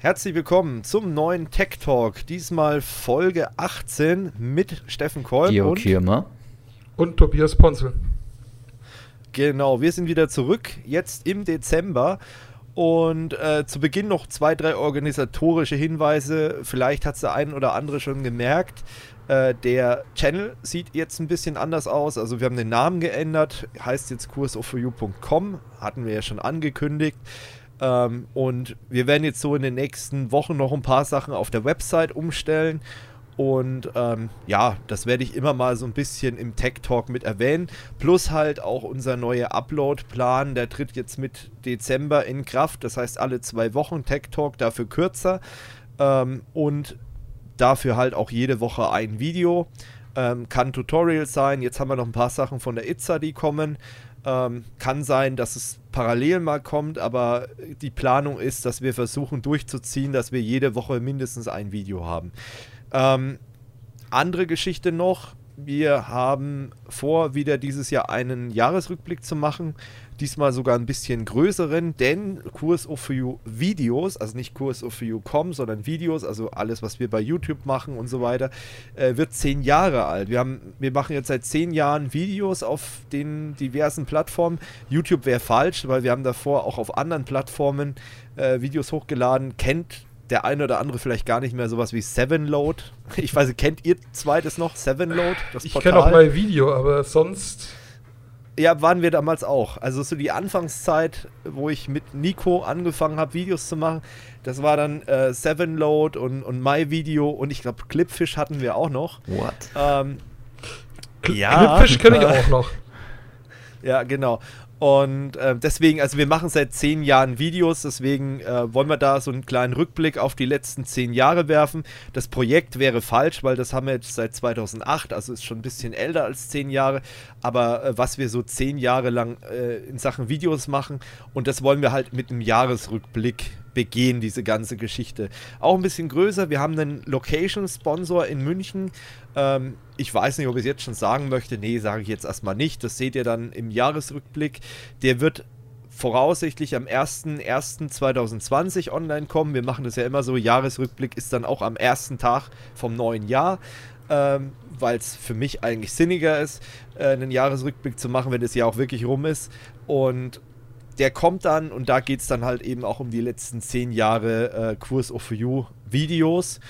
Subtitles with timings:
[0.00, 2.24] Herzlich willkommen zum neuen Tech Talk.
[2.28, 6.26] Diesmal Folge 18 mit Steffen Kolb Georg und Kürmer
[6.96, 7.94] und Tobias Ponzel.
[9.32, 12.20] Genau, wir sind wieder zurück, jetzt im Dezember.
[12.74, 16.60] Und äh, zu Beginn noch zwei, drei organisatorische Hinweise.
[16.62, 18.84] Vielleicht hat es der ein oder andere schon gemerkt.
[19.26, 22.18] Äh, der Channel sieht jetzt ein bisschen anders aus.
[22.18, 23.66] Also wir haben den Namen geändert.
[23.84, 25.58] Heißt jetzt kursoforyou.com.
[25.80, 27.18] Hatten wir ja schon angekündigt.
[27.80, 31.50] Ähm, und wir werden jetzt so in den nächsten Wochen noch ein paar Sachen auf
[31.50, 32.80] der Website umstellen.
[33.36, 37.22] Und ähm, ja, das werde ich immer mal so ein bisschen im Tech Talk mit
[37.22, 37.68] erwähnen.
[38.00, 42.82] Plus halt auch unser neuer Upload-Plan, der tritt jetzt mit Dezember in Kraft.
[42.82, 45.40] Das heißt alle zwei Wochen Tech Talk, dafür kürzer.
[46.00, 46.98] Ähm, und
[47.56, 49.68] dafür halt auch jede Woche ein Video.
[50.16, 51.62] Ähm, kann Tutorial sein.
[51.62, 53.78] Jetzt haben wir noch ein paar Sachen von der Itza, die kommen.
[54.24, 57.48] Ähm, kann sein, dass es parallel mal kommt, aber
[57.80, 62.32] die Planung ist, dass wir versuchen durchzuziehen, dass wir jede Woche mindestens ein Video haben.
[62.92, 63.38] Ähm,
[64.10, 69.74] andere Geschichte noch, wir haben vor, wieder dieses Jahr einen Jahresrückblick zu machen
[70.20, 75.52] diesmal sogar ein bisschen größeren, denn Kurs of You Videos, also nicht Kurs of You.com,
[75.52, 78.50] sondern Videos, also alles, was wir bei YouTube machen und so weiter,
[78.94, 80.28] äh, wird zehn Jahre alt.
[80.28, 84.58] Wir, haben, wir machen jetzt seit zehn Jahren Videos auf den diversen Plattformen.
[84.88, 87.94] YouTube wäre falsch, weil wir haben davor auch auf anderen Plattformen
[88.36, 89.56] äh, Videos hochgeladen.
[89.56, 92.82] Kennt der eine oder andere vielleicht gar nicht mehr sowas wie Seven Load.
[93.16, 94.76] Ich weiß, kennt ihr zweites noch?
[94.76, 95.36] Seven Load?
[95.62, 97.70] ich kenne auch mal Video, aber sonst
[98.58, 99.78] ja, waren wir damals auch.
[99.78, 104.02] Also so die Anfangszeit, wo ich mit Nico angefangen habe, Videos zu machen,
[104.42, 108.60] das war dann äh, Seven Load und, und My Video und ich glaube Clipfish hatten
[108.60, 109.20] wir auch noch.
[109.26, 109.54] What?
[109.76, 110.18] Ähm,
[111.28, 111.76] ja.
[111.78, 112.70] Clipfish kenne ich auch noch.
[113.82, 114.40] Ja, genau.
[114.78, 119.20] Und äh, deswegen, also wir machen seit zehn Jahren Videos, deswegen äh, wollen wir da
[119.20, 121.82] so einen kleinen Rückblick auf die letzten zehn Jahre werfen.
[122.12, 125.62] Das Projekt wäre falsch, weil das haben wir jetzt seit 2008, also ist schon ein
[125.62, 127.02] bisschen älter als zehn Jahre.
[127.42, 131.00] Aber äh, was wir so zehn Jahre lang äh, in Sachen Videos machen
[131.34, 135.28] und das wollen wir halt mit einem Jahresrückblick begehen, diese ganze Geschichte.
[135.60, 136.50] Auch ein bisschen größer.
[136.50, 138.90] Wir haben einen Location-Sponsor in München.
[139.38, 141.58] Ähm, ich weiß nicht, ob ich es jetzt schon sagen möchte.
[141.58, 142.82] Nee, sage ich jetzt erstmal nicht.
[142.82, 144.60] Das seht ihr dann im Jahresrückblick.
[145.02, 145.44] Der wird
[145.90, 149.54] voraussichtlich am 01.01.2020 online kommen.
[149.54, 150.36] Wir machen das ja immer so.
[150.36, 153.58] Jahresrückblick ist dann auch am ersten Tag vom neuen Jahr.
[154.10, 156.62] Ähm, weil es für mich eigentlich sinniger ist,
[156.96, 159.52] äh, einen Jahresrückblick zu machen, wenn das Jahr auch wirklich rum ist.
[159.86, 160.40] Und
[160.98, 163.92] der kommt dann und da geht es dann halt eben auch um die letzten zehn
[163.92, 166.60] Jahre äh, Kurs of You Videos.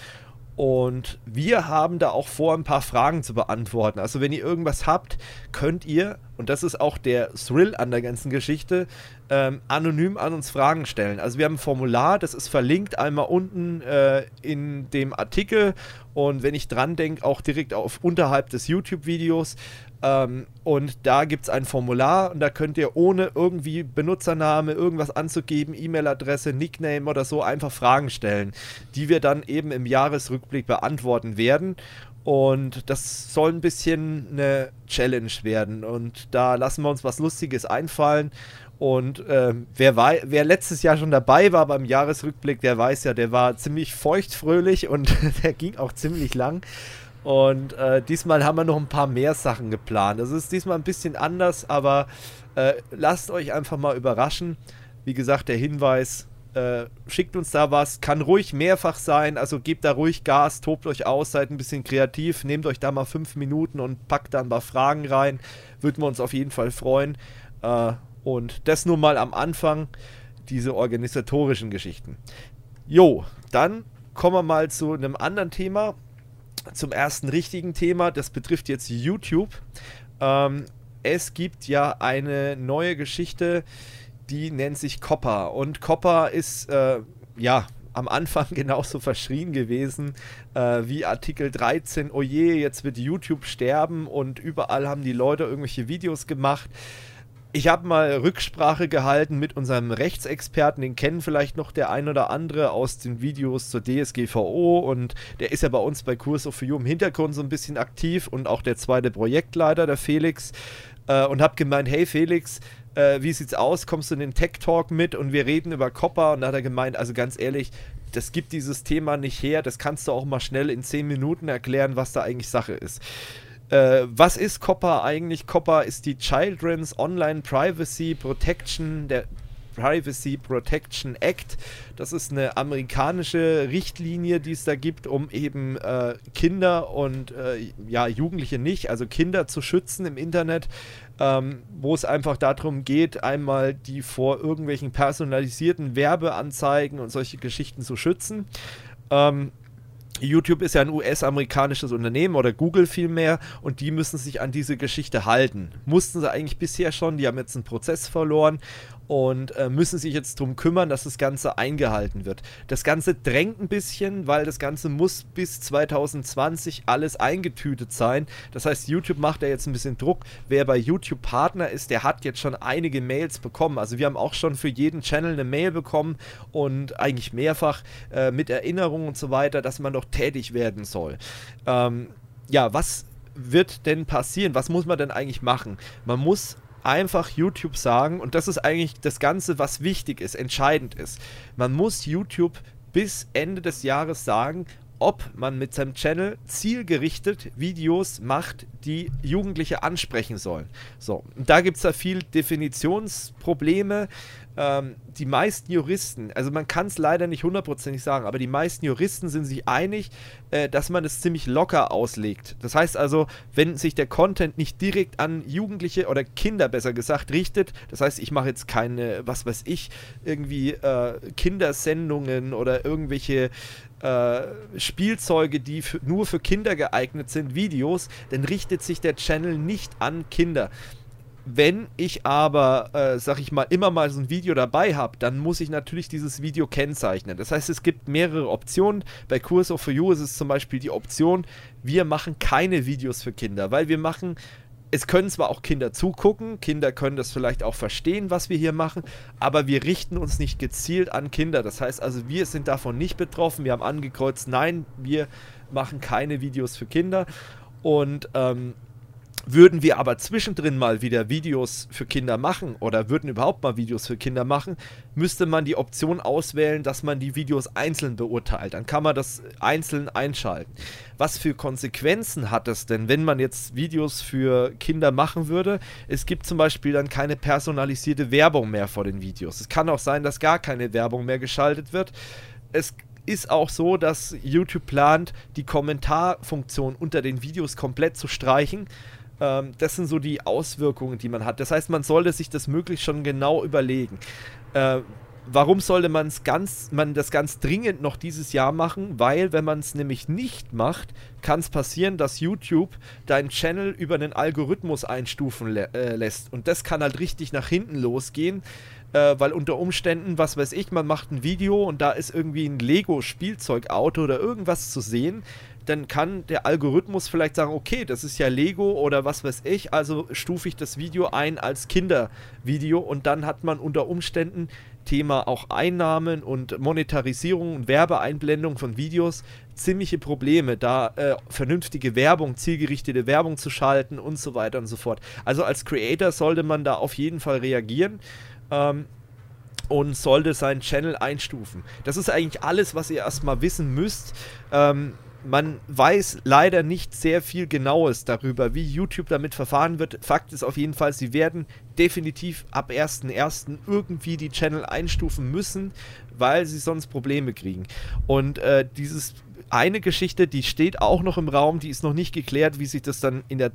[0.58, 4.00] Und wir haben da auch vor, ein paar Fragen zu beantworten.
[4.00, 5.16] Also wenn ihr irgendwas habt,
[5.52, 8.88] könnt ihr, und das ist auch der Thrill an der ganzen Geschichte,
[9.30, 11.20] ähm, anonym an uns Fragen stellen.
[11.20, 15.74] Also wir haben ein Formular, das ist verlinkt einmal unten äh, in dem Artikel
[16.18, 19.54] und wenn ich dran denke, auch direkt auf unterhalb des YouTube-Videos.
[20.02, 25.10] Ähm, und da gibt es ein Formular und da könnt ihr ohne irgendwie Benutzername, irgendwas
[25.10, 28.52] anzugeben, E-Mail-Adresse, Nickname oder so einfach Fragen stellen,
[28.94, 31.76] die wir dann eben im Jahresrückblick beantworten werden.
[32.24, 35.82] Und das soll ein bisschen eine Challenge werden.
[35.82, 38.30] Und da lassen wir uns was Lustiges einfallen.
[38.78, 43.32] Und äh, wer, wer letztes Jahr schon dabei war beim Jahresrückblick, der weiß ja, der
[43.32, 46.60] war ziemlich feuchtfröhlich und der ging auch ziemlich lang.
[47.24, 50.20] Und äh, diesmal haben wir noch ein paar mehr Sachen geplant.
[50.20, 52.06] Das ist diesmal ein bisschen anders, aber
[52.54, 54.56] äh, lasst euch einfach mal überraschen.
[55.04, 59.84] Wie gesagt, der Hinweis, äh, schickt uns da was, kann ruhig mehrfach sein, also gebt
[59.84, 63.36] da ruhig Gas, tobt euch aus, seid ein bisschen kreativ, nehmt euch da mal fünf
[63.36, 65.40] Minuten und packt da ein paar Fragen rein.
[65.80, 67.16] Würden wir uns auf jeden Fall freuen.
[67.62, 67.92] Äh,
[68.24, 69.88] und das nur mal am Anfang,
[70.48, 72.16] diese organisatorischen Geschichten.
[72.86, 73.84] Jo, dann
[74.14, 75.94] kommen wir mal zu einem anderen Thema
[76.72, 78.10] zum ersten richtigen Thema.
[78.10, 79.50] Das betrifft jetzt YouTube.
[80.20, 80.64] Ähm,
[81.02, 83.64] es gibt ja eine neue Geschichte,
[84.30, 85.54] die nennt sich Copper.
[85.54, 87.00] Und Copper ist, äh,
[87.36, 90.14] ja, am Anfang genauso verschrien gewesen
[90.54, 92.10] äh, wie Artikel 13.
[92.10, 96.70] Oje, jetzt wird YouTube sterben und überall haben die Leute irgendwelche Videos gemacht.
[97.52, 102.28] Ich habe mal Rücksprache gehalten mit unserem Rechtsexperten, den kennen vielleicht noch der ein oder
[102.28, 106.60] andere aus den Videos zur DSGVO und der ist ja bei uns bei Kurs of
[106.60, 110.52] You im Hintergrund so ein bisschen aktiv und auch der zweite Projektleiter, der Felix,
[111.06, 112.60] äh, und habe gemeint, hey Felix,
[112.94, 113.86] äh, wie sieht's aus?
[113.86, 115.14] Kommst du in den Tech Talk mit?
[115.14, 116.34] Und wir reden über Copper.
[116.34, 117.70] Und da hat er gemeint, also ganz ehrlich,
[118.12, 121.48] das gibt dieses Thema nicht her, das kannst du auch mal schnell in 10 Minuten
[121.48, 123.02] erklären, was da eigentlich Sache ist.
[123.70, 125.46] Äh, was ist COPPA eigentlich?
[125.46, 129.24] COPPA ist die Children's Online Privacy Protection, der
[129.78, 131.56] Privacy Protection Act.
[131.96, 137.72] Das ist eine amerikanische Richtlinie, die es da gibt, um eben äh, Kinder und äh,
[137.86, 140.68] ja, Jugendliche nicht, also Kinder zu schützen im Internet.
[141.20, 147.82] Ähm, wo es einfach darum geht, einmal die vor irgendwelchen personalisierten Werbeanzeigen und solche Geschichten
[147.82, 148.46] zu schützen.
[149.10, 149.50] Ähm,
[150.20, 154.76] YouTube ist ja ein US-amerikanisches Unternehmen oder Google vielmehr und die müssen sich an diese
[154.76, 155.70] Geschichte halten.
[155.86, 158.58] Mussten sie eigentlich bisher schon, die haben jetzt einen Prozess verloren
[159.08, 162.42] und äh, müssen sich jetzt darum kümmern, dass das Ganze eingehalten wird.
[162.68, 168.26] Das Ganze drängt ein bisschen, weil das Ganze muss bis 2020 alles eingetütet sein.
[168.52, 170.24] Das heißt, YouTube macht da jetzt ein bisschen Druck.
[170.48, 173.78] Wer bei YouTube Partner ist, der hat jetzt schon einige Mails bekommen.
[173.78, 176.16] Also wir haben auch schon für jeden Channel eine Mail bekommen
[176.52, 177.82] und eigentlich mehrfach
[178.12, 181.16] äh, mit Erinnerungen und so weiter, dass man doch tätig werden soll.
[181.66, 182.08] Ähm,
[182.50, 184.54] ja, was wird denn passieren?
[184.54, 185.78] Was muss man denn eigentlich machen?
[186.04, 190.94] Man muss einfach YouTube sagen, und das ist eigentlich das Ganze, was wichtig ist, entscheidend
[190.94, 191.18] ist.
[191.56, 192.58] Man muss YouTube
[192.92, 194.66] bis Ende des Jahres sagen,
[194.98, 200.68] ob man mit seinem Channel zielgerichtet Videos macht, die Jugendliche ansprechen sollen.
[200.98, 204.08] So, da gibt es da viel Definitionsprobleme
[204.58, 208.84] ähm, die meisten Juristen, also man kann es leider nicht hundertprozentig sagen, aber die meisten
[208.84, 210.10] Juristen sind sich einig,
[210.50, 212.56] äh, dass man es ziemlich locker auslegt.
[212.60, 217.32] Das heißt also, wenn sich der Content nicht direkt an Jugendliche oder Kinder besser gesagt
[217.32, 219.90] richtet, das heißt, ich mache jetzt keine, was weiß ich,
[220.24, 223.50] irgendwie äh, Kindersendungen oder irgendwelche
[224.00, 224.40] äh,
[224.76, 230.28] Spielzeuge, die nur für Kinder geeignet sind, Videos, dann richtet sich der Channel nicht an
[230.30, 230.70] Kinder.
[231.50, 235.38] Wenn ich aber, äh, sag ich mal, immer mal so ein Video dabei habe, dann
[235.38, 237.38] muss ich natürlich dieses Video kennzeichnen.
[237.38, 239.02] Das heißt, es gibt mehrere Optionen.
[239.28, 241.46] Bei Cursor for You ist es zum Beispiel die Option,
[241.82, 244.36] wir machen keine Videos für Kinder, weil wir machen
[244.90, 248.72] es können zwar auch Kinder zugucken, Kinder können das vielleicht auch verstehen, was wir hier
[248.72, 249.02] machen,
[249.38, 251.62] aber wir richten uns nicht gezielt an Kinder.
[251.62, 253.66] Das heißt also, wir sind davon nicht betroffen.
[253.66, 255.28] Wir haben angekreuzt, nein, wir
[255.70, 257.26] machen keine Videos für Kinder.
[257.82, 258.74] Und ähm,
[259.52, 264.06] würden wir aber zwischendrin mal wieder Videos für Kinder machen oder würden überhaupt mal Videos
[264.06, 264.76] für Kinder machen,
[265.14, 268.74] müsste man die Option auswählen, dass man die Videos einzeln beurteilt.
[268.74, 270.72] Dann kann man das einzeln einschalten.
[271.16, 275.80] Was für Konsequenzen hat es denn, wenn man jetzt Videos für Kinder machen würde?
[276.08, 279.60] Es gibt zum Beispiel dann keine personalisierte Werbung mehr vor den Videos.
[279.60, 282.12] Es kann auch sein, dass gar keine Werbung mehr geschaltet wird.
[282.72, 282.92] Es
[283.28, 288.88] ist auch so, dass YouTube plant, die Kommentarfunktion unter den Videos komplett zu streichen.
[289.40, 291.60] Ähm, das sind so die Auswirkungen, die man hat.
[291.60, 294.18] Das heißt, man sollte sich das möglichst schon genau überlegen.
[294.74, 295.00] Äh,
[295.50, 299.18] warum sollte man's ganz, man das ganz dringend noch dieses Jahr machen?
[299.18, 302.90] Weil, wenn man es nämlich nicht macht, kann es passieren, dass YouTube
[303.26, 306.52] deinen Channel über einen Algorithmus einstufen äh, lässt.
[306.52, 308.62] Und das kann halt richtig nach hinten losgehen.
[309.14, 312.66] Äh, weil unter Umständen, was weiß ich, man macht ein Video und da ist irgendwie
[312.66, 315.44] ein Lego-Spielzeugauto oder irgendwas zu sehen,
[315.88, 319.92] dann kann der Algorithmus vielleicht sagen, okay, das ist ja Lego oder was weiß ich,
[319.92, 324.68] also stufe ich das Video ein als Kindervideo und dann hat man unter Umständen
[325.04, 329.42] Thema auch Einnahmen und Monetarisierung und Werbeeinblendung von Videos
[329.74, 334.96] ziemliche Probleme, da äh, vernünftige Werbung, zielgerichtete Werbung zu schalten und so weiter und so
[334.96, 335.20] fort.
[335.46, 338.20] Also als Creator sollte man da auf jeden Fall reagieren.
[338.70, 339.06] Ähm,
[339.88, 341.82] und sollte seinen Channel einstufen.
[342.04, 344.34] Das ist eigentlich alles, was ihr erstmal wissen müsst.
[344.70, 345.14] Ähm,
[345.48, 350.18] man weiß leider nicht sehr viel Genaues darüber, wie YouTube damit verfahren wird.
[350.20, 351.66] Fakt ist auf jeden Fall, sie werden
[351.98, 353.78] definitiv ab 1.1.
[353.86, 355.92] irgendwie die Channel einstufen müssen,
[356.36, 357.84] weil sie sonst Probleme kriegen.
[358.26, 359.34] Und äh, dieses
[359.70, 363.02] eine Geschichte, die steht auch noch im Raum, die ist noch nicht geklärt, wie sich
[363.02, 363.72] das dann in der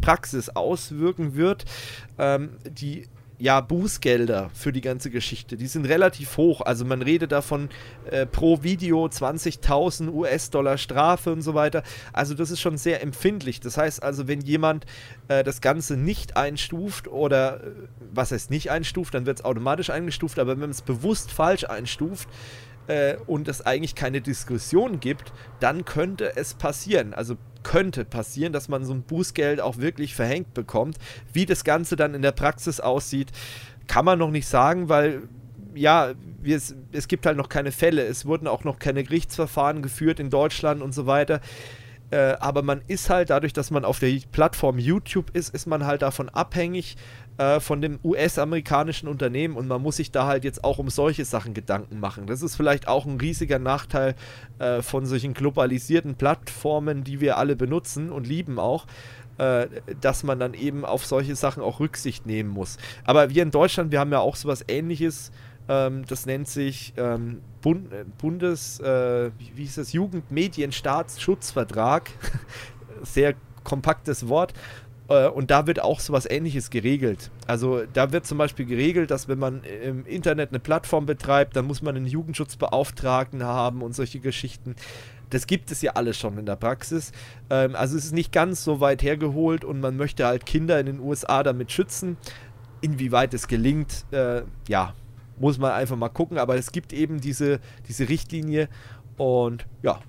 [0.00, 1.64] Praxis auswirken wird.
[2.18, 5.56] Ähm, die ja, Bußgelder für die ganze Geschichte.
[5.56, 6.62] Die sind relativ hoch.
[6.62, 7.68] Also man redet davon
[8.10, 11.82] äh, pro Video 20.000 US-Dollar Strafe und so weiter.
[12.12, 13.60] Also das ist schon sehr empfindlich.
[13.60, 14.86] Das heißt also, wenn jemand
[15.28, 17.70] äh, das Ganze nicht einstuft oder äh,
[18.12, 20.38] was heißt nicht einstuft, dann wird es automatisch eingestuft.
[20.38, 22.28] Aber wenn man es bewusst falsch einstuft,
[22.88, 27.14] äh, und es eigentlich keine Diskussion gibt, dann könnte es passieren.
[27.14, 30.98] Also könnte passieren, dass man so ein Bußgeld auch wirklich verhängt bekommt.
[31.32, 33.32] Wie das Ganze dann in der Praxis aussieht,
[33.88, 35.22] kann man noch nicht sagen, weil
[35.74, 36.14] ja,
[36.44, 38.02] es, es gibt halt noch keine Fälle.
[38.02, 41.40] Es wurden auch noch keine Gerichtsverfahren geführt in Deutschland und so weiter.
[42.10, 45.84] Äh, aber man ist halt dadurch, dass man auf der Plattform YouTube ist, ist man
[45.86, 46.96] halt davon abhängig,
[47.38, 51.24] äh, von dem US-amerikanischen Unternehmen und man muss sich da halt jetzt auch um solche
[51.24, 52.26] Sachen Gedanken machen.
[52.26, 54.14] Das ist vielleicht auch ein riesiger Nachteil
[54.58, 58.86] äh, von solchen globalisierten Plattformen, die wir alle benutzen und lieben auch.
[59.38, 59.66] äh,
[60.00, 62.78] dass man dann eben auf solche Sachen auch Rücksicht nehmen muss.
[63.04, 65.30] Aber wir in Deutschland, wir haben ja auch sowas ähnliches.
[65.68, 72.08] Ähm, das nennt sich ähm, Bund, äh, Bundes, äh, wie hieß das, Jugendmedienstaatsschutzvertrag.
[73.02, 74.54] Sehr kompaktes Wort.
[75.08, 77.30] Äh, und da wird auch sowas ähnliches geregelt.
[77.46, 81.66] Also da wird zum Beispiel geregelt, dass wenn man im Internet eine Plattform betreibt, dann
[81.66, 84.76] muss man einen Jugendschutzbeauftragten haben und solche Geschichten.
[85.30, 87.12] Das gibt es ja alles schon in der Praxis.
[87.50, 90.86] Ähm, also es ist nicht ganz so weit hergeholt und man möchte halt Kinder in
[90.86, 92.16] den USA damit schützen.
[92.80, 94.94] Inwieweit es gelingt, äh, ja,
[95.38, 96.38] muss man einfach mal gucken.
[96.38, 98.68] Aber es gibt eben diese, diese Richtlinie
[99.16, 100.00] und ja,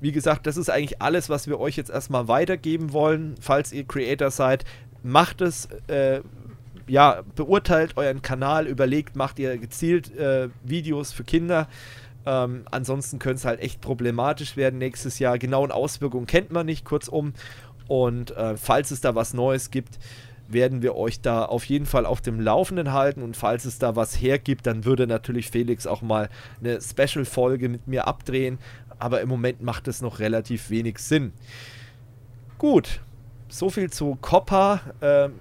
[0.00, 3.34] wie gesagt, das ist eigentlich alles, was wir euch jetzt erstmal weitergeben wollen.
[3.40, 4.64] Falls ihr Creator seid,
[5.02, 6.20] macht es, äh,
[6.86, 11.68] ja, beurteilt euren Kanal, überlegt, macht ihr gezielt äh, Videos für Kinder.
[12.26, 15.38] Ähm, ansonsten könnte es halt echt problematisch werden nächstes Jahr.
[15.38, 17.32] Genauen Auswirkungen kennt man nicht, kurzum.
[17.86, 19.98] Und äh, falls es da was Neues gibt,
[20.48, 23.22] werden wir euch da auf jeden Fall auf dem Laufenden halten.
[23.22, 26.28] Und falls es da was hergibt, dann würde natürlich Felix auch mal
[26.60, 28.58] eine Special-Folge mit mir abdrehen
[28.98, 31.32] aber im Moment macht es noch relativ wenig Sinn.
[32.58, 33.00] Gut,
[33.48, 34.80] so viel zu Coppa.
[35.00, 35.34] Ähm,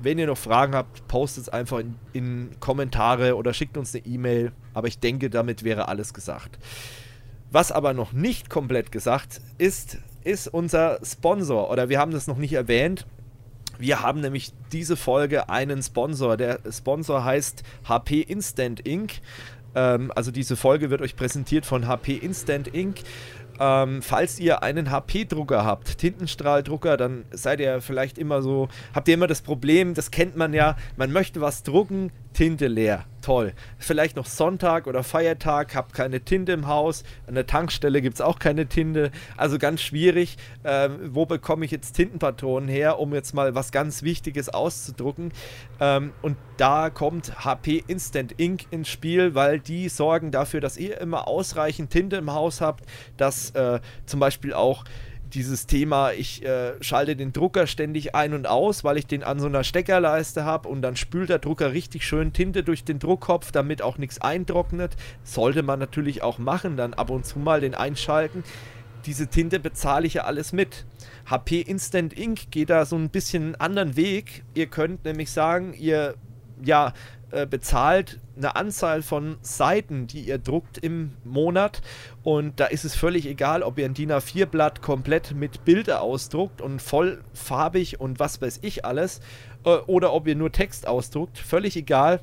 [0.00, 4.04] wenn ihr noch Fragen habt, postet es einfach in, in Kommentare oder schickt uns eine
[4.04, 4.52] E-Mail.
[4.74, 6.58] Aber ich denke, damit wäre alles gesagt.
[7.50, 11.70] Was aber noch nicht komplett gesagt ist, ist unser Sponsor.
[11.70, 13.06] Oder wir haben das noch nicht erwähnt.
[13.78, 16.36] Wir haben nämlich diese Folge einen Sponsor.
[16.36, 19.20] Der Sponsor heißt HP Instant Inc.
[19.74, 23.00] Ähm, also diese Folge wird euch präsentiert von HP Instant Ink.
[23.60, 29.14] Ähm, falls ihr einen HP-Drucker habt, Tintenstrahldrucker, dann seid ihr vielleicht immer so, habt ihr
[29.14, 33.04] immer das Problem, das kennt man ja, man möchte was drucken, Tinte leer.
[33.22, 33.52] Toll.
[33.78, 37.04] Vielleicht noch Sonntag oder Feiertag, habt keine Tinte im Haus.
[37.28, 39.12] An der Tankstelle gibt es auch keine Tinte.
[39.36, 40.36] Also ganz schwierig.
[40.64, 45.32] Ähm, wo bekomme ich jetzt Tintenpatronen her, um jetzt mal was ganz Wichtiges auszudrucken?
[45.78, 51.00] Ähm, und da kommt HP Instant Ink ins Spiel, weil die sorgen dafür, dass ihr
[51.00, 52.84] immer ausreichend Tinte im Haus habt,
[53.16, 54.84] dass äh, zum Beispiel auch
[55.34, 59.40] dieses Thema, ich äh, schalte den Drucker ständig ein und aus, weil ich den an
[59.40, 63.52] so einer Steckerleiste habe und dann spült der Drucker richtig schön Tinte durch den Druckkopf,
[63.52, 64.96] damit auch nichts eintrocknet.
[65.24, 68.44] Sollte man natürlich auch machen, dann ab und zu mal den einschalten.
[69.06, 70.84] Diese Tinte bezahle ich ja alles mit.
[71.26, 74.44] HP Instant Ink geht da so ein bisschen einen anderen Weg.
[74.54, 76.14] Ihr könnt nämlich sagen, ihr
[76.64, 76.92] ja,
[77.30, 81.80] äh, bezahlt eine Anzahl von Seiten, die ihr druckt im Monat.
[82.22, 86.60] Und da ist es völlig egal, ob ihr ein DIN A4-Blatt komplett mit Bilder ausdruckt
[86.60, 89.20] und voll farbig und was weiß ich alles.
[89.64, 91.38] Äh, oder ob ihr nur Text ausdruckt.
[91.38, 92.20] Völlig egal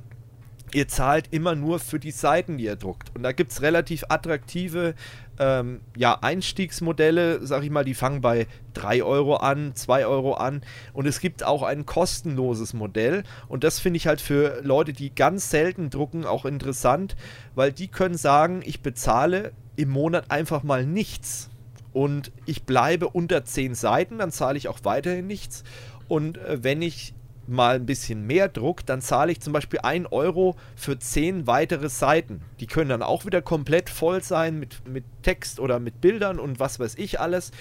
[0.73, 3.15] ihr zahlt immer nur für die Seiten, die ihr druckt.
[3.15, 4.93] Und da gibt es relativ attraktive
[5.39, 10.61] ähm, ja, Einstiegsmodelle, sag ich mal, die fangen bei 3 Euro an, 2 Euro an.
[10.93, 13.23] Und es gibt auch ein kostenloses Modell.
[13.47, 17.15] Und das finde ich halt für Leute, die ganz selten drucken, auch interessant,
[17.55, 21.49] weil die können sagen, ich bezahle im Monat einfach mal nichts.
[21.93, 25.63] Und ich bleibe unter 10 Seiten, dann zahle ich auch weiterhin nichts.
[26.07, 27.13] Und äh, wenn ich
[27.49, 31.89] mal ein bisschen mehr Druck, dann zahle ich zum Beispiel 1 Euro für 10 weitere
[31.89, 32.41] Seiten.
[32.59, 36.59] Die können dann auch wieder komplett voll sein mit, mit Text oder mit Bildern und
[36.59, 37.51] was weiß ich alles.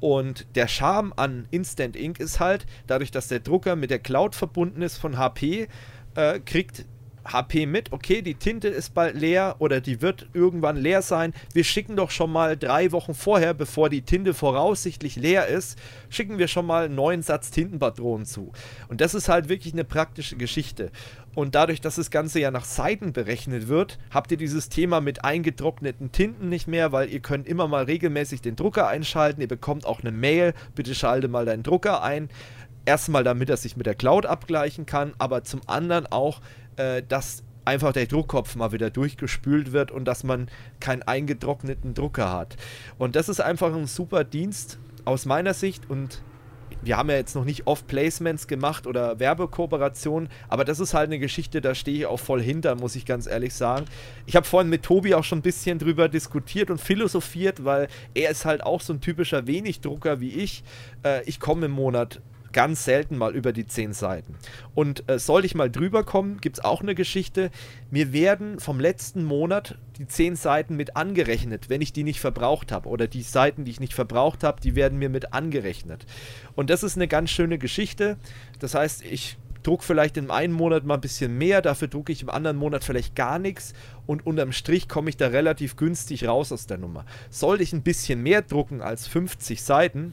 [0.00, 4.34] Und der Charme an Instant Ink ist halt, dadurch, dass der Drucker mit der Cloud
[4.34, 5.68] verbunden ist von HP,
[6.14, 6.86] äh, kriegt
[7.32, 11.32] HP mit, okay, die Tinte ist bald leer oder die wird irgendwann leer sein.
[11.52, 16.38] Wir schicken doch schon mal drei Wochen vorher, bevor die Tinte voraussichtlich leer ist, schicken
[16.38, 18.52] wir schon mal einen neuen Satz Tintenpatronen zu.
[18.88, 20.90] Und das ist halt wirklich eine praktische Geschichte.
[21.34, 25.24] Und dadurch, dass das Ganze ja nach Seiten berechnet wird, habt ihr dieses Thema mit
[25.24, 29.40] eingetrockneten Tinten nicht mehr, weil ihr könnt immer mal regelmäßig den Drucker einschalten.
[29.40, 32.28] Ihr bekommt auch eine Mail, bitte schalte mal deinen Drucker ein.
[32.84, 36.40] Erstmal, damit er sich mit der Cloud abgleichen kann, aber zum anderen auch,
[36.80, 40.48] äh, dass einfach der Druckkopf mal wieder durchgespült wird und dass man
[40.80, 42.56] keinen eingetrockneten Drucker hat.
[42.98, 46.22] Und das ist einfach ein super Dienst aus meiner Sicht und
[46.82, 51.08] wir haben ja jetzt noch nicht oft Placements gemacht oder Werbekooperationen, aber das ist halt
[51.08, 53.84] eine Geschichte, da stehe ich auch voll hinter, muss ich ganz ehrlich sagen.
[54.24, 58.30] Ich habe vorhin mit Tobi auch schon ein bisschen drüber diskutiert und philosophiert, weil er
[58.30, 60.64] ist halt auch so ein typischer Wenigdrucker wie ich.
[61.04, 64.36] Äh, ich komme im Monat ganz selten mal über die 10 Seiten.
[64.74, 67.50] Und äh, sollte ich mal drüber kommen, gibt es auch eine Geschichte.
[67.90, 72.72] Mir werden vom letzten Monat die 10 Seiten mit angerechnet, wenn ich die nicht verbraucht
[72.72, 72.88] habe.
[72.88, 76.06] Oder die Seiten, die ich nicht verbraucht habe, die werden mir mit angerechnet.
[76.54, 78.16] Und das ist eine ganz schöne Geschichte.
[78.58, 82.22] Das heißt, ich druck vielleicht im einen Monat mal ein bisschen mehr, dafür drucke ich
[82.22, 83.74] im anderen Monat vielleicht gar nichts
[84.06, 87.04] und unterm Strich komme ich da relativ günstig raus aus der Nummer.
[87.28, 90.12] Sollte ich ein bisschen mehr drucken als 50 Seiten,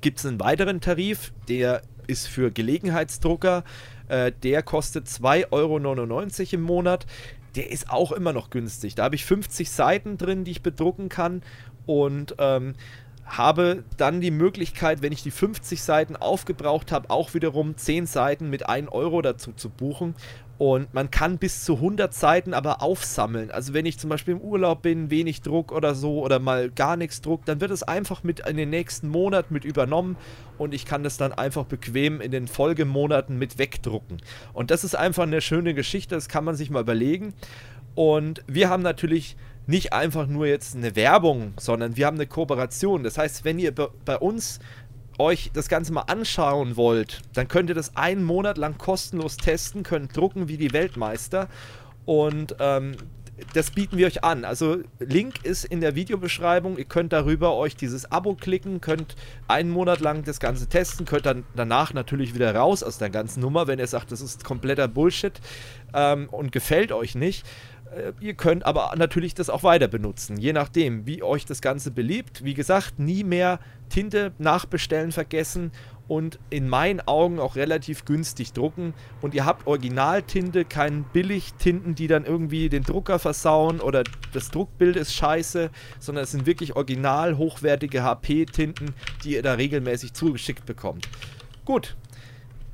[0.00, 3.64] gibt es einen weiteren Tarif, der ist für Gelegenheitsdrucker.
[4.08, 5.76] Äh, der kostet 2,99 Euro
[6.52, 7.06] im Monat.
[7.54, 8.94] Der ist auch immer noch günstig.
[8.94, 11.42] Da habe ich 50 Seiten drin, die ich bedrucken kann.
[11.86, 12.74] Und ähm,
[13.28, 18.50] habe dann die Möglichkeit, wenn ich die 50 Seiten aufgebraucht habe, auch wiederum 10 Seiten
[18.50, 20.14] mit 1 Euro dazu zu buchen.
[20.56, 23.52] Und man kann bis zu 100 Seiten aber aufsammeln.
[23.52, 26.96] Also wenn ich zum Beispiel im Urlaub bin, wenig Druck oder so oder mal gar
[26.96, 30.16] nichts Druck, dann wird es einfach mit in den nächsten Monat mit übernommen
[30.58, 34.20] und ich kann das dann einfach bequem in den Folgemonaten mit wegdrucken.
[34.52, 37.34] Und das ist einfach eine schöne Geschichte, das kann man sich mal überlegen.
[37.94, 39.36] Und wir haben natürlich
[39.68, 43.02] nicht einfach nur jetzt eine Werbung, sondern wir haben eine Kooperation.
[43.02, 44.60] Das heißt, wenn ihr bei uns
[45.18, 49.82] euch das Ganze mal anschauen wollt, dann könnt ihr das einen Monat lang kostenlos testen,
[49.82, 51.48] könnt drucken wie die Weltmeister
[52.06, 52.96] und ähm,
[53.54, 54.44] das bieten wir euch an.
[54.44, 56.76] Also Link ist in der Videobeschreibung.
[56.76, 59.14] Ihr könnt darüber euch dieses Abo klicken, könnt
[59.46, 63.40] einen Monat lang das Ganze testen, könnt dann danach natürlich wieder raus aus der ganzen
[63.40, 65.40] Nummer, wenn ihr sagt, das ist kompletter Bullshit
[65.94, 67.46] ähm, und gefällt euch nicht.
[67.94, 71.90] Äh, ihr könnt aber natürlich das auch weiter benutzen, je nachdem, wie euch das Ganze
[71.90, 72.44] beliebt.
[72.44, 75.72] Wie gesagt, nie mehr Tinte nachbestellen vergessen
[76.08, 78.94] und in meinen Augen auch relativ günstig drucken.
[79.20, 84.96] Und ihr habt Originaltinte, keinen Billigtinten, die dann irgendwie den Drucker versauen oder das Druckbild
[84.96, 91.08] ist scheiße, sondern es sind wirklich original hochwertige HP-Tinten, die ihr da regelmäßig zugeschickt bekommt.
[91.66, 91.96] Gut,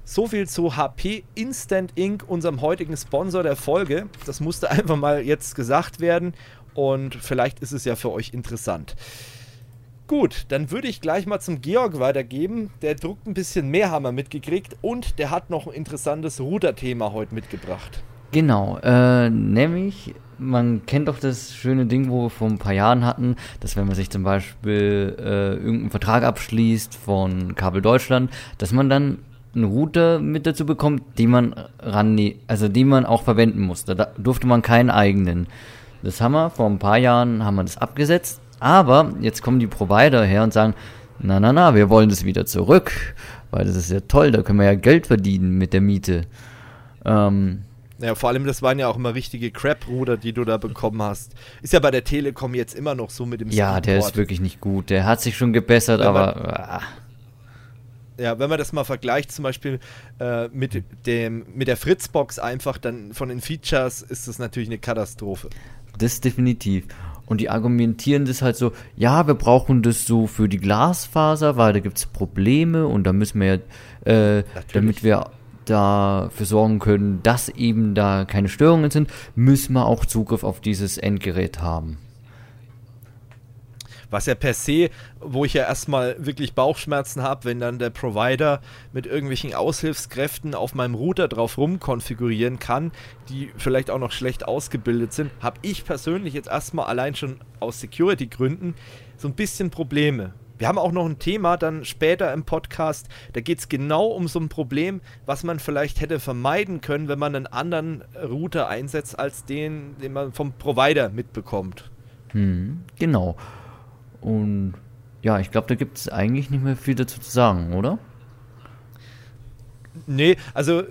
[0.04, 4.06] so viel zu HP Instant Ink, unserem heutigen Sponsor der Folge.
[4.26, 6.34] Das musste einfach mal jetzt gesagt werden
[6.74, 8.96] und vielleicht ist es ja für euch interessant.
[10.06, 12.70] Gut, dann würde ich gleich mal zum Georg weitergeben.
[12.82, 17.34] Der druckt ein bisschen mehr Hammer mitgekriegt und der hat noch ein interessantes Ruder-Thema heute
[17.34, 18.02] mitgebracht.
[18.30, 23.06] Genau, äh, nämlich, man kennt doch das schöne Ding, wo wir vor ein paar Jahren
[23.06, 28.72] hatten, dass wenn man sich zum Beispiel äh, irgendeinen Vertrag abschließt von Kabel Deutschland, dass
[28.72, 29.18] man dann
[29.54, 33.94] einen Router mit dazu bekommt, die man ran, also die man auch verwenden musste.
[33.94, 35.46] Da durfte man keinen eigenen.
[36.02, 39.66] Das haben wir vor ein paar Jahren haben wir das abgesetzt, aber jetzt kommen die
[39.66, 40.74] Provider her und sagen,
[41.18, 43.14] na na na, wir wollen das wieder zurück,
[43.50, 46.26] weil das ist ja toll, da können wir ja Geld verdienen mit der Miete.
[47.04, 47.62] Ähm,
[48.00, 51.32] ja, vor allem, das waren ja auch immer richtige Crap-Ruder, die du da bekommen hast.
[51.62, 53.86] Ist ja bei der Telekom jetzt immer noch so mit dem Ja, Speedboard.
[53.86, 54.90] der ist wirklich nicht gut.
[54.90, 56.70] Der hat sich schon gebessert, aber.
[56.76, 56.82] Ah
[58.18, 59.80] ja, wenn man das mal vergleicht, zum Beispiel
[60.20, 64.78] äh, mit, dem, mit der Fritzbox einfach, dann von den Features ist das natürlich eine
[64.78, 65.48] Katastrophe.
[65.98, 66.86] Das definitiv.
[67.26, 71.72] Und die argumentieren das halt so, ja, wir brauchen das so für die Glasfaser, weil
[71.72, 73.60] da gibt es Probleme und da müssen wir
[74.04, 75.30] ja, äh, damit wir
[75.64, 80.98] dafür sorgen können, dass eben da keine Störungen sind, müssen wir auch Zugriff auf dieses
[80.98, 81.96] Endgerät haben.
[84.14, 88.60] Was ja per se, wo ich ja erstmal wirklich Bauchschmerzen habe, wenn dann der Provider
[88.92, 92.92] mit irgendwelchen Aushilfskräften auf meinem Router drauf rumkonfigurieren kann,
[93.28, 97.80] die vielleicht auch noch schlecht ausgebildet sind, habe ich persönlich jetzt erstmal allein schon aus
[97.80, 98.76] Security-Gründen
[99.16, 100.32] so ein bisschen Probleme.
[100.58, 104.28] Wir haben auch noch ein Thema dann später im Podcast, da geht es genau um
[104.28, 109.18] so ein Problem, was man vielleicht hätte vermeiden können, wenn man einen anderen Router einsetzt
[109.18, 111.90] als den, den man vom Provider mitbekommt.
[112.28, 113.34] Hm, genau.
[114.24, 114.74] Und
[115.22, 117.98] ja, ich glaube, da gibt es eigentlich nicht mehr viel dazu zu sagen, oder?
[120.06, 120.82] Nee, also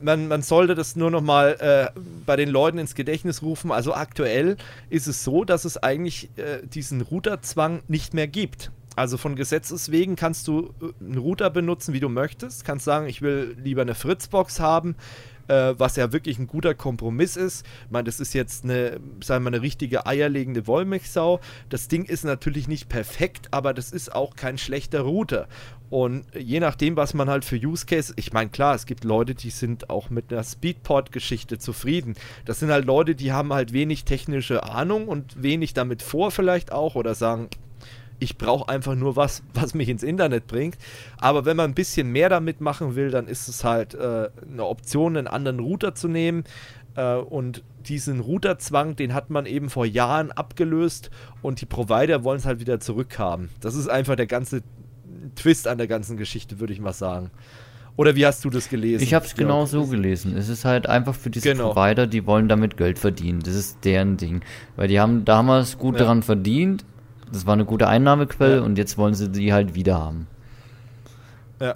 [0.00, 3.70] man, man sollte das nur noch mal äh, bei den Leuten ins Gedächtnis rufen.
[3.70, 4.56] Also aktuell
[4.88, 8.72] ist es so, dass es eigentlich äh, diesen Routerzwang nicht mehr gibt.
[8.96, 12.64] Also von Gesetzes wegen kannst du äh, einen Router benutzen, wie du möchtest.
[12.64, 14.96] Kannst sagen, ich will lieber eine Fritzbox haben
[15.50, 17.66] äh, was ja wirklich ein guter Kompromiss ist.
[17.84, 21.40] Ich meine, das ist jetzt eine, sagen wir, eine richtige eierlegende Wollmilchsau.
[21.68, 25.48] Das Ding ist natürlich nicht perfekt, aber das ist auch kein schlechter Router.
[25.90, 29.34] Und je nachdem, was man halt für Use Case, ich meine, klar, es gibt Leute,
[29.34, 32.14] die sind auch mit einer Speedport-Geschichte zufrieden.
[32.44, 36.70] Das sind halt Leute, die haben halt wenig technische Ahnung und wenig damit vor, vielleicht
[36.70, 37.48] auch, oder sagen,
[38.20, 40.76] ich brauche einfach nur was, was mich ins Internet bringt.
[41.18, 44.64] Aber wenn man ein bisschen mehr damit machen will, dann ist es halt äh, eine
[44.64, 46.44] Option, einen anderen Router zu nehmen.
[46.94, 51.10] Äh, und diesen Routerzwang, den hat man eben vor Jahren abgelöst
[51.42, 53.48] und die Provider wollen es halt wieder zurückhaben.
[53.60, 54.62] Das ist einfach der ganze
[55.34, 57.30] Twist an der ganzen Geschichte, würde ich mal sagen.
[57.96, 59.02] Oder wie hast du das gelesen?
[59.02, 60.36] Ich habe es genau so gelesen.
[60.36, 61.72] Es ist halt einfach für diese genau.
[61.72, 63.40] Provider, die wollen damit Geld verdienen.
[63.40, 64.40] Das ist deren Ding.
[64.76, 66.00] Weil die haben damals gut ja.
[66.00, 66.84] daran verdient,
[67.32, 68.62] das war eine gute Einnahmequelle ja.
[68.62, 70.26] und jetzt wollen sie die halt wieder haben.
[71.60, 71.74] Ja.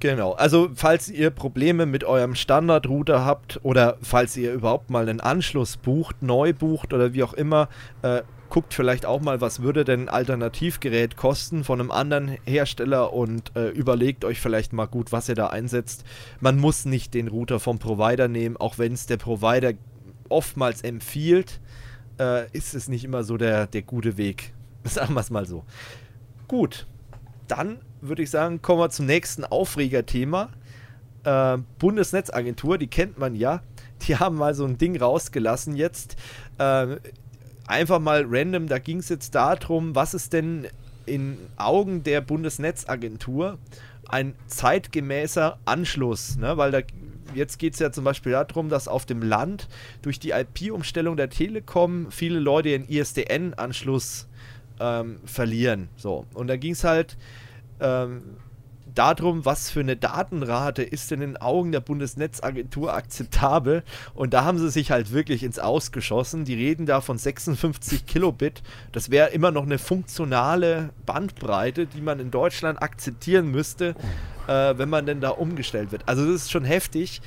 [0.00, 0.32] Genau.
[0.32, 5.76] Also, falls ihr Probleme mit eurem Standardrouter habt oder falls ihr überhaupt mal einen Anschluss
[5.76, 7.68] bucht, neu bucht oder wie auch immer,
[8.02, 13.12] äh, guckt vielleicht auch mal, was würde denn ein Alternativgerät kosten von einem anderen Hersteller
[13.12, 16.04] und äh, überlegt euch vielleicht mal gut, was ihr da einsetzt.
[16.40, 19.72] Man muss nicht den Router vom Provider nehmen, auch wenn es der Provider
[20.28, 21.60] oftmals empfiehlt,
[22.22, 24.52] äh, ist es nicht immer so der, der gute Weg.
[24.84, 25.64] Sagen wir es mal so.
[26.46, 26.86] Gut,
[27.48, 30.50] dann würde ich sagen, kommen wir zum nächsten Aufregerthema.
[31.24, 33.62] Äh, Bundesnetzagentur, die kennt man ja.
[34.02, 36.16] Die haben mal so ein Ding rausgelassen jetzt.
[36.58, 36.96] Äh,
[37.66, 40.66] einfach mal random, da ging es jetzt darum, was ist denn
[41.06, 43.58] in Augen der Bundesnetzagentur
[44.08, 46.56] ein zeitgemäßer Anschluss, ne?
[46.56, 46.80] weil da
[47.34, 49.68] jetzt geht es ja zum Beispiel darum, dass auf dem Land
[50.02, 54.28] durch die IP-Umstellung der Telekom viele Leute ihren ISDN-Anschluss
[54.80, 55.88] ähm, verlieren.
[55.96, 56.26] So.
[56.34, 57.16] Und da ging es halt
[57.80, 58.22] ähm,
[58.94, 63.82] darum, was für eine Datenrate ist denn in den Augen der Bundesnetzagentur akzeptabel.
[64.14, 66.44] Und da haben sie sich halt wirklich ins Ausgeschossen.
[66.44, 68.62] Die reden da von 56 Kilobit.
[68.92, 73.94] Das wäre immer noch eine funktionale Bandbreite, die man in Deutschland akzeptieren müsste,
[74.46, 76.08] äh, wenn man denn da umgestellt wird.
[76.08, 77.20] Also das ist schon heftig,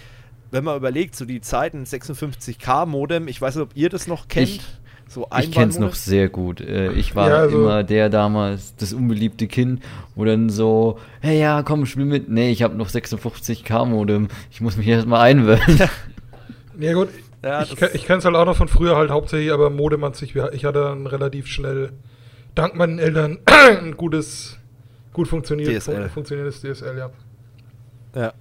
[0.52, 3.28] wenn man überlegt, so die Zeiten 56K Modem.
[3.28, 4.50] Ich weiß nicht, ob ihr das noch kennt.
[4.50, 4.62] Ich
[5.08, 6.62] so ich kenne es noch sehr gut.
[6.62, 9.82] Äh, ich war ja, also immer der damals, das unbeliebte Kind,
[10.16, 12.30] wo dann so, hey ja, komm, spiel mit.
[12.30, 14.28] Nee, ich habe noch 56k Modem.
[14.52, 15.90] Ich muss mich erstmal einwählen.
[16.80, 17.10] ja gut,
[17.44, 20.14] ja, ich, ich kenne es halt auch noch von früher halt hauptsächlich, aber Modem an
[20.14, 21.92] sich, ich hatte dann relativ schnell,
[22.56, 24.58] dank meinen Eltern, ein gutes,
[25.14, 26.10] gut funktioniert, DSL.
[26.10, 27.10] funktionierendes DSL, ja.
[28.16, 28.34] Ja.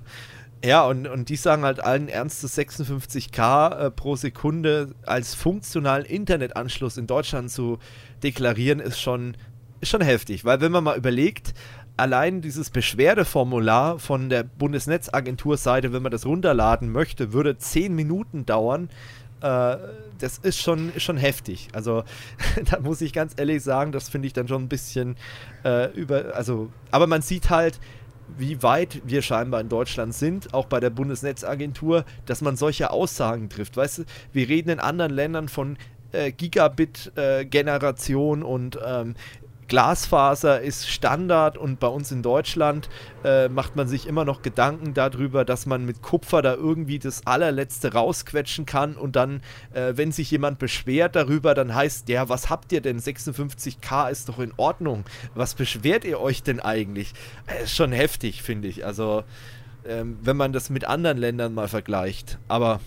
[0.64, 6.96] Ja, und, und die sagen halt allen Ernstes 56k äh, pro Sekunde als funktionalen Internetanschluss
[6.96, 7.78] in Deutschland zu
[8.22, 9.36] deklarieren, ist schon,
[9.82, 10.46] ist schon heftig.
[10.46, 11.52] Weil wenn man mal überlegt,
[11.98, 18.88] allein dieses Beschwerdeformular von der Bundesnetzagenturseite, wenn man das runterladen möchte, würde 10 Minuten dauern.
[19.42, 19.76] Äh,
[20.18, 21.68] das ist schon, ist schon heftig.
[21.74, 22.04] Also
[22.70, 25.16] da muss ich ganz ehrlich sagen, das finde ich dann schon ein bisschen
[25.62, 26.34] äh, über.
[26.34, 27.78] Also, aber man sieht halt,
[28.38, 33.48] wie weit wir scheinbar in Deutschland sind, auch bei der Bundesnetzagentur, dass man solche Aussagen
[33.48, 33.76] trifft.
[33.76, 35.76] Weißt du, wir reden in anderen Ländern von
[36.12, 39.14] äh, Gigabit-Generation äh, und ähm,
[39.74, 42.88] Glasfaser ist Standard und bei uns in Deutschland
[43.24, 47.26] äh, macht man sich immer noch Gedanken darüber, dass man mit Kupfer da irgendwie das
[47.26, 52.50] allerletzte rausquetschen kann und dann, äh, wenn sich jemand beschwert darüber, dann heißt der, was
[52.50, 53.00] habt ihr denn?
[53.00, 55.06] 56k ist doch in Ordnung.
[55.34, 57.12] Was beschwert ihr euch denn eigentlich?
[57.48, 58.86] Äh, ist schon heftig, finde ich.
[58.86, 59.24] Also,
[59.88, 62.38] ähm, wenn man das mit anderen Ländern mal vergleicht.
[62.46, 62.78] Aber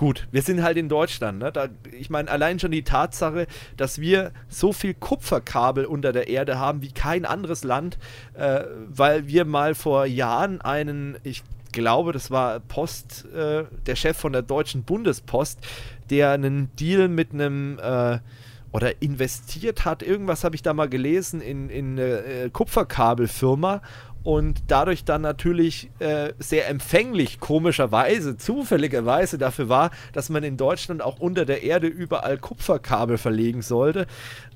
[0.00, 1.40] Gut, wir sind halt in Deutschland.
[1.40, 1.52] Ne?
[1.52, 6.58] Da, ich meine, allein schon die Tatsache, dass wir so viel Kupferkabel unter der Erde
[6.58, 7.98] haben wie kein anderes Land,
[8.32, 14.16] äh, weil wir mal vor Jahren einen, ich glaube, das war Post, äh, der Chef
[14.16, 15.58] von der Deutschen Bundespost,
[16.08, 18.20] der einen Deal mit einem äh,
[18.72, 23.82] oder investiert hat, irgendwas habe ich da mal gelesen, in, in eine äh, Kupferkabelfirma
[24.22, 31.02] und dadurch dann natürlich äh, sehr empfänglich, komischerweise, zufälligerweise dafür war, dass man in Deutschland
[31.02, 34.06] auch unter der Erde überall Kupferkabel verlegen sollte.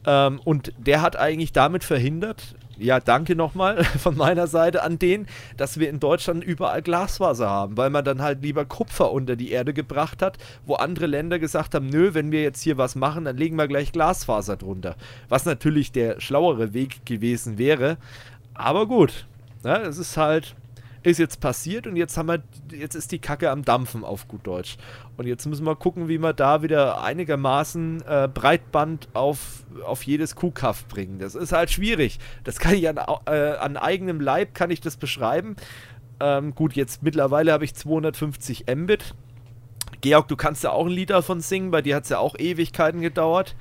[0.07, 5.27] Ähm, und der hat eigentlich damit verhindert, ja, danke nochmal von meiner Seite an den,
[5.57, 9.51] dass wir in Deutschland überall Glasfaser haben, weil man dann halt lieber Kupfer unter die
[9.51, 13.25] Erde gebracht hat, wo andere Länder gesagt haben, nö, wenn wir jetzt hier was machen,
[13.25, 14.97] dann legen wir gleich Glasfaser drunter.
[15.29, 17.97] Was natürlich der schlauere Weg gewesen wäre.
[18.55, 19.27] Aber gut,
[19.65, 19.79] Ne?
[19.83, 20.55] Es ist halt,
[21.03, 24.47] ist jetzt passiert und jetzt haben wir, jetzt ist die Kacke am Dampfen auf gut
[24.47, 24.77] Deutsch.
[25.17, 30.35] Und jetzt müssen wir gucken, wie wir da wieder einigermaßen äh, Breitband auf, auf jedes
[30.35, 31.19] Kuhkaff bringen.
[31.19, 32.19] Das ist halt schwierig.
[32.45, 35.57] Das kann ich an, äh, an eigenem Leib kann ich das beschreiben.
[36.21, 39.15] Ähm, gut, jetzt mittlerweile habe ich 250 Mbit.
[40.01, 42.39] Georg, du kannst ja auch ein Lied davon singen, bei dir hat es ja auch
[42.39, 43.57] Ewigkeiten gedauert.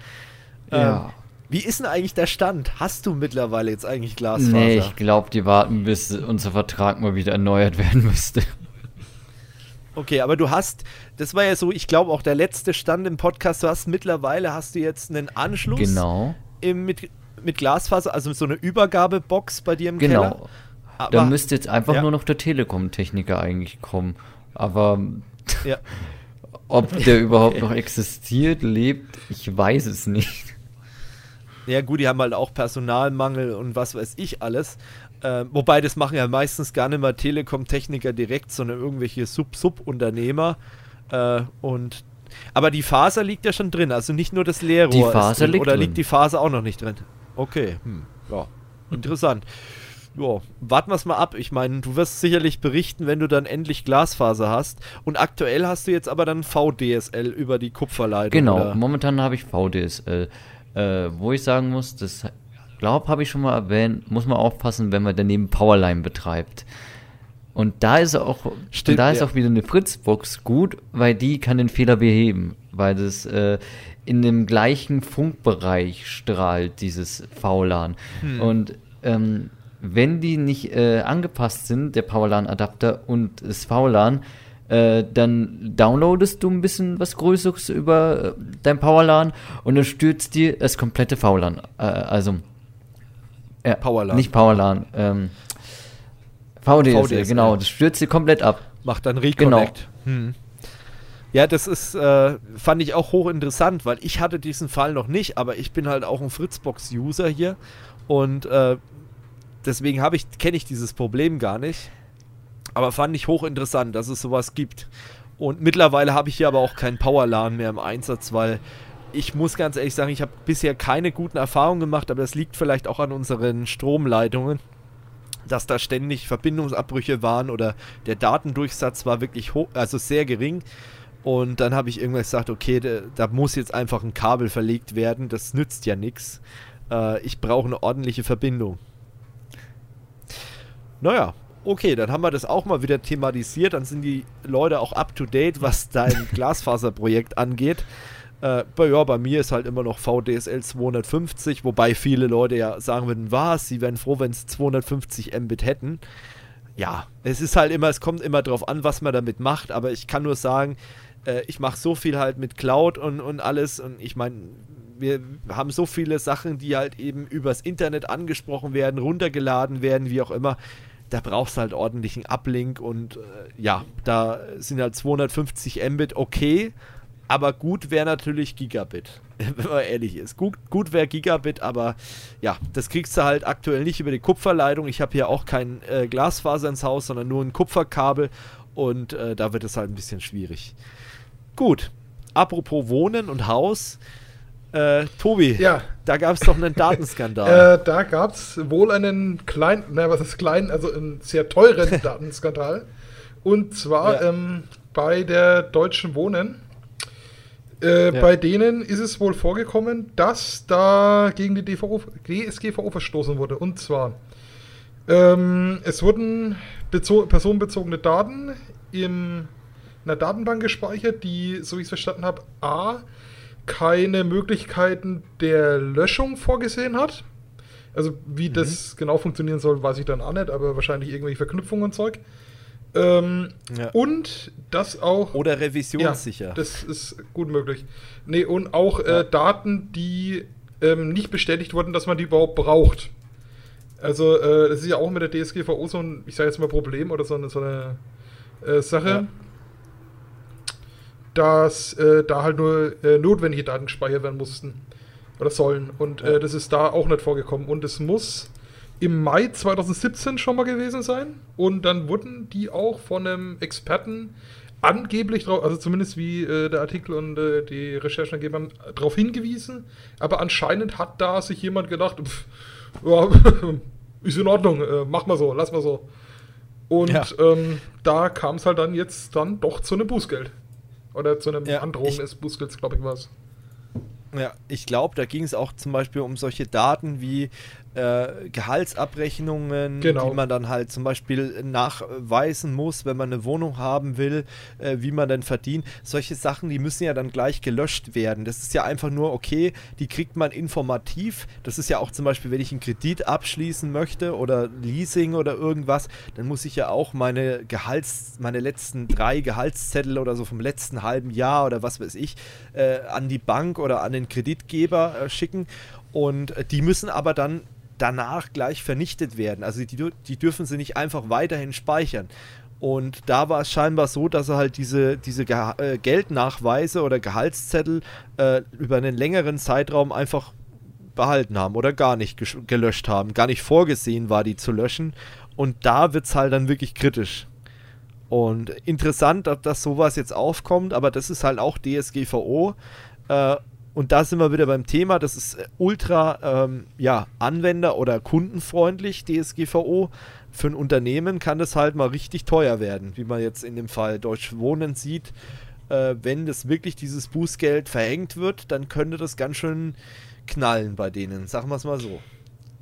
[0.71, 1.13] Ja.
[1.49, 2.79] Wie ist denn eigentlich der Stand?
[2.79, 4.51] Hast du mittlerweile jetzt eigentlich Glasfaser?
[4.57, 8.41] Nee, ich glaube, die warten, bis unser Vertrag mal wieder erneuert werden müsste.
[9.95, 10.83] Okay, aber du hast,
[11.17, 14.53] das war ja so, ich glaube auch der letzte Stand im Podcast, du hast mittlerweile,
[14.53, 15.79] hast du jetzt einen Anschluss.
[15.79, 16.33] Genau.
[16.61, 17.09] Im, mit,
[17.43, 20.21] mit Glasfaser, also so eine Übergabebox bei dir im genau.
[20.21, 20.49] Keller.
[20.97, 21.09] Genau.
[21.11, 22.01] Da müsste jetzt einfach ja.
[22.01, 24.15] nur noch der Telekom-Techniker eigentlich kommen.
[24.53, 24.99] Aber
[25.65, 25.77] ja.
[26.67, 30.52] ob der überhaupt noch existiert, lebt, ich weiß es nicht.
[31.65, 34.77] Ja, gut, die haben halt auch Personalmangel und was weiß ich alles.
[35.21, 40.57] Äh, wobei das machen ja meistens gar nicht mehr Telekom-Techniker direkt, sondern irgendwelche Sub-Sub-Unternehmer.
[41.11, 42.03] Äh, und
[42.53, 44.91] aber die Faser liegt ja schon drin, also nicht nur das Leerrohr.
[44.91, 45.81] Die Faser drin, liegt Oder drin.
[45.81, 46.95] liegt die Faser auch noch nicht drin?
[47.35, 48.03] Okay, hm.
[48.29, 48.47] ja,
[48.91, 49.45] interessant.
[50.15, 51.33] Ja, warten wir es mal ab.
[51.35, 54.79] Ich meine, du wirst sicherlich berichten, wenn du dann endlich Glasfaser hast.
[55.03, 58.31] Und aktuell hast du jetzt aber dann VDSL über die Kupferleitung.
[58.31, 58.75] Genau, oder?
[58.75, 60.29] momentan habe ich VDSL.
[60.73, 62.25] Äh, wo ich sagen muss, das
[62.83, 66.65] glaube, habe ich schon mal erwähnt, muss man aufpassen, wenn man daneben Powerline betreibt.
[67.53, 69.25] Und da ist auch, Stimmt, da ist ja.
[69.25, 73.57] auch wieder eine Fritzbox gut, weil die kann den Fehler beheben, weil das äh,
[74.03, 77.95] in dem gleichen Funkbereich strahlt, dieses VLAN.
[78.19, 78.41] Hm.
[78.41, 84.23] Und ähm, wenn die nicht äh, angepasst sind, der Powerlan-Adapter und das VLAN,
[84.69, 88.31] äh, dann downloadest du ein bisschen was Größeres über äh,
[88.63, 91.61] dein Powerlan und dann stürzt dir das komplette VLAN.
[91.77, 92.35] Äh, also
[93.63, 94.15] äh, Powerlan.
[94.15, 94.85] Nicht Powerlan.
[94.93, 95.29] Ähm,
[96.61, 97.55] VDSL, VDSL, genau.
[97.55, 98.61] Das stürzt dir komplett ab.
[98.83, 99.87] Macht dann Reconnect.
[100.05, 100.17] Genau.
[100.17, 100.35] Hm.
[101.33, 105.37] Ja, das ist, äh, fand ich auch hochinteressant, weil ich hatte diesen Fall noch nicht,
[105.37, 107.57] aber ich bin halt auch ein Fritzbox-User hier
[108.07, 108.77] und äh,
[109.65, 111.89] deswegen habe ich, kenne ich dieses Problem gar nicht.
[112.73, 114.87] Aber fand ich hochinteressant, dass es sowas gibt.
[115.37, 118.59] Und mittlerweile habe ich hier aber auch keinen Powerlan mehr im Einsatz, weil
[119.11, 122.57] ich muss ganz ehrlich sagen, ich habe bisher keine guten Erfahrungen gemacht, aber das liegt
[122.57, 124.59] vielleicht auch an unseren Stromleitungen,
[125.47, 130.63] dass da ständig Verbindungsabbrüche waren oder der Datendurchsatz war wirklich hoch, also sehr gering.
[131.23, 134.95] Und dann habe ich irgendwann gesagt, okay, da, da, muss jetzt einfach ein Kabel verlegt
[134.95, 136.41] werden, das nützt ja nichts.
[136.91, 138.77] Äh, ich brauche eine ordentliche Verbindung.
[140.99, 141.33] Naja,
[141.65, 143.73] okay, dann haben wir das auch mal wieder thematisiert.
[143.73, 147.85] Dann sind die Leute auch up to date, was dein Glasfaserprojekt angeht.
[148.41, 152.79] Äh, bei, ja, bei mir ist halt immer noch VDSL 250, wobei viele Leute ja
[152.81, 155.99] sagen würden, was, sie wären froh, wenn es 250 Mbit hätten.
[156.75, 159.91] Ja, es ist halt immer, es kommt immer drauf an, was man damit macht, aber
[159.91, 160.75] ich kann nur sagen,
[161.25, 164.41] äh, ich mache so viel halt mit Cloud und, und alles und ich meine,
[164.97, 170.21] wir haben so viele Sachen, die halt eben übers Internet angesprochen werden, runtergeladen werden, wie
[170.21, 170.57] auch immer
[171.13, 173.19] da brauchst du halt ordentlichen Uplink und äh,
[173.55, 176.73] ja, da sind halt 250 Mbit okay,
[177.27, 180.37] aber gut wäre natürlich Gigabit, wenn man ehrlich ist.
[180.37, 181.95] Gut, gut wäre Gigabit, aber
[182.41, 184.87] ja, das kriegst du halt aktuell nicht über die Kupferleitung.
[184.87, 188.31] Ich habe hier auch kein äh, Glasfaser ins Haus, sondern nur ein Kupferkabel
[188.73, 190.73] und äh, da wird es halt ein bisschen schwierig.
[191.55, 191.91] Gut,
[192.33, 193.99] apropos Wohnen und Haus.
[194.73, 195.83] Äh, Tobi, ja.
[196.03, 197.77] da gab es doch einen Datenskandal.
[197.79, 202.01] äh, da gab es wohl einen kleinen, na was ist klein, also einen sehr teuren
[202.03, 202.85] Datenskandal.
[203.43, 204.29] Und zwar ja.
[204.29, 206.61] ähm, bei der Deutschen Wohnen.
[207.83, 208.21] Äh, ja.
[208.21, 213.59] Bei denen ist es wohl vorgekommen, dass da gegen die DVO, DSGVO verstoßen wurde.
[213.59, 214.13] Und zwar,
[215.07, 216.55] ähm, es wurden
[216.89, 218.55] personenbezogene Daten
[218.91, 219.47] in
[220.05, 223.01] einer Datenbank gespeichert, die, so wie ich es verstanden habe, A,
[223.65, 227.23] keine Möglichkeiten der Löschung vorgesehen hat.
[227.93, 228.53] Also wie mhm.
[228.53, 232.19] das genau funktionieren soll, weiß ich dann auch nicht, aber wahrscheinlich irgendwelche Verknüpfungen und Zeug.
[232.95, 233.89] Ähm, ja.
[233.91, 235.33] Und das auch.
[235.33, 236.49] Oder revisionssicher.
[236.49, 237.85] Ja, das ist gut möglich.
[238.25, 239.19] Nee, und auch äh, ja.
[239.21, 240.45] äh, Daten, die
[240.81, 243.09] ähm, nicht bestätigt wurden, dass man die überhaupt braucht.
[244.01, 246.67] Also, äh, das ist ja auch mit der DSGVO so ein, ich sage jetzt mal,
[246.67, 247.95] Problem oder so eine, so eine
[248.65, 249.27] äh, Sache.
[251.33, 254.81] Dass äh, da halt nur äh, notwendige Daten gespeichert werden mussten
[255.39, 255.89] oder sollen.
[255.97, 256.33] Und ja.
[256.33, 257.67] äh, das ist da auch nicht vorgekommen.
[257.67, 258.49] Und es muss
[258.99, 261.39] im Mai 2017 schon mal gewesen sein.
[261.57, 264.35] Und dann wurden die auch von einem Experten
[264.83, 269.15] angeblich drauf, also zumindest wie äh, der Artikel und äh, die Recherchen ergeben haben, darauf
[269.15, 269.85] hingewiesen.
[270.19, 272.45] Aber anscheinend hat da sich jemand gedacht, pff,
[273.05, 273.27] ja,
[274.23, 276.07] ist in Ordnung, äh, mach mal so, lass mal so.
[276.89, 277.25] Und ja.
[277.39, 280.51] ähm, da kam es halt dann jetzt dann doch zu einem Bußgeld.
[281.13, 283.29] Oder zu einem ja, Androhung des Buskels, glaube ich, was.
[284.35, 287.49] Ja, ich glaube, da ging es auch zum Beispiel um solche Daten wie
[287.95, 290.29] äh, Gehaltsabrechnungen, genau.
[290.29, 294.45] die man dann halt zum Beispiel nachweisen muss, wenn man eine Wohnung haben will,
[294.79, 295.85] äh, wie man dann verdient.
[296.03, 298.45] Solche Sachen, die müssen ja dann gleich gelöscht werden.
[298.45, 301.47] Das ist ja einfach nur, okay, die kriegt man informativ.
[301.63, 305.53] Das ist ja auch zum Beispiel, wenn ich einen Kredit abschließen möchte oder Leasing oder
[305.53, 310.59] irgendwas, dann muss ich ja auch meine Gehalts, meine letzten drei Gehaltszettel oder so vom
[310.59, 312.35] letzten halben Jahr oder was weiß ich,
[312.73, 315.67] äh, an die Bank oder an den Kreditgeber äh, schicken.
[316.11, 317.61] Und äh, die müssen aber dann
[318.03, 319.63] danach gleich vernichtet werden.
[319.63, 322.27] Also die, die dürfen sie nicht einfach weiterhin speichern.
[322.81, 327.21] Und da war es scheinbar so, dass sie halt diese, diese Ge äh, Geldnachweise oder
[327.21, 328.01] Gehaltszettel
[328.35, 330.51] äh, über einen längeren Zeitraum einfach
[331.15, 332.37] behalten haben oder gar nicht
[332.67, 333.33] gelöscht haben.
[333.33, 335.13] Gar nicht vorgesehen war, die zu löschen.
[335.55, 337.47] Und da wird es halt dann wirklich kritisch.
[338.27, 342.75] Und interessant, dass sowas jetzt aufkommt, aber das ist halt auch DSGVO.
[343.29, 343.55] Äh,
[343.93, 348.19] und da sind wir wieder beim Thema, das ist äh, ultra ähm, ja, anwender- oder
[348.19, 350.09] kundenfreundlich, DSGVO.
[350.51, 353.87] Für ein Unternehmen kann das halt mal richtig teuer werden, wie man jetzt in dem
[353.87, 355.33] Fall Deutsch Wohnen sieht.
[355.89, 359.95] äh, wenn das wirklich dieses Bußgeld verhängt wird, dann könnte das ganz schön
[360.47, 362.19] knallen bei denen, sagen wir es mal so.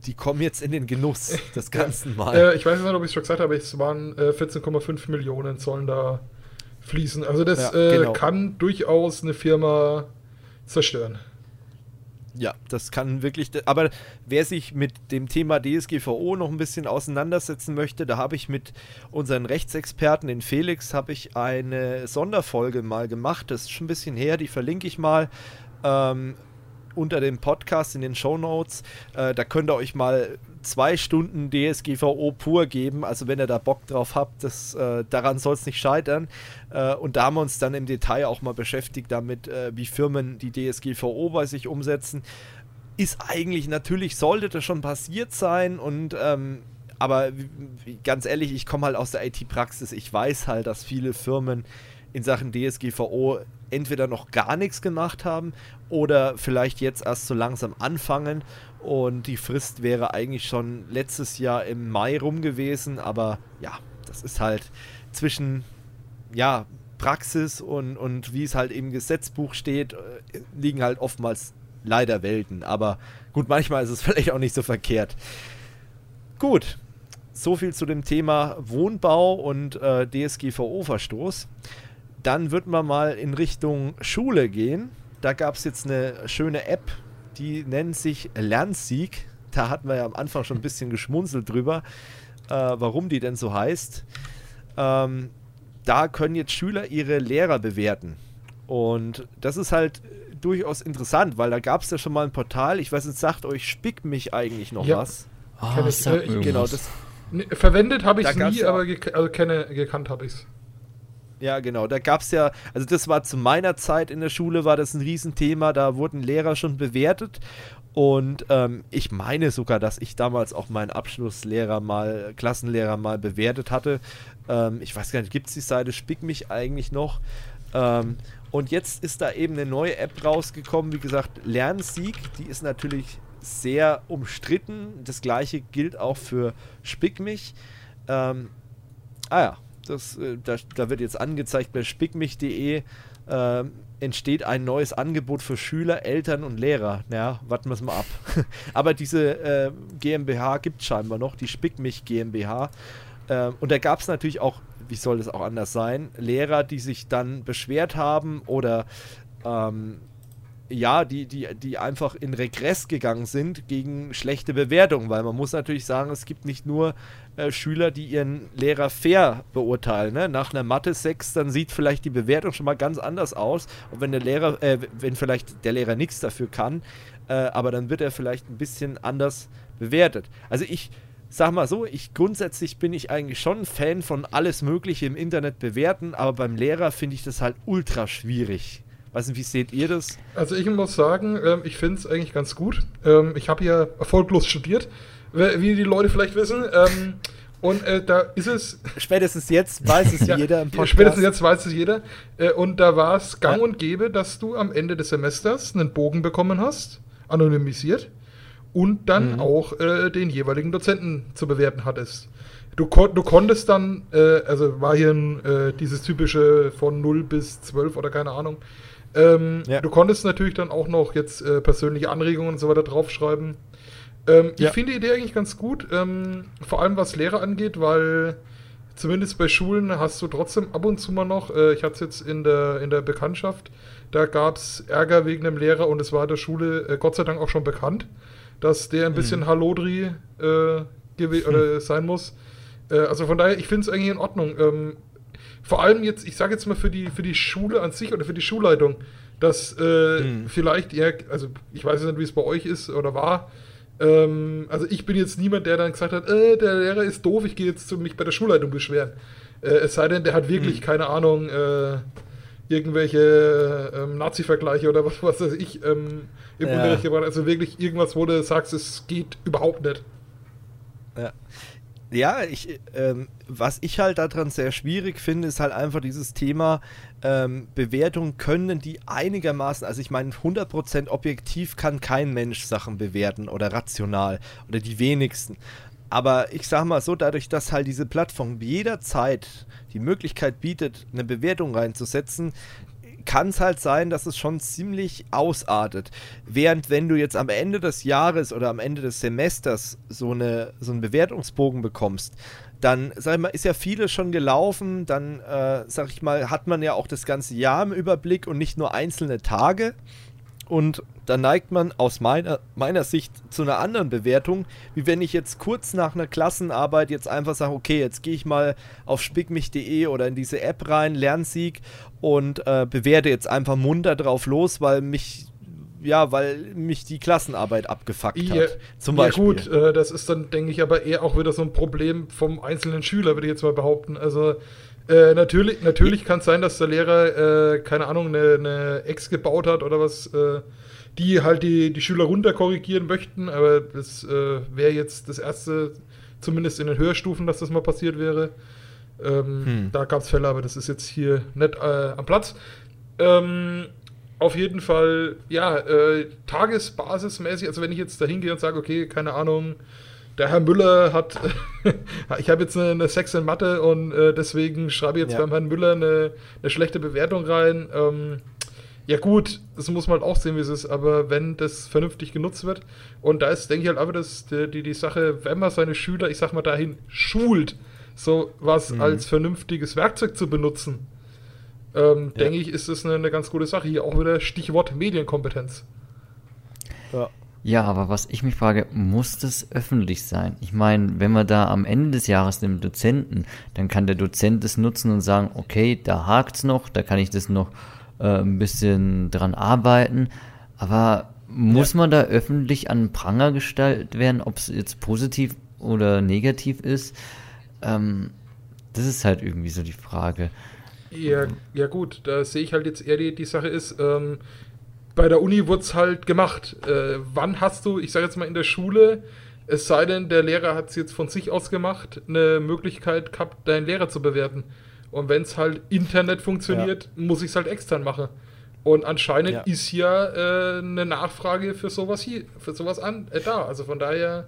[0.06, 2.36] Die kommen jetzt in den Genuss des Ganzen mal.
[2.36, 5.60] Äh, ich weiß nicht, ob ich es schon gesagt habe, es waren äh, 14,5 Millionen
[5.60, 6.22] sollen da
[6.82, 7.24] fließen.
[7.24, 8.14] Also das ja, äh, genau.
[8.14, 10.06] kann durchaus eine Firma
[10.66, 11.20] zerstören.
[12.34, 13.52] Ja, das kann wirklich.
[13.66, 13.90] Aber
[14.26, 18.72] wer sich mit dem Thema DSGVO noch ein bisschen auseinandersetzen möchte, da habe ich mit
[19.12, 23.52] unseren Rechtsexperten in Felix habe ich eine Sonderfolge mal gemacht.
[23.52, 24.38] Das ist schon ein bisschen her.
[24.38, 25.30] Die verlinke ich mal.
[25.84, 26.36] Ähm,
[26.96, 28.84] unter dem Podcast in den Show Notes.
[29.14, 33.04] Äh, da könnt ihr euch mal zwei Stunden DSGVO pur geben.
[33.04, 36.28] Also wenn ihr da Bock drauf habt, das, äh, daran soll es nicht scheitern.
[36.70, 39.86] Äh, und da haben wir uns dann im Detail auch mal beschäftigt damit, äh, wie
[39.86, 42.24] Firmen die DSGVO bei sich umsetzen.
[42.98, 46.64] Ist eigentlich natürlich, sollte das schon passiert sein und ähm,
[47.00, 47.32] aber
[48.04, 49.92] ganz ehrlich, ich komme halt aus der IT-Praxis.
[49.92, 51.66] Ich weiß halt, dass viele Firmen
[52.14, 53.40] in Sachen DSGVO
[53.72, 55.54] entweder noch gar nichts gemacht haben
[55.90, 58.44] oder vielleicht jetzt erst so langsam anfangen.
[58.84, 64.24] Und die Frist wäre eigentlich schon letztes Jahr im Mai rum gewesen, aber ja, das
[64.24, 64.72] ist halt
[65.12, 65.64] zwischen
[66.34, 66.66] ja,
[66.98, 69.98] Praxis und, und wie es halt im Gesetzbuch steht, äh,
[70.56, 72.64] liegen halt oftmals leider Welten.
[72.64, 73.00] Aber
[73.34, 75.16] gut, manchmal ist es vielleicht auch nicht so verkehrt.
[76.40, 76.78] Gut,
[77.34, 81.48] so viel zu dem Thema Wohnbau und äh, DSGVO-Verstoß.
[82.24, 84.90] Dann wird man mal in Richtung Schule gehen.
[85.22, 86.92] Da gab es jetzt eine schöne App,
[87.42, 89.26] die nennt sich Lernsieg.
[89.52, 91.84] Da hatten wir ja am Anfang schon ein bisschen geschmunzelt drüber,
[92.50, 94.06] äh, warum die denn so heißt.
[94.78, 95.32] Ähm,
[95.84, 98.16] da können jetzt Schüler ihre Lehrer bewerten.
[98.68, 100.02] Und das ist halt
[100.40, 102.80] durchaus interessant, weil da gab es ja schon mal ein Portal.
[102.80, 104.98] Ich weiß nicht, sagt euch, spickt mich eigentlich noch ja.
[104.98, 105.28] was?
[105.62, 106.90] Oh, ich, äh, genau, das.
[107.32, 110.48] Ne, verwendet habe ich es nie, aber gek also kenne, gekannt habe ich es.
[111.42, 111.88] Ja, genau.
[111.88, 114.94] Da gab es ja, also das war zu meiner Zeit in der Schule, war das
[114.94, 115.74] ein Riesenthema.
[115.74, 117.40] Da wurden Lehrer schon bewertet.
[117.94, 123.72] Und ähm, ich meine sogar, dass ich damals auch meinen Abschlusslehrer mal, Klassenlehrer mal bewertet
[123.72, 124.00] hatte.
[124.48, 127.20] Ähm, ich weiß gar nicht, gibt es die Seite Spick mich eigentlich noch?
[127.74, 128.18] Ähm,
[128.52, 130.94] und jetzt ist da eben eine neue App rausgekommen.
[130.94, 135.04] Wie gesagt, Lernsieg, die ist natürlich sehr umstritten.
[135.04, 137.56] Das gleiche gilt auch für Spick mich.
[138.08, 138.50] Ähm,
[139.30, 142.84] ah ja, das, äh, da, da, wird jetzt angezeigt bei spickmich.de
[143.28, 143.64] äh,
[144.00, 147.04] entsteht ein neues Angebot für Schüler, Eltern und Lehrer.
[147.12, 148.06] Ja, warten wir es mal ab.
[148.74, 152.72] Aber diese äh, GmbH gibt es scheinbar noch, die Spickmich GmbH.
[153.28, 156.80] Äh, und da gab es natürlich auch, wie soll es auch anders sein, Lehrer, die
[156.80, 158.86] sich dann beschwert haben oder
[159.46, 160.00] ähm,
[160.72, 165.52] ja, die, die, die einfach in Regress gegangen sind gegen schlechte Bewertungen, weil man muss
[165.52, 166.96] natürlich sagen, es gibt nicht nur
[167.42, 170.14] äh, Schüler, die ihren Lehrer fair beurteilen.
[170.14, 170.30] Ne?
[170.30, 173.68] Nach einer Mathe 6, dann sieht vielleicht die Bewertung schon mal ganz anders aus.
[173.92, 176.82] Und wenn der Lehrer, äh, wenn vielleicht der Lehrer nichts dafür kann,
[177.28, 179.50] äh, aber dann wird er vielleicht ein bisschen anders
[179.80, 180.30] bewertet.
[180.50, 180.92] Also ich
[181.30, 185.16] sag mal so, ich grundsätzlich bin ich eigentlich schon ein Fan von alles Mögliche im
[185.16, 188.84] Internet bewerten, aber beim Lehrer finde ich das halt ultra schwierig.
[189.14, 190.18] Weiß nicht, wie seht ihr das?
[190.36, 192.80] Also ich muss sagen, ähm, ich finde es eigentlich ganz gut.
[193.04, 194.88] Ähm, ich habe ja erfolglos studiert,
[195.34, 196.64] wie die Leute vielleicht wissen.
[196.72, 197.14] Ähm,
[197.62, 198.80] und äh, da ist es.
[198.98, 200.90] Spätestens jetzt weiß es ja, jeder im Podcast.
[200.90, 202.02] Spätestens jetzt weiß es jeder.
[202.38, 203.64] Äh, und da war es gang ja.
[203.64, 208.10] und gäbe, dass du am Ende des Semesters einen Bogen bekommen hast, anonymisiert,
[208.74, 209.40] und dann mhm.
[209.40, 212.30] auch äh, den jeweiligen Dozenten zu bewerten hattest.
[212.78, 217.62] Du, kon du konntest dann, äh, also war hier äh, dieses typische von 0 bis
[217.62, 218.58] 12 oder keine Ahnung,
[219.14, 219.82] ähm, ja.
[219.82, 223.56] Du konntest natürlich dann auch noch jetzt äh, persönliche Anregungen und so weiter draufschreiben.
[224.28, 224.68] Ähm, ja.
[224.68, 228.38] Ich finde die Idee eigentlich ganz gut, ähm, vor allem was Lehrer angeht, weil
[228.96, 232.00] zumindest bei Schulen hast du trotzdem ab und zu mal noch, äh, ich hatte es
[232.02, 233.72] jetzt in der, in der Bekanntschaft,
[234.12, 237.24] da gab es Ärger wegen einem Lehrer und es war der Schule äh, Gott sei
[237.24, 238.06] Dank auch schon bekannt,
[238.60, 239.48] dass der ein bisschen mhm.
[239.48, 240.82] Hallodri äh,
[241.18, 241.80] hm.
[241.80, 242.36] sein muss.
[242.90, 244.56] Äh, also von daher, ich finde es eigentlich in Ordnung.
[244.60, 244.98] Ähm,
[245.64, 248.26] vor allem jetzt, ich sage jetzt mal für die, für die Schule an sich oder
[248.26, 248.96] für die Schulleitung,
[249.40, 250.48] dass äh, hm.
[250.48, 253.52] vielleicht, ja, also ich weiß nicht, wie es bei euch ist oder war,
[254.02, 257.46] ähm, also ich bin jetzt niemand, der dann gesagt hat, äh, der Lehrer ist doof,
[257.46, 259.12] ich gehe jetzt zu mich bei der Schulleitung beschweren.
[259.62, 260.82] Äh, es sei denn, der hat wirklich, hm.
[260.82, 261.98] keine Ahnung, äh,
[262.68, 266.76] irgendwelche ähm, Nazi-Vergleiche oder was, was weiß ich ähm, im ja.
[266.76, 267.24] Unterricht gebracht.
[267.24, 270.04] Also wirklich irgendwas, wo du sagst, es geht überhaupt nicht.
[271.18, 271.34] Ja.
[272.14, 276.82] Ja, ich, ähm, was ich halt daran sehr schwierig finde, ist halt einfach dieses Thema
[277.24, 283.48] ähm, Bewertungen können die einigermaßen, also ich meine 100% objektiv kann kein Mensch Sachen bewerten
[283.48, 285.56] oder rational oder die wenigsten.
[286.10, 291.24] Aber ich sag mal so, dadurch, dass halt diese Plattform jederzeit die Möglichkeit bietet, eine
[291.24, 292.52] Bewertung reinzusetzen,
[293.26, 296.12] kann es halt sein, dass es schon ziemlich ausartet.
[296.46, 300.74] Während wenn du jetzt am Ende des Jahres oder am Ende des Semesters so, eine,
[300.80, 302.34] so einen Bewertungsbogen bekommst,
[302.82, 306.68] dann, sag ich mal, ist ja vieles schon gelaufen, dann, äh, sag ich mal, hat
[306.68, 309.94] man ja auch das ganze Jahr im Überblick und nicht nur einzelne Tage.
[310.68, 314.66] Und da neigt man aus meiner, meiner Sicht zu einer anderen Bewertung,
[314.96, 318.46] wie wenn ich jetzt kurz nach einer Klassenarbeit jetzt einfach sage, okay, jetzt gehe ich
[318.46, 318.76] mal
[319.06, 321.80] auf spickmich.de oder in diese App rein, Lernsieg
[322.20, 325.46] und äh, bewerte jetzt einfach munter drauf los, weil mich
[326.04, 328.78] ja, weil mich die Klassenarbeit abgefuckt ja, hat.
[328.98, 329.44] Zum Beispiel.
[329.44, 332.28] Ja gut, äh, das ist dann, denke ich, aber eher auch wieder so ein Problem
[332.28, 334.18] vom einzelnen Schüler, würde ich jetzt mal behaupten.
[334.18, 334.56] Also
[335.08, 339.30] äh, natürlich, natürlich kann es sein, dass der Lehrer, äh, keine Ahnung, eine, eine Ex
[339.30, 340.62] gebaut hat oder was, äh,
[341.18, 345.94] die halt die, die Schüler runterkorrigieren möchten, aber das äh, wäre jetzt das erste,
[346.40, 348.50] zumindest in den Höherstufen, dass das mal passiert wäre.
[349.24, 349.90] Ähm, hm.
[349.92, 352.56] Da gab es Fälle, aber das ist jetzt hier nicht äh, am Platz.
[353.20, 353.88] Ähm,
[354.40, 359.08] auf jeden Fall, ja, äh, tagesbasismäßig, also wenn ich jetzt da hingehe und sage, okay,
[359.08, 359.76] keine Ahnung,
[360.38, 361.40] der Herr Müller hat,
[362.40, 365.40] ich habe jetzt eine, eine Sex in Mathe und äh, deswegen schreibe ich jetzt ja.
[365.40, 366.32] beim Herrn Müller eine,
[366.62, 367.90] eine schlechte Bewertung rein.
[367.94, 368.38] Ähm,
[369.08, 372.32] ja gut, das muss man halt auch sehen, wie es ist, aber wenn das vernünftig
[372.32, 372.82] genutzt wird
[373.22, 375.96] und da ist, denke ich halt einfach, dass die, die, die Sache, wenn man seine
[375.96, 377.76] Schüler, ich sag mal, dahin schult,
[378.16, 379.02] so was mhm.
[379.02, 381.08] als vernünftiges Werkzeug zu benutzen,
[381.94, 382.44] ähm, ja.
[382.44, 383.88] denke ich, ist das eine, eine, ganz gute Sache.
[383.88, 385.84] Hier auch wieder Stichwort Medienkompetenz.
[387.12, 387.30] Ja.
[387.64, 390.56] Ja, aber was ich mich frage, muss das öffentlich sein?
[390.62, 393.46] Ich meine, wenn wir da am Ende des Jahres dem Dozenten,
[393.76, 397.30] dann kann der Dozent es nutzen und sagen, okay, da hakt's noch, da kann ich
[397.30, 397.70] das noch
[398.22, 400.30] äh, ein bisschen dran arbeiten.
[400.78, 401.98] Aber muss ja.
[401.98, 407.16] man da öffentlich an Pranger gestellt werden, ob es jetzt positiv oder negativ ist?
[407.82, 408.32] Ähm,
[408.94, 410.50] das ist halt irgendwie so die Frage.
[411.12, 414.40] Ja, ja gut, da sehe ich halt jetzt eher die, die Sache ist, ähm,
[415.14, 416.78] bei der Uni wurde es halt gemacht.
[416.88, 419.24] Äh, wann hast du, ich sage jetzt mal in der Schule,
[419.68, 423.68] es sei denn, der Lehrer hat es jetzt von sich aus gemacht, eine Möglichkeit gehabt,
[423.68, 424.64] deinen Lehrer zu bewerten.
[425.12, 427.24] Und wenn es halt Internet funktioniert, ja.
[427.24, 428.30] muss ich es halt extern machen.
[428.84, 429.62] Und anscheinend ja.
[429.62, 433.66] ist ja äh, eine Nachfrage für sowas hier, für sowas an, äh, da.
[433.66, 434.48] Also von daher.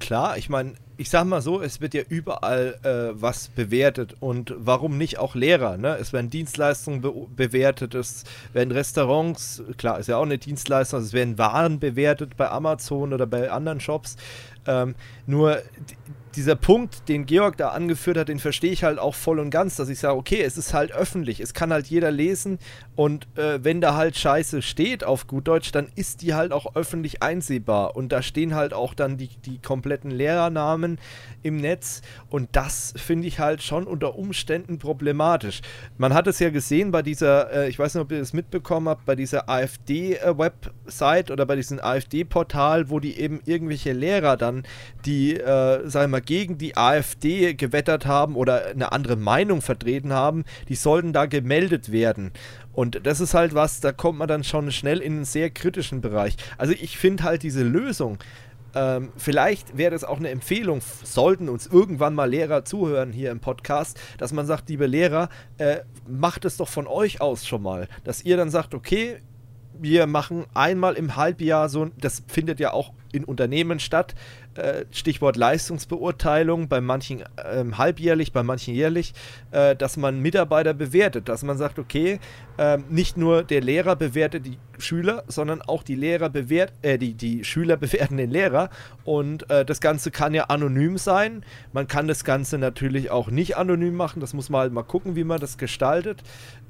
[0.00, 4.54] Klar, ich meine, ich sag mal so, es wird ja überall äh, was bewertet und
[4.56, 5.76] warum nicht auch Lehrer?
[5.76, 5.96] Ne?
[5.98, 11.06] Es werden Dienstleistungen be bewertet, es werden Restaurants, klar, ist ja auch eine Dienstleistung, also
[11.08, 14.16] es werden Waren bewertet bei Amazon oder bei anderen Shops.
[14.66, 14.94] Ähm,
[15.26, 15.62] nur
[16.36, 19.76] dieser Punkt, den Georg da angeführt hat, den verstehe ich halt auch voll und ganz,
[19.76, 22.58] dass ich sage, okay, es ist halt öffentlich, es kann halt jeder lesen
[22.96, 26.74] und äh, wenn da halt Scheiße steht auf gut Deutsch, dann ist die halt auch
[26.74, 30.98] öffentlich einsehbar und da stehen halt auch dann die, die kompletten Lehrernamen
[31.42, 35.60] im Netz und das finde ich halt schon unter Umständen problematisch.
[35.98, 38.88] Man hat es ja gesehen bei dieser, äh, ich weiß nicht, ob ihr das mitbekommen
[38.88, 44.64] habt, bei dieser AfD-Website oder bei diesem AfD-Portal, wo die eben irgendwelche Lehrer dann,
[45.04, 50.12] die, äh, sagen wir mal, gegen die AfD gewettert haben oder eine andere Meinung vertreten
[50.12, 52.32] haben, die sollten da gemeldet werden.
[52.72, 56.00] Und das ist halt was, da kommt man dann schon schnell in einen sehr kritischen
[56.00, 56.36] Bereich.
[56.58, 58.18] Also ich finde halt diese Lösung,
[58.74, 63.40] ähm, vielleicht wäre das auch eine Empfehlung, sollten uns irgendwann mal Lehrer zuhören hier im
[63.40, 67.88] Podcast, dass man sagt, liebe Lehrer, äh, macht es doch von euch aus schon mal,
[68.04, 69.18] dass ihr dann sagt, okay,
[69.78, 74.14] wir machen einmal im Halbjahr so, das findet ja auch in Unternehmen statt,
[74.54, 79.14] äh, Stichwort Leistungsbeurteilung, bei manchen ähm, halbjährlich, bei manchen jährlich,
[79.50, 82.20] äh, dass man Mitarbeiter bewertet, dass man sagt, okay,
[82.58, 87.14] äh, nicht nur der Lehrer bewertet die Schüler, sondern auch die Lehrer bewert, äh, die,
[87.14, 88.70] die Schüler bewerten den Lehrer
[89.04, 91.44] und äh, das Ganze kann ja anonym sein.
[91.72, 95.16] Man kann das Ganze natürlich auch nicht anonym machen, das muss man halt mal gucken,
[95.16, 96.22] wie man das gestaltet,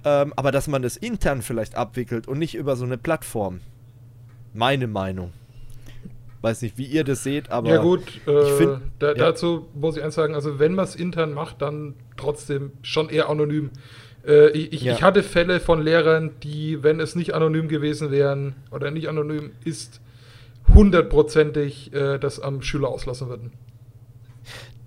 [0.05, 3.61] ähm, aber dass man das intern vielleicht abwickelt und nicht über so eine Plattform.
[4.55, 5.33] Meine Meinung.
[6.43, 7.71] Weiß nicht, wie ihr das seht, aber.
[7.71, 9.15] Ja, gut, äh, find, da, ja.
[9.15, 13.29] dazu muss ich eins sagen: Also, wenn man es intern macht, dann trotzdem schon eher
[13.29, 13.71] anonym.
[14.27, 14.93] Äh, ich, ja.
[14.93, 19.53] ich, hatte Fälle von Lehrern, die, wenn es nicht anonym gewesen wären oder nicht anonym
[19.65, 20.01] ist,
[20.75, 23.53] hundertprozentig äh, das am Schüler auslassen würden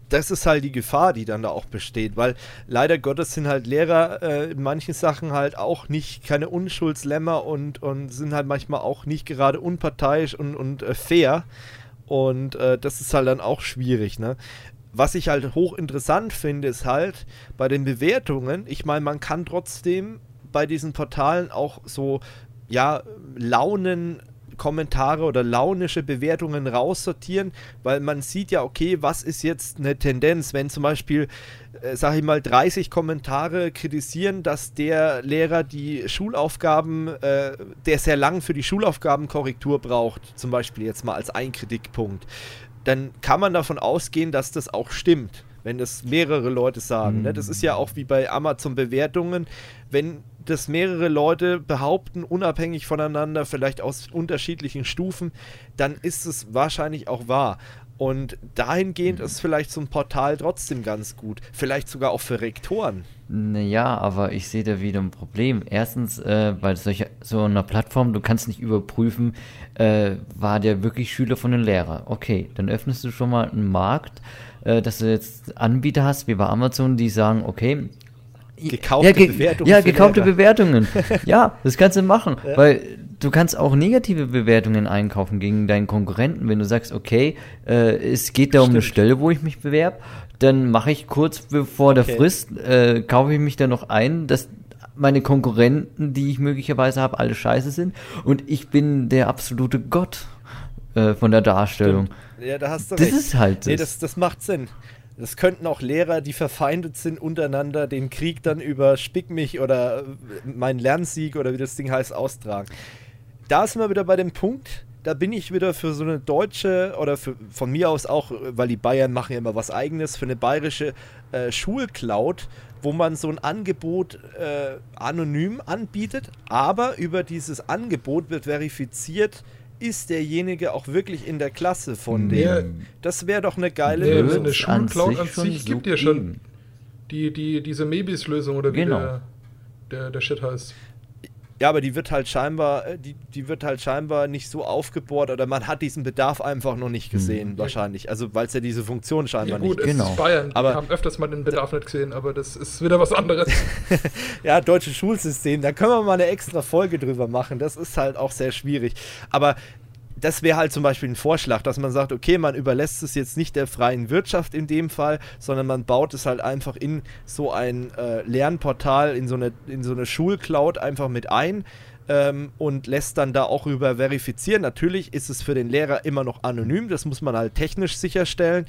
[0.10, 2.36] das ist halt die Gefahr, die dann da auch besteht, weil
[2.68, 7.82] leider Gottes sind halt Lehrer äh, in manchen Sachen halt auch nicht keine Unschuldslämmer und,
[7.82, 11.43] und sind halt manchmal auch nicht gerade unparteiisch und, und äh, fair.
[12.06, 14.38] Und äh, das ist halt dann auch schwierig, ne?
[14.93, 17.26] Was ich halt hochinteressant finde, ist halt
[17.58, 20.22] bei den Bewertungen, ich meine, man kann trotzdem
[20.53, 22.22] bei diesen Portalen auch so,
[22.70, 23.03] ja,
[23.36, 24.22] Launen
[24.58, 27.51] Kommentare oder launische Bewertungen raussortieren,
[27.84, 31.28] weil man sieht ja, okay, was ist jetzt eine Tendenz, wenn zum Beispiel,
[31.82, 38.18] äh, sage ich mal, 30 Kommentare kritisieren, dass der Lehrer die Schulaufgaben, äh, der sehr
[38.18, 42.26] lang für die Schulaufgabenkorrektur braucht, zum Beispiel jetzt mal als ein Kritikpunkt,
[42.84, 47.18] dann kann man davon ausgehen, dass das auch stimmt wenn das mehrere Leute sagen.
[47.18, 47.24] Mhm.
[47.24, 47.34] Ne?
[47.34, 49.47] Das ist ja auch wie bei Amazon-Bewertungen,
[49.89, 55.32] wenn das mehrere Leute behaupten, unabhängig voneinander, vielleicht aus unterschiedlichen Stufen,
[55.76, 57.57] dann ist es wahrscheinlich auch wahr.
[57.97, 59.26] Und dahingehend mhm.
[59.26, 61.41] ist vielleicht so ein Portal trotzdem ganz gut.
[61.51, 63.03] Vielleicht sogar auch für Rektoren.
[63.28, 65.63] Naja, aber ich sehe da wieder ein Problem.
[65.68, 69.34] Erstens, äh, bei solcher, so einer Plattform, du kannst nicht überprüfen,
[69.76, 72.03] äh, war der wirklich Schüler von den Lehrer.
[72.05, 74.22] Okay, dann öffnest du schon mal einen Markt,
[74.66, 77.89] äh, dass du jetzt Anbieter hast, wie bei Amazon, die sagen, okay,
[78.57, 79.70] Gekaufte ja, ge Bewertungen.
[79.70, 80.88] Ja, gekaufte Bewertungen.
[81.26, 82.55] ja, das kannst du machen, ja.
[82.55, 82.82] weil
[83.20, 87.36] du kannst auch negative Bewertungen einkaufen gegen deinen Konkurrenten, wenn du sagst, okay,
[87.68, 88.76] äh, es geht da um Stimmt.
[88.76, 89.97] eine Stelle, wo ich mich bewerbe,
[90.39, 92.03] dann mache ich kurz bevor okay.
[92.05, 94.47] der Frist, äh, kaufe ich mich da noch ein, dass
[94.95, 97.93] meine Konkurrenten, die ich möglicherweise habe, alle scheiße sind
[98.24, 100.28] und ich bin der absolute Gott
[100.95, 102.05] äh, von der Darstellung.
[102.05, 102.24] Stimmt.
[102.39, 103.17] Ja, da hast du das recht.
[103.17, 103.67] ist halt das.
[103.67, 104.67] Nee, das, das macht Sinn.
[105.17, 110.03] Das könnten auch Lehrer, die verfeindet sind untereinander, den Krieg dann über Spick mich oder
[110.43, 112.67] mein Lernsieg oder wie das Ding heißt, austragen.
[113.47, 116.95] Da sind wir wieder bei dem Punkt, da bin ich wieder für so eine deutsche
[116.99, 120.25] oder für, von mir aus auch, weil die Bayern machen ja immer was eigenes, für
[120.25, 120.93] eine bayerische
[121.31, 122.47] äh, Schulcloud,
[122.81, 129.43] wo man so ein Angebot äh, anonym anbietet, aber über dieses Angebot wird verifiziert,
[129.80, 132.43] ist derjenige auch wirklich in der Klasse von nee.
[132.43, 132.86] dem?
[133.01, 134.43] Das wäre doch eine geile nee, Lösung.
[134.45, 136.39] Eine Schulcloud an sich, an sich gibt ja schon
[137.11, 138.99] die, die, diese Mebis-Lösung oder wie genau.
[138.99, 139.21] der,
[139.91, 140.73] der, der Shit heißt.
[141.62, 145.30] Ja, aber die wird halt scheinbar, äh, die, die wird halt scheinbar nicht so aufgebohrt
[145.30, 147.58] oder man hat diesen Bedarf einfach noch nicht gesehen, hm.
[147.58, 148.10] wahrscheinlich.
[148.10, 149.97] Also weil es ja diese Funktion scheinbar ja, gut, nicht gibt.
[149.97, 150.10] Genau.
[150.10, 152.99] Ist Bayern, aber wir haben öfters mal den Bedarf nicht gesehen, aber das ist wieder
[152.99, 153.49] was anderes.
[154.43, 157.58] ja, deutsches Schulsystem, da können wir mal eine extra Folge drüber machen.
[157.58, 158.93] Das ist halt auch sehr schwierig.
[159.30, 159.56] Aber
[160.16, 163.38] das wäre halt zum Beispiel ein Vorschlag, dass man sagt, okay, man überlässt es jetzt
[163.38, 167.51] nicht der freien Wirtschaft in dem Fall, sondern man baut es halt einfach in so
[167.51, 171.66] ein äh, Lernportal, in so eine, in so eine Schulcloud einfach mit ein.
[172.07, 174.61] Ähm, und lässt dann da auch über verifizieren.
[174.61, 178.68] Natürlich ist es für den Lehrer immer noch anonym, das muss man halt technisch sicherstellen.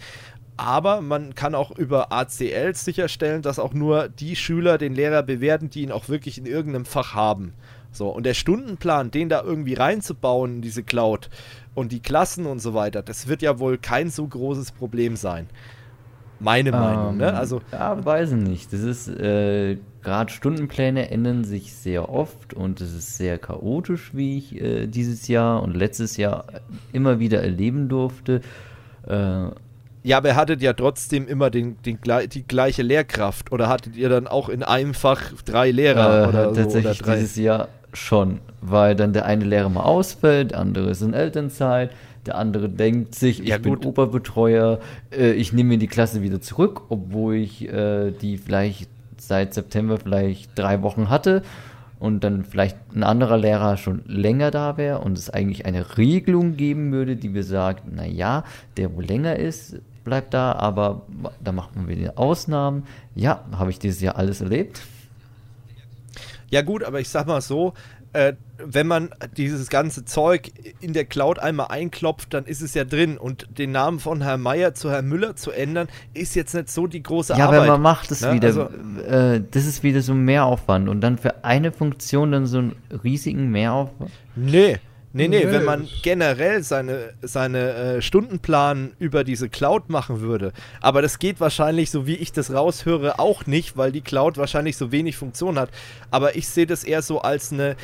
[0.57, 5.69] Aber man kann auch über ACLs sicherstellen, dass auch nur die Schüler den Lehrer bewerten,
[5.69, 7.53] die ihn auch wirklich in irgendeinem Fach haben.
[7.97, 11.31] So, und der Stundenplan, den da irgendwie reinzubauen in diese Cloud
[11.75, 15.49] und die Klassen und so weiter, das wird ja wohl kein so großes Problem sein.
[16.39, 17.35] Meine ähm, Meinung, ne?
[17.35, 17.61] Also.
[17.73, 18.73] Ja, weiß ich nicht.
[18.73, 24.39] Das ist, äh, gerade Stundenpläne ändern sich sehr oft und es ist sehr chaotisch, wie
[24.39, 26.45] ich äh, dieses Jahr und letztes Jahr
[26.93, 28.43] immer wieder erleben durfte.
[29.09, 29.49] Äh,
[30.03, 31.99] ja, aber ihr hattet ja trotzdem immer den, den,
[32.33, 33.51] die gleiche Lehrkraft.
[33.51, 37.05] Oder hattet ihr dann auch in einem Fach drei Lehrer äh, oder tatsächlich so?
[37.05, 41.15] Oder dieses Jahr schon, weil dann der eine Lehrer mal ausfällt, der andere ist in
[41.15, 41.91] Elternzeit,
[42.27, 43.77] der andere denkt sich, ich ja, bin.
[43.77, 44.81] Oberbetreuer,
[45.11, 49.99] äh, ich nehme mir die Klasse wieder zurück, obwohl ich äh, die vielleicht seit September
[49.99, 51.43] vielleicht drei Wochen hatte
[51.99, 56.57] und dann vielleicht ein anderer Lehrer schon länger da wäre und es eigentlich eine Regelung
[56.57, 58.45] geben würde, die besagt, naja,
[58.77, 61.03] der wo länger ist, bleibt da, aber
[61.43, 62.85] da machen wir die Ausnahmen.
[63.15, 64.83] Ja, habe ich dieses Jahr alles erlebt.
[66.51, 67.75] Ja gut, aber ich sag mal so,
[68.13, 72.85] äh, wenn man dieses ganze Zeug in der Cloud einmal einklopft, dann ist es ja
[72.85, 73.19] drin.
[73.19, 76.87] Und den Namen von Herrn Meier zu Herrn Müller zu ändern, ist jetzt nicht so
[76.87, 77.57] die große ja, Arbeit.
[77.57, 78.33] Ja, aber man macht es ne?
[78.33, 78.49] wieder.
[78.49, 78.63] Also,
[79.03, 80.89] äh, das ist wieder so ein Mehraufwand.
[80.89, 84.11] Und dann für eine Funktion dann so einen riesigen Mehraufwand.
[84.35, 84.79] Nee,
[85.17, 90.53] Nee, nee, wenn man generell seine, seine äh, Stundenplan über diese Cloud machen würde,
[90.83, 94.77] aber das geht wahrscheinlich, so wie ich das raushöre, auch nicht, weil die Cloud wahrscheinlich
[94.77, 95.71] so wenig Funktion hat.
[96.11, 97.77] Aber ich sehe das eher so als eine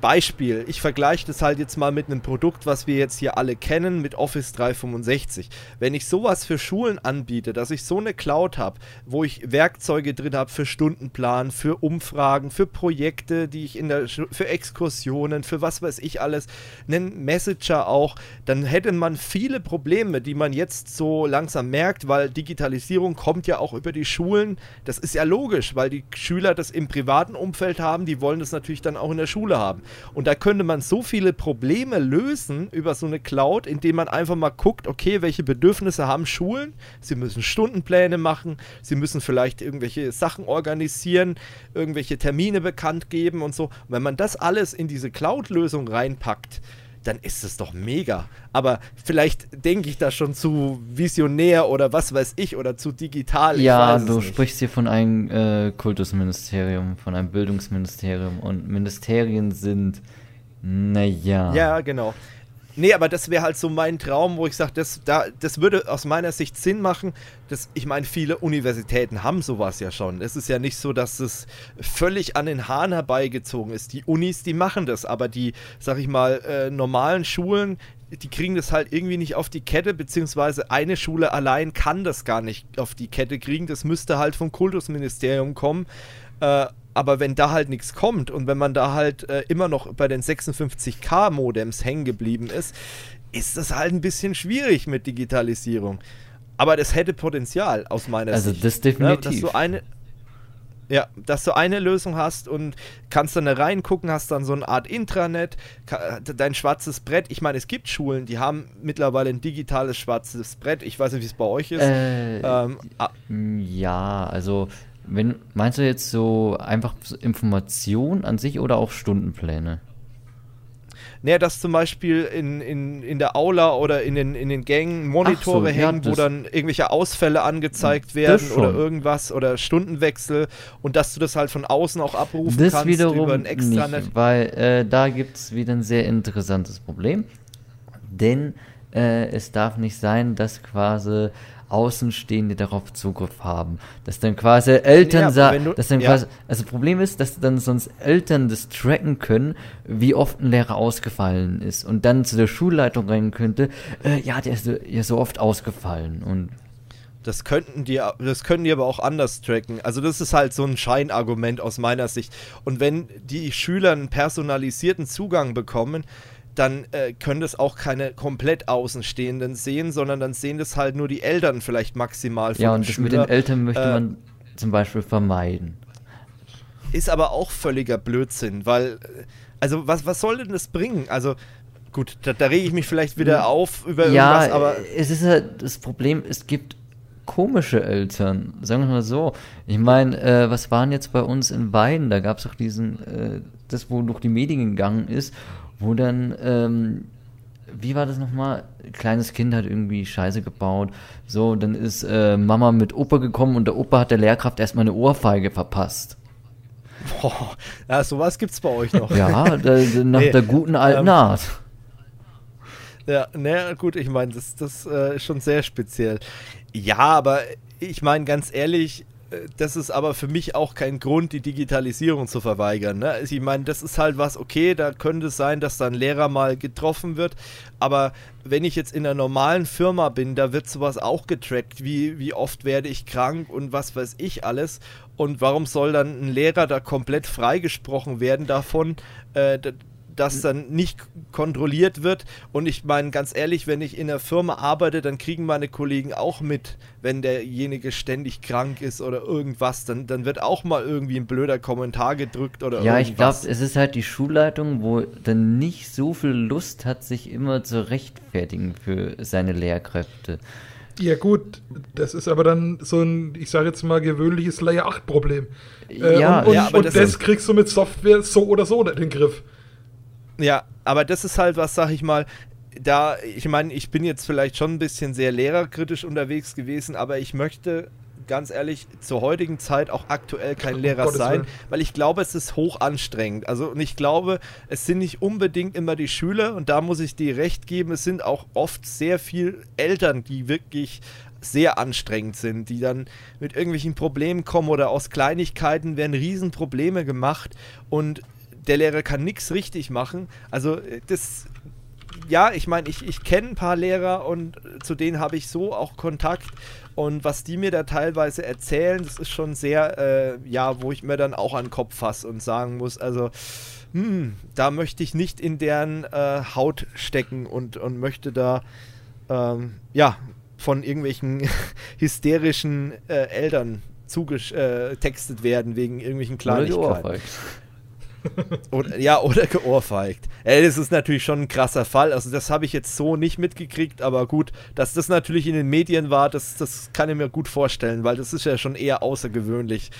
[0.00, 3.56] Beispiel, ich vergleiche das halt jetzt mal mit einem Produkt, was wir jetzt hier alle
[3.56, 5.48] kennen, mit Office 365.
[5.78, 10.14] Wenn ich sowas für Schulen anbiete, dass ich so eine Cloud habe, wo ich Werkzeuge
[10.14, 15.60] drin habe für Stundenplan, für Umfragen, für Projekte, die ich in der für Exkursionen, für
[15.60, 16.46] was weiß ich alles,
[16.86, 22.30] einen Messenger auch, dann hätte man viele Probleme, die man jetzt so langsam merkt, weil
[22.30, 24.58] Digitalisierung kommt ja auch über die Schulen.
[24.84, 28.52] Das ist ja logisch, weil die Schüler das im privaten Umfeld haben, die wollen das
[28.52, 29.82] natürlich dann auch in der Schule haben.
[30.14, 34.36] Und da könnte man so viele Probleme lösen über so eine Cloud, indem man einfach
[34.36, 36.74] mal guckt, okay, welche Bedürfnisse haben Schulen?
[37.00, 41.36] Sie müssen Stundenpläne machen, sie müssen vielleicht irgendwelche Sachen organisieren,
[41.74, 43.64] irgendwelche Termine bekannt geben und so.
[43.64, 46.60] Und wenn man das alles in diese Cloud-Lösung reinpackt,
[47.06, 48.28] dann ist es doch mega.
[48.52, 53.60] Aber vielleicht denke ich da schon zu visionär oder was weiß ich oder zu digital.
[53.60, 60.02] Ja, du sprichst hier von einem äh, Kultusministerium, von einem Bildungsministerium und Ministerien sind,
[60.62, 61.54] naja.
[61.54, 62.14] Ja, genau.
[62.78, 65.88] Nee, aber das wäre halt so mein Traum, wo ich sage, das, da, das würde
[65.88, 67.14] aus meiner Sicht Sinn machen.
[67.48, 70.20] Das, ich meine, viele Universitäten haben sowas ja schon.
[70.20, 71.46] Es ist ja nicht so, dass es
[71.80, 73.94] völlig an den Haaren herbeigezogen ist.
[73.94, 77.78] Die Unis, die machen das, aber die, sag ich mal, äh, normalen Schulen,
[78.10, 82.24] die kriegen das halt irgendwie nicht auf die Kette, beziehungsweise eine Schule allein kann das
[82.24, 83.66] gar nicht auf die Kette kriegen.
[83.66, 85.86] Das müsste halt vom Kultusministerium kommen.
[86.40, 86.66] Äh,
[86.96, 90.08] aber wenn da halt nichts kommt und wenn man da halt äh, immer noch bei
[90.08, 92.74] den 56K Modems hängen geblieben ist,
[93.32, 95.98] ist das halt ein bisschen schwierig mit Digitalisierung.
[96.56, 98.64] Aber das hätte Potenzial aus meiner also Sicht.
[98.64, 99.24] Also das definitiv.
[99.24, 99.82] Ja, dass du eine
[100.88, 102.76] ja, dass du eine Lösung hast und
[103.10, 105.56] kannst dann da reingucken, hast dann so eine Art Intranet,
[106.24, 107.26] dein schwarzes Brett.
[107.28, 110.84] Ich meine, es gibt Schulen, die haben mittlerweile ein digitales schwarzes Brett.
[110.84, 111.82] Ich weiß nicht, wie es bei euch ist.
[111.82, 112.78] Äh, ähm,
[113.58, 114.68] ja, also
[115.06, 119.80] wenn, meinst du jetzt so einfach Information an sich oder auch Stundenpläne?
[121.22, 125.08] Naja, dass zum Beispiel in, in, in der Aula oder in den, in den Gängen
[125.08, 130.46] Monitore so, hängen, ja, wo dann irgendwelche Ausfälle angezeigt werden oder irgendwas oder Stundenwechsel
[130.82, 134.04] und dass du das halt von außen auch abrufen das kannst wiederum über ein Extranet.
[134.04, 137.24] Nicht, weil äh, da gibt es wieder ein sehr interessantes Problem.
[138.08, 138.54] Denn
[138.94, 141.28] äh, es darf nicht sein, dass quasi
[141.68, 143.78] Außenstehende darauf Zugriff haben.
[144.04, 146.10] Dass dann quasi Eltern ja, sagen, dass dann ja.
[146.10, 150.76] quasi, also Problem ist, dass dann sonst Eltern das tracken können, wie oft ein Lehrer
[150.76, 153.68] ausgefallen ist und dann zu der Schulleitung rennen könnte,
[154.04, 156.50] äh, ja, der ist ja so oft ausgefallen und
[157.26, 159.80] das könnten die, das können die aber auch anders tracken.
[159.80, 162.32] Also das ist halt so ein Scheinargument aus meiner Sicht.
[162.64, 166.04] Und wenn die Schüler einen personalisierten Zugang bekommen,
[166.58, 171.08] dann äh, können das auch keine komplett Außenstehenden sehen, sondern dann sehen das halt nur
[171.08, 172.54] die Eltern vielleicht maximal.
[172.56, 173.04] Ja, und das Schüler.
[173.04, 174.16] mit den Eltern möchte äh, man
[174.56, 175.76] zum Beispiel vermeiden.
[176.92, 179.24] Ist aber auch völliger Blödsinn, weil, äh,
[179.60, 181.06] also was, was soll denn das bringen?
[181.08, 181.34] Also
[181.92, 183.44] gut, da, da rege ich mich vielleicht wieder hm.
[183.44, 184.76] auf über ja, irgendwas, aber...
[184.96, 186.76] es ist halt das Problem, es gibt
[187.26, 189.32] komische Eltern, sagen wir mal so.
[189.66, 192.08] Ich meine, äh, was waren jetzt bei uns in Weiden?
[192.08, 195.34] Da gab es auch diesen, äh, das, wo durch die Medien gegangen ist
[195.78, 197.04] wo dann, ähm,
[197.72, 198.64] wie war das nochmal?
[198.92, 200.90] Kleines Kind hat irgendwie Scheiße gebaut.
[201.26, 204.84] So, dann ist äh, Mama mit Opa gekommen und der Opa hat der Lehrkraft erstmal
[204.84, 206.16] eine Ohrfeige verpasst.
[207.20, 207.56] Boah,
[207.88, 209.10] ja, sowas gibt's bei euch noch.
[209.10, 211.40] Ja, da, nach nee, der guten alten ähm, Art.
[213.06, 216.18] Ja, na gut, ich meine, das, das äh, ist schon sehr speziell.
[216.72, 217.40] Ja, aber
[217.78, 219.04] ich meine, ganz ehrlich,
[219.56, 222.98] das ist aber für mich auch kein Grund, die Digitalisierung zu verweigern.
[222.98, 223.20] Ne?
[223.22, 226.28] Ich meine, das ist halt was, okay, da könnte es sein, dass da ein Lehrer
[226.28, 227.34] mal getroffen wird,
[227.80, 228.12] aber
[228.44, 232.34] wenn ich jetzt in einer normalen Firma bin, da wird sowas auch getrackt, wie, wie
[232.34, 234.80] oft werde ich krank und was weiß ich alles.
[235.16, 238.96] Und warum soll dann ein Lehrer da komplett freigesprochen werden davon,
[239.34, 239.58] äh,
[240.16, 240.98] das dann nicht
[241.32, 242.24] kontrolliert wird.
[242.52, 246.12] Und ich meine, ganz ehrlich, wenn ich in einer Firma arbeite, dann kriegen meine Kollegen
[246.12, 249.84] auch mit, wenn derjenige ständig krank ist oder irgendwas.
[249.84, 253.06] Dann, dann wird auch mal irgendwie ein blöder Kommentar gedrückt oder ja, irgendwas.
[253.06, 257.04] Ja, ich glaube, es ist halt die Schulleitung, wo dann nicht so viel Lust hat,
[257.04, 260.38] sich immer zu rechtfertigen für seine Lehrkräfte.
[260.98, 261.60] Ja gut,
[261.94, 265.46] das ist aber dann so ein, ich sage jetzt mal, gewöhnliches Layer 8 Problem.
[265.88, 268.82] Äh, ja, und, und, ja, und das, das kriegst du mit Software so oder so
[268.82, 269.42] in den Griff.
[270.38, 272.26] Ja, aber das ist halt was, sag ich mal,
[272.80, 277.18] da, ich meine, ich bin jetzt vielleicht schon ein bisschen sehr lehrerkritisch unterwegs gewesen, aber
[277.18, 277.90] ich möchte
[278.26, 282.56] ganz ehrlich zur heutigen Zeit auch aktuell kein Lehrer sein, weil ich glaube, es ist
[282.56, 283.48] hoch anstrengend.
[283.48, 287.14] Also und ich glaube, es sind nicht unbedingt immer die Schüler und da muss ich
[287.14, 291.00] dir recht geben, es sind auch oft sehr viel Eltern, die wirklich
[291.40, 293.06] sehr anstrengend sind, die dann
[293.38, 297.54] mit irgendwelchen Problemen kommen oder aus Kleinigkeiten werden Riesenprobleme gemacht
[297.88, 298.22] und
[298.66, 300.28] der Lehrer kann nichts richtig machen.
[300.50, 301.46] Also äh, das,
[302.28, 305.74] ja, ich meine, ich, ich kenne ein paar Lehrer und zu denen habe ich so
[305.74, 306.46] auch Kontakt.
[306.94, 311.02] Und was die mir da teilweise erzählen, das ist schon sehr, äh, ja, wo ich
[311.02, 313.30] mir dann auch an den Kopf fasse und sagen muss, also,
[313.92, 318.62] hm, da möchte ich nicht in deren äh, Haut stecken und, und möchte da,
[319.28, 320.16] ähm, ja,
[320.56, 321.46] von irgendwelchen
[321.98, 327.20] hysterischen äh, Eltern zugetextet werden wegen irgendwelchen Kleinigkeiten.
[328.70, 330.26] Oder, ja, oder geohrfeigt.
[330.44, 332.12] Ey, das ist natürlich schon ein krasser Fall.
[332.12, 335.68] Also, das habe ich jetzt so nicht mitgekriegt, aber gut, dass das natürlich in den
[335.68, 339.02] Medien war, das, das kann ich mir gut vorstellen, weil das ist ja schon eher
[339.02, 339.90] außergewöhnlich.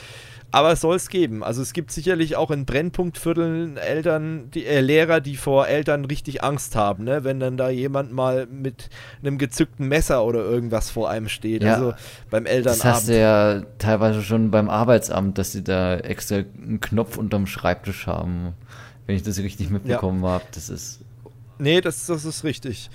[0.53, 1.43] Aber es soll es geben.
[1.43, 6.43] Also es gibt sicherlich auch in Brennpunktvierteln Eltern, die, äh, Lehrer, die vor Eltern richtig
[6.43, 7.25] Angst haben, ne?
[7.25, 8.89] wenn dann da jemand mal mit
[9.23, 11.63] einem gezückten Messer oder irgendwas vor einem steht.
[11.63, 11.95] Ja, also
[12.31, 12.85] beim Elternabend.
[12.85, 17.47] Das hast du ja teilweise schon beim Arbeitsamt, dass sie da extra einen Knopf unterm
[17.47, 18.55] Schreibtisch haben.
[19.07, 20.31] Wenn ich das richtig mitbekommen ja.
[20.31, 20.45] habe.
[20.53, 21.01] Das ist.
[21.59, 22.91] Nee, das, das ist richtig.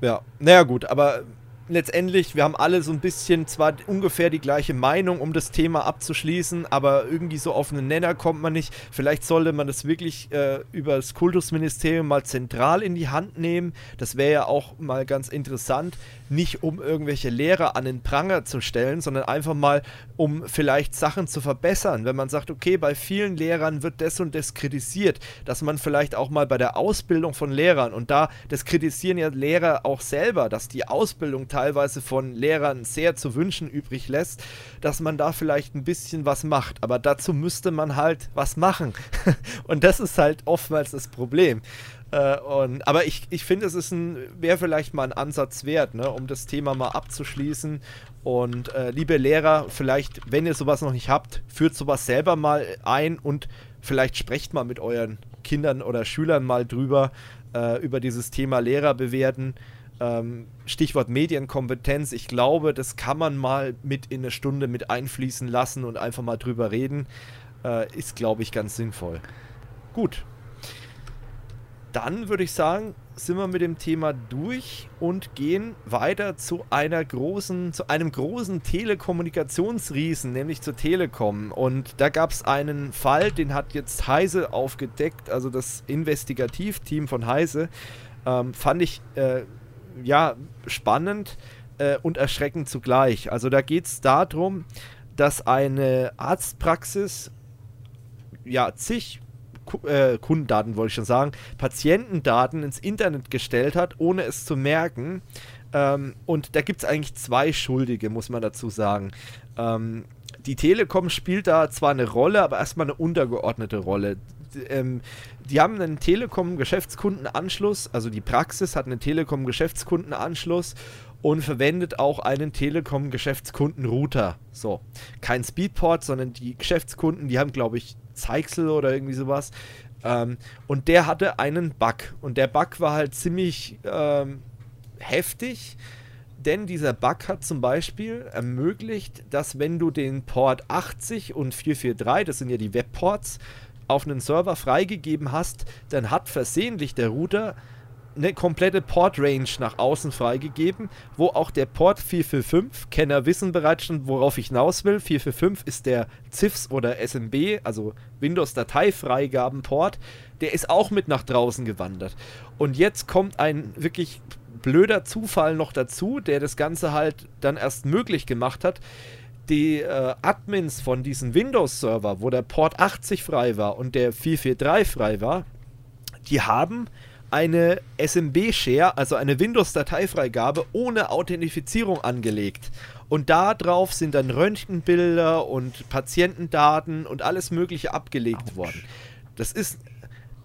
[0.00, 1.24] Ja, naja gut, aber
[1.68, 5.84] letztendlich, wir haben alle so ein bisschen zwar ungefähr die gleiche Meinung, um das Thema
[5.84, 8.72] abzuschließen, aber irgendwie so auf einen Nenner kommt man nicht.
[8.90, 13.72] Vielleicht sollte man das wirklich äh, über das Kultusministerium mal zentral in die Hand nehmen.
[13.98, 15.96] Das wäre ja auch mal ganz interessant,
[16.28, 19.82] nicht um irgendwelche Lehrer an den Pranger zu stellen, sondern einfach mal,
[20.16, 22.04] um vielleicht Sachen zu verbessern.
[22.04, 26.14] Wenn man sagt, okay, bei vielen Lehrern wird das und das kritisiert, dass man vielleicht
[26.14, 30.48] auch mal bei der Ausbildung von Lehrern, und da, das kritisieren ja Lehrer auch selber,
[30.48, 34.42] dass die Ausbildung teilweise von Lehrern sehr zu wünschen übrig lässt,
[34.80, 36.82] dass man da vielleicht ein bisschen was macht.
[36.82, 38.94] Aber dazu müsste man halt was machen.
[39.64, 41.62] und das ist halt oftmals das Problem.
[42.16, 45.94] Äh, und, aber ich, ich finde, es ist ein, wäre vielleicht mal ein Ansatz wert,
[45.94, 47.80] ne, um das Thema mal abzuschließen.
[48.24, 52.64] Und äh, liebe Lehrer, vielleicht, wenn ihr sowas noch nicht habt, führt sowas selber mal
[52.84, 53.48] ein und
[53.82, 57.12] vielleicht sprecht mal mit euren Kindern oder Schülern mal drüber,
[57.54, 59.54] äh, über dieses Thema Lehrer bewerten.
[60.00, 62.12] Ähm, Stichwort Medienkompetenz.
[62.12, 66.22] Ich glaube, das kann man mal mit in eine Stunde mit einfließen lassen und einfach
[66.22, 67.06] mal drüber reden.
[67.62, 69.20] Äh, ist, glaube ich, ganz sinnvoll.
[69.92, 70.24] Gut,
[71.96, 77.02] dann würde ich sagen, sind wir mit dem Thema durch und gehen weiter zu einer
[77.02, 81.52] großen, zu einem großen Telekommunikationsriesen, nämlich zur Telekom.
[81.52, 87.24] Und da gab es einen Fall, den hat jetzt Heise aufgedeckt, also das Investigativteam von
[87.24, 87.70] Heise.
[88.26, 89.44] Ähm, fand ich äh,
[90.04, 90.36] ja
[90.66, 91.38] spannend
[91.78, 93.32] äh, und erschreckend zugleich.
[93.32, 94.66] Also da geht es darum,
[95.16, 97.30] dass eine Arztpraxis
[98.44, 99.22] ja zig
[99.84, 105.22] äh, Kundendaten, wollte ich schon sagen, Patientendaten ins Internet gestellt hat, ohne es zu merken.
[105.72, 109.10] Ähm, und da gibt es eigentlich zwei Schuldige, muss man dazu sagen.
[109.56, 110.04] Ähm,
[110.46, 114.16] die Telekom spielt da zwar eine Rolle, aber erstmal eine untergeordnete Rolle.
[114.68, 115.00] Ähm,
[115.50, 120.74] die haben einen Telekom-Geschäftskundenanschluss, also die Praxis hat einen Telekom-Geschäftskundenanschluss
[121.22, 124.38] und verwendet auch einen Telekom-Geschäftskunden-Router.
[124.52, 124.80] So,
[125.20, 129.50] kein Speedport, sondern die Geschäftskunden, die haben, glaube ich, Zeichsel oder irgendwie sowas.
[130.02, 132.14] Ähm, und der hatte einen Bug.
[132.20, 134.42] Und der Bug war halt ziemlich ähm,
[134.98, 135.76] heftig,
[136.38, 142.26] denn dieser Bug hat zum Beispiel ermöglicht, dass wenn du den Port 80 und 443,
[142.26, 143.38] das sind ja die Webports,
[143.88, 147.54] auf einen Server freigegeben hast, dann hat versehentlich der Router
[148.16, 154.06] eine komplette Port-Range nach außen freigegeben, wo auch der Port 445, Kenner wissen bereits schon,
[154.06, 155.00] worauf ich hinaus will.
[155.00, 159.98] 445 ist der CIFS oder SMB, also Windows-Dateifreigaben-Port.
[160.40, 162.16] Der ist auch mit nach draußen gewandert.
[162.58, 164.20] Und jetzt kommt ein wirklich
[164.62, 168.80] blöder Zufall noch dazu, der das Ganze halt dann erst möglich gemacht hat.
[169.48, 174.92] Die äh, Admins von diesem Windows-Server, wo der Port 80 frei war und der 443
[174.92, 175.44] frei war,
[176.28, 176.88] die haben
[177.36, 182.70] eine SMB-Share, also eine Windows-Dateifreigabe ohne Authentifizierung angelegt.
[183.10, 188.56] Und darauf sind dann Röntgenbilder und Patientendaten und alles Mögliche abgelegt Ouch.
[188.56, 188.82] worden.
[189.36, 189.78] Das ist,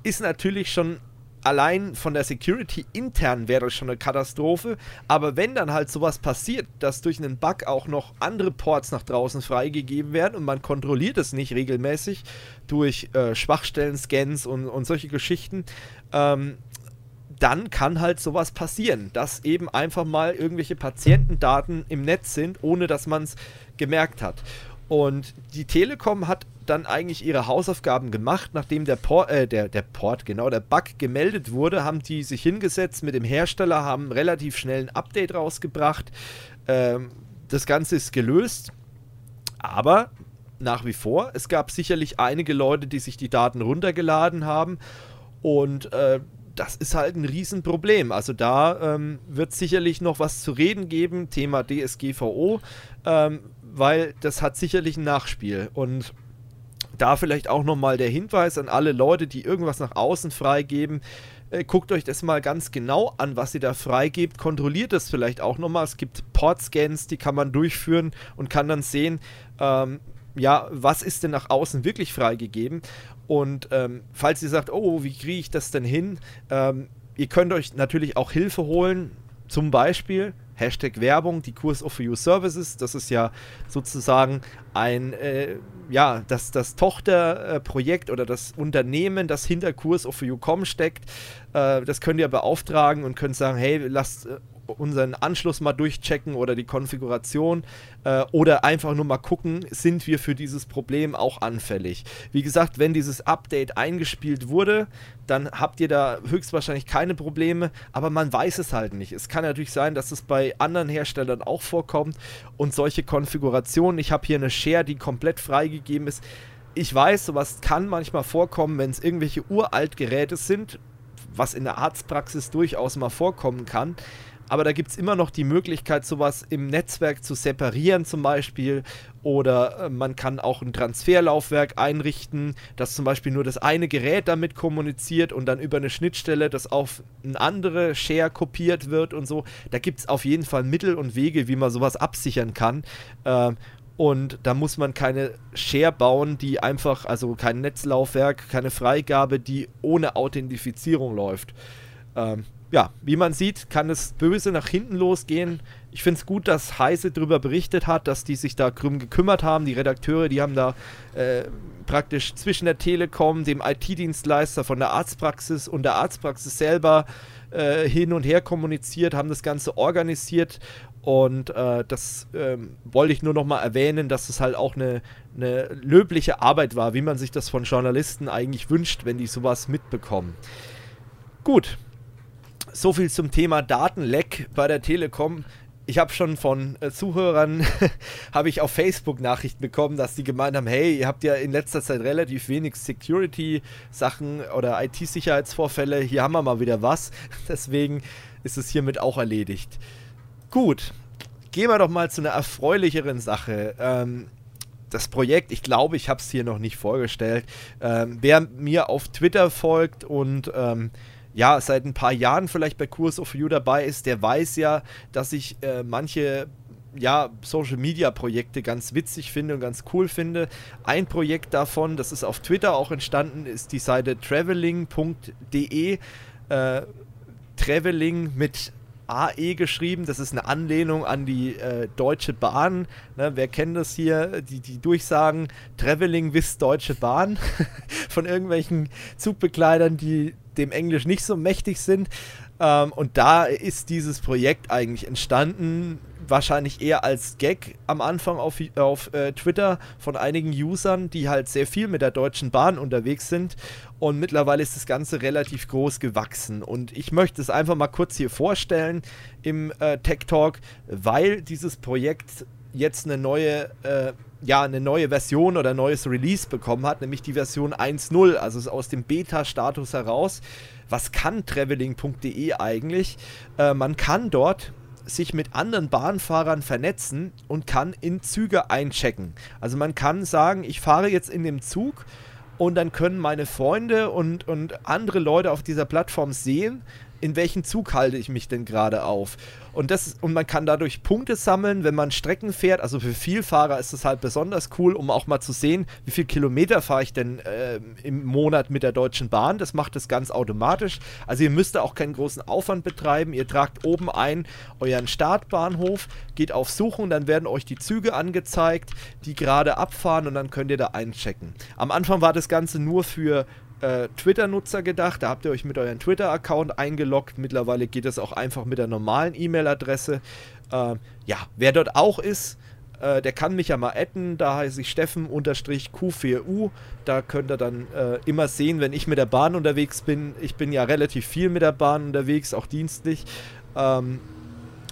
[0.04, 1.00] ist natürlich schon
[1.44, 4.78] allein von der Security intern wäre das schon eine Katastrophe.
[5.08, 9.04] Aber wenn dann halt sowas passiert, dass durch einen Bug auch noch andere Ports nach
[9.04, 12.24] draußen freigegeben werden und man kontrolliert es nicht regelmäßig
[12.68, 15.66] durch äh, Schwachstellen-Scans und, und solche Geschichten,
[16.14, 16.58] ähm,
[17.42, 22.86] dann kann halt sowas passieren, dass eben einfach mal irgendwelche Patientendaten im Netz sind, ohne
[22.86, 23.36] dass man es
[23.78, 24.36] gemerkt hat.
[24.88, 29.82] Und die Telekom hat dann eigentlich ihre Hausaufgaben gemacht, nachdem der Port, äh, der, der
[29.82, 34.56] Port, genau, der Bug gemeldet wurde, haben die sich hingesetzt mit dem Hersteller, haben relativ
[34.56, 36.12] schnell ein Update rausgebracht.
[36.68, 37.10] Ähm,
[37.48, 38.72] das Ganze ist gelöst,
[39.58, 40.12] aber
[40.60, 44.78] nach wie vor, es gab sicherlich einige Leute, die sich die Daten runtergeladen haben
[45.42, 46.20] und äh,
[46.56, 48.12] das ist halt ein Riesenproblem.
[48.12, 52.60] Also da ähm, wird sicherlich noch was zu reden geben, Thema DSGVO,
[53.06, 55.70] ähm, weil das hat sicherlich ein Nachspiel.
[55.74, 56.14] Und
[56.98, 61.02] da vielleicht auch nochmal der Hinweis an alle Leute, die irgendwas nach außen freigeben.
[61.50, 64.38] Äh, guckt euch das mal ganz genau an, was ihr da freigebt.
[64.38, 65.84] Kontrolliert das vielleicht auch nochmal.
[65.84, 69.20] Es gibt Port-Scans, die kann man durchführen und kann dann sehen,
[69.60, 70.00] ähm,
[70.36, 72.82] ja, was ist denn nach außen wirklich freigegeben?
[73.32, 76.20] Und ähm, falls ihr sagt, oh, wie kriege ich das denn hin?
[76.50, 79.12] Ähm, ihr könnt euch natürlich auch Hilfe holen,
[79.48, 82.76] zum Beispiel Hashtag Werbung, die Kurs of You Services.
[82.76, 83.32] Das ist ja
[83.70, 84.42] sozusagen
[84.74, 85.56] ein, äh,
[85.90, 91.06] ja, das, das Tochterprojekt oder das Unternehmen, das hinter Kurs of You.com steckt.
[91.54, 94.40] Äh, das könnt ihr beauftragen und könnt sagen, hey, lasst äh,
[94.80, 97.64] unseren Anschluss mal durchchecken oder die Konfiguration
[98.04, 102.04] äh, oder einfach nur mal gucken, sind wir für dieses Problem auch anfällig.
[102.32, 104.88] Wie gesagt, wenn dieses Update eingespielt wurde,
[105.28, 109.12] dann habt ihr da höchstwahrscheinlich keine Probleme, aber man weiß es halt nicht.
[109.14, 112.18] Es kann natürlich sein, dass es bei anderen Herstellern auch vorkommt
[112.58, 116.24] und solche Konfigurationen, ich habe hier eine Share, die komplett freigegeben ist.
[116.74, 120.80] Ich weiß, sowas kann manchmal vorkommen, wenn es irgendwelche uralt Geräte sind,
[121.36, 123.96] was in der Arztpraxis durchaus mal vorkommen kann
[124.52, 128.84] aber da gibt es immer noch die Möglichkeit, sowas im Netzwerk zu separieren zum Beispiel.
[129.24, 134.28] Oder äh, man kann auch ein Transferlaufwerk einrichten, dass zum Beispiel nur das eine Gerät
[134.28, 139.26] damit kommuniziert und dann über eine Schnittstelle das auf ein andere Share kopiert wird und
[139.26, 139.46] so.
[139.70, 142.84] Da gibt es auf jeden Fall Mittel und Wege, wie man sowas absichern kann.
[143.24, 143.54] Äh,
[143.96, 149.70] und da muss man keine Share bauen, die einfach, also kein Netzlaufwerk, keine Freigabe, die
[149.82, 151.54] ohne Authentifizierung läuft.
[152.18, 155.60] Ähm, ja, wie man sieht, kann es böse nach hinten losgehen.
[155.92, 159.44] Ich finde es gut, dass Heise darüber berichtet hat, dass die sich da drum gekümmert
[159.44, 159.66] haben.
[159.66, 160.74] Die Redakteure, die haben da
[161.14, 161.44] äh,
[161.86, 167.06] praktisch zwischen der Telekom, dem IT-Dienstleister von der Arztpraxis und der Arztpraxis selber
[167.52, 170.60] äh, hin und her kommuniziert, haben das Ganze organisiert
[171.02, 175.02] und äh, das ähm, wollte ich nur noch mal erwähnen, dass es halt auch eine,
[175.36, 179.68] eine löbliche Arbeit war, wie man sich das von Journalisten eigentlich wünscht, wenn die sowas
[179.68, 180.36] mitbekommen.
[181.44, 181.78] Gut,
[182.74, 185.46] so viel zum Thema Datenleck bei der Telekom.
[185.88, 187.66] Ich habe schon von äh, Zuhörern
[188.34, 191.52] habe ich auf Facebook Nachrichten bekommen, dass die gemeint haben, hey, ihr habt ja in
[191.52, 197.12] letzter Zeit relativ wenig Security Sachen oder IT Sicherheitsvorfälle, hier haben wir mal wieder was.
[197.50, 198.04] Deswegen
[198.44, 199.80] ist es hiermit auch erledigt.
[200.50, 200.94] Gut.
[201.52, 203.76] Gehen wir doch mal zu einer erfreulicheren Sache.
[203.78, 204.28] Ähm,
[204.90, 207.46] das Projekt, ich glaube, ich habe es hier noch nicht vorgestellt.
[207.82, 210.92] Ähm, wer mir auf Twitter folgt und ähm,
[211.34, 214.84] ja, seit ein paar Jahren vielleicht bei Kurs of You dabei ist, der weiß ja,
[215.12, 216.48] dass ich äh, manche
[216.96, 220.50] ja, Social Media Projekte ganz witzig finde und ganz cool finde.
[220.84, 226.00] Ein Projekt davon, das ist auf Twitter auch entstanden, ist die Seite traveling.de.
[226.50, 226.82] Äh,
[227.56, 228.74] Traveling mit
[229.08, 230.06] AE geschrieben.
[230.06, 232.88] Das ist eine Anlehnung an die äh, Deutsche Bahn.
[233.18, 234.42] Ne, wer kennt das hier?
[234.42, 237.38] Die, die Durchsagen Traveling with Deutsche Bahn
[238.10, 242.10] von irgendwelchen Zugbekleidern, die dem Englisch nicht so mächtig sind.
[242.60, 248.62] Ähm, und da ist dieses Projekt eigentlich entstanden, wahrscheinlich eher als Gag am Anfang auf,
[248.76, 253.30] auf äh, Twitter von einigen Usern, die halt sehr viel mit der Deutschen Bahn unterwegs
[253.30, 253.56] sind.
[254.00, 256.64] Und mittlerweile ist das Ganze relativ groß gewachsen.
[256.64, 259.02] Und ich möchte es einfach mal kurz hier vorstellen
[259.42, 265.58] im äh, Tech Talk, weil dieses Projekt jetzt eine neue äh, ja, eine neue Version
[265.58, 270.42] oder neues Release bekommen hat, nämlich die Version 1.0, also aus dem Beta-Status heraus.
[270.90, 273.18] Was kann traveling.de eigentlich?
[273.58, 274.74] Äh, man kann dort
[275.06, 279.34] sich mit anderen Bahnfahrern vernetzen und kann in Züge einchecken.
[279.60, 282.06] Also man kann sagen, ich fahre jetzt in dem Zug
[282.58, 286.84] und dann können meine Freunde und, und andere Leute auf dieser Plattform sehen,
[287.20, 289.38] in welchem Zug halte ich mich denn gerade auf.
[289.74, 292.82] Und, das, und man kann dadurch Punkte sammeln, wenn man Strecken fährt.
[292.82, 296.26] Also für Vielfahrer ist es halt besonders cool, um auch mal zu sehen, wie viel
[296.26, 299.58] Kilometer fahre ich denn äh, im Monat mit der Deutschen Bahn.
[299.58, 301.00] Das macht das ganz automatisch.
[301.28, 303.34] Also ihr müsst da auch keinen großen Aufwand betreiben.
[303.34, 304.46] Ihr tragt oben ein
[304.80, 308.92] euren Startbahnhof, geht auf Suchen, dann werden euch die Züge angezeigt,
[309.26, 311.54] die gerade abfahren und dann könnt ihr da einchecken.
[311.78, 313.46] Am Anfang war das Ganze nur für
[313.82, 315.24] äh, Twitter-Nutzer gedacht.
[315.24, 317.38] Da habt ihr euch mit eurem Twitter-Account eingeloggt.
[317.38, 320.22] Mittlerweile geht es auch einfach mit der normalen E-Mail-Adresse.
[320.72, 322.58] Äh, ja, wer dort auch ist,
[323.02, 324.38] äh, der kann mich ja mal adden.
[324.38, 326.70] Da heiße ich Steffen-Q4U.
[327.06, 330.36] Da könnt ihr dann äh, immer sehen, wenn ich mit der Bahn unterwegs bin.
[330.40, 333.26] Ich bin ja relativ viel mit der Bahn unterwegs, auch dienstlich.
[333.76, 334.20] Ähm,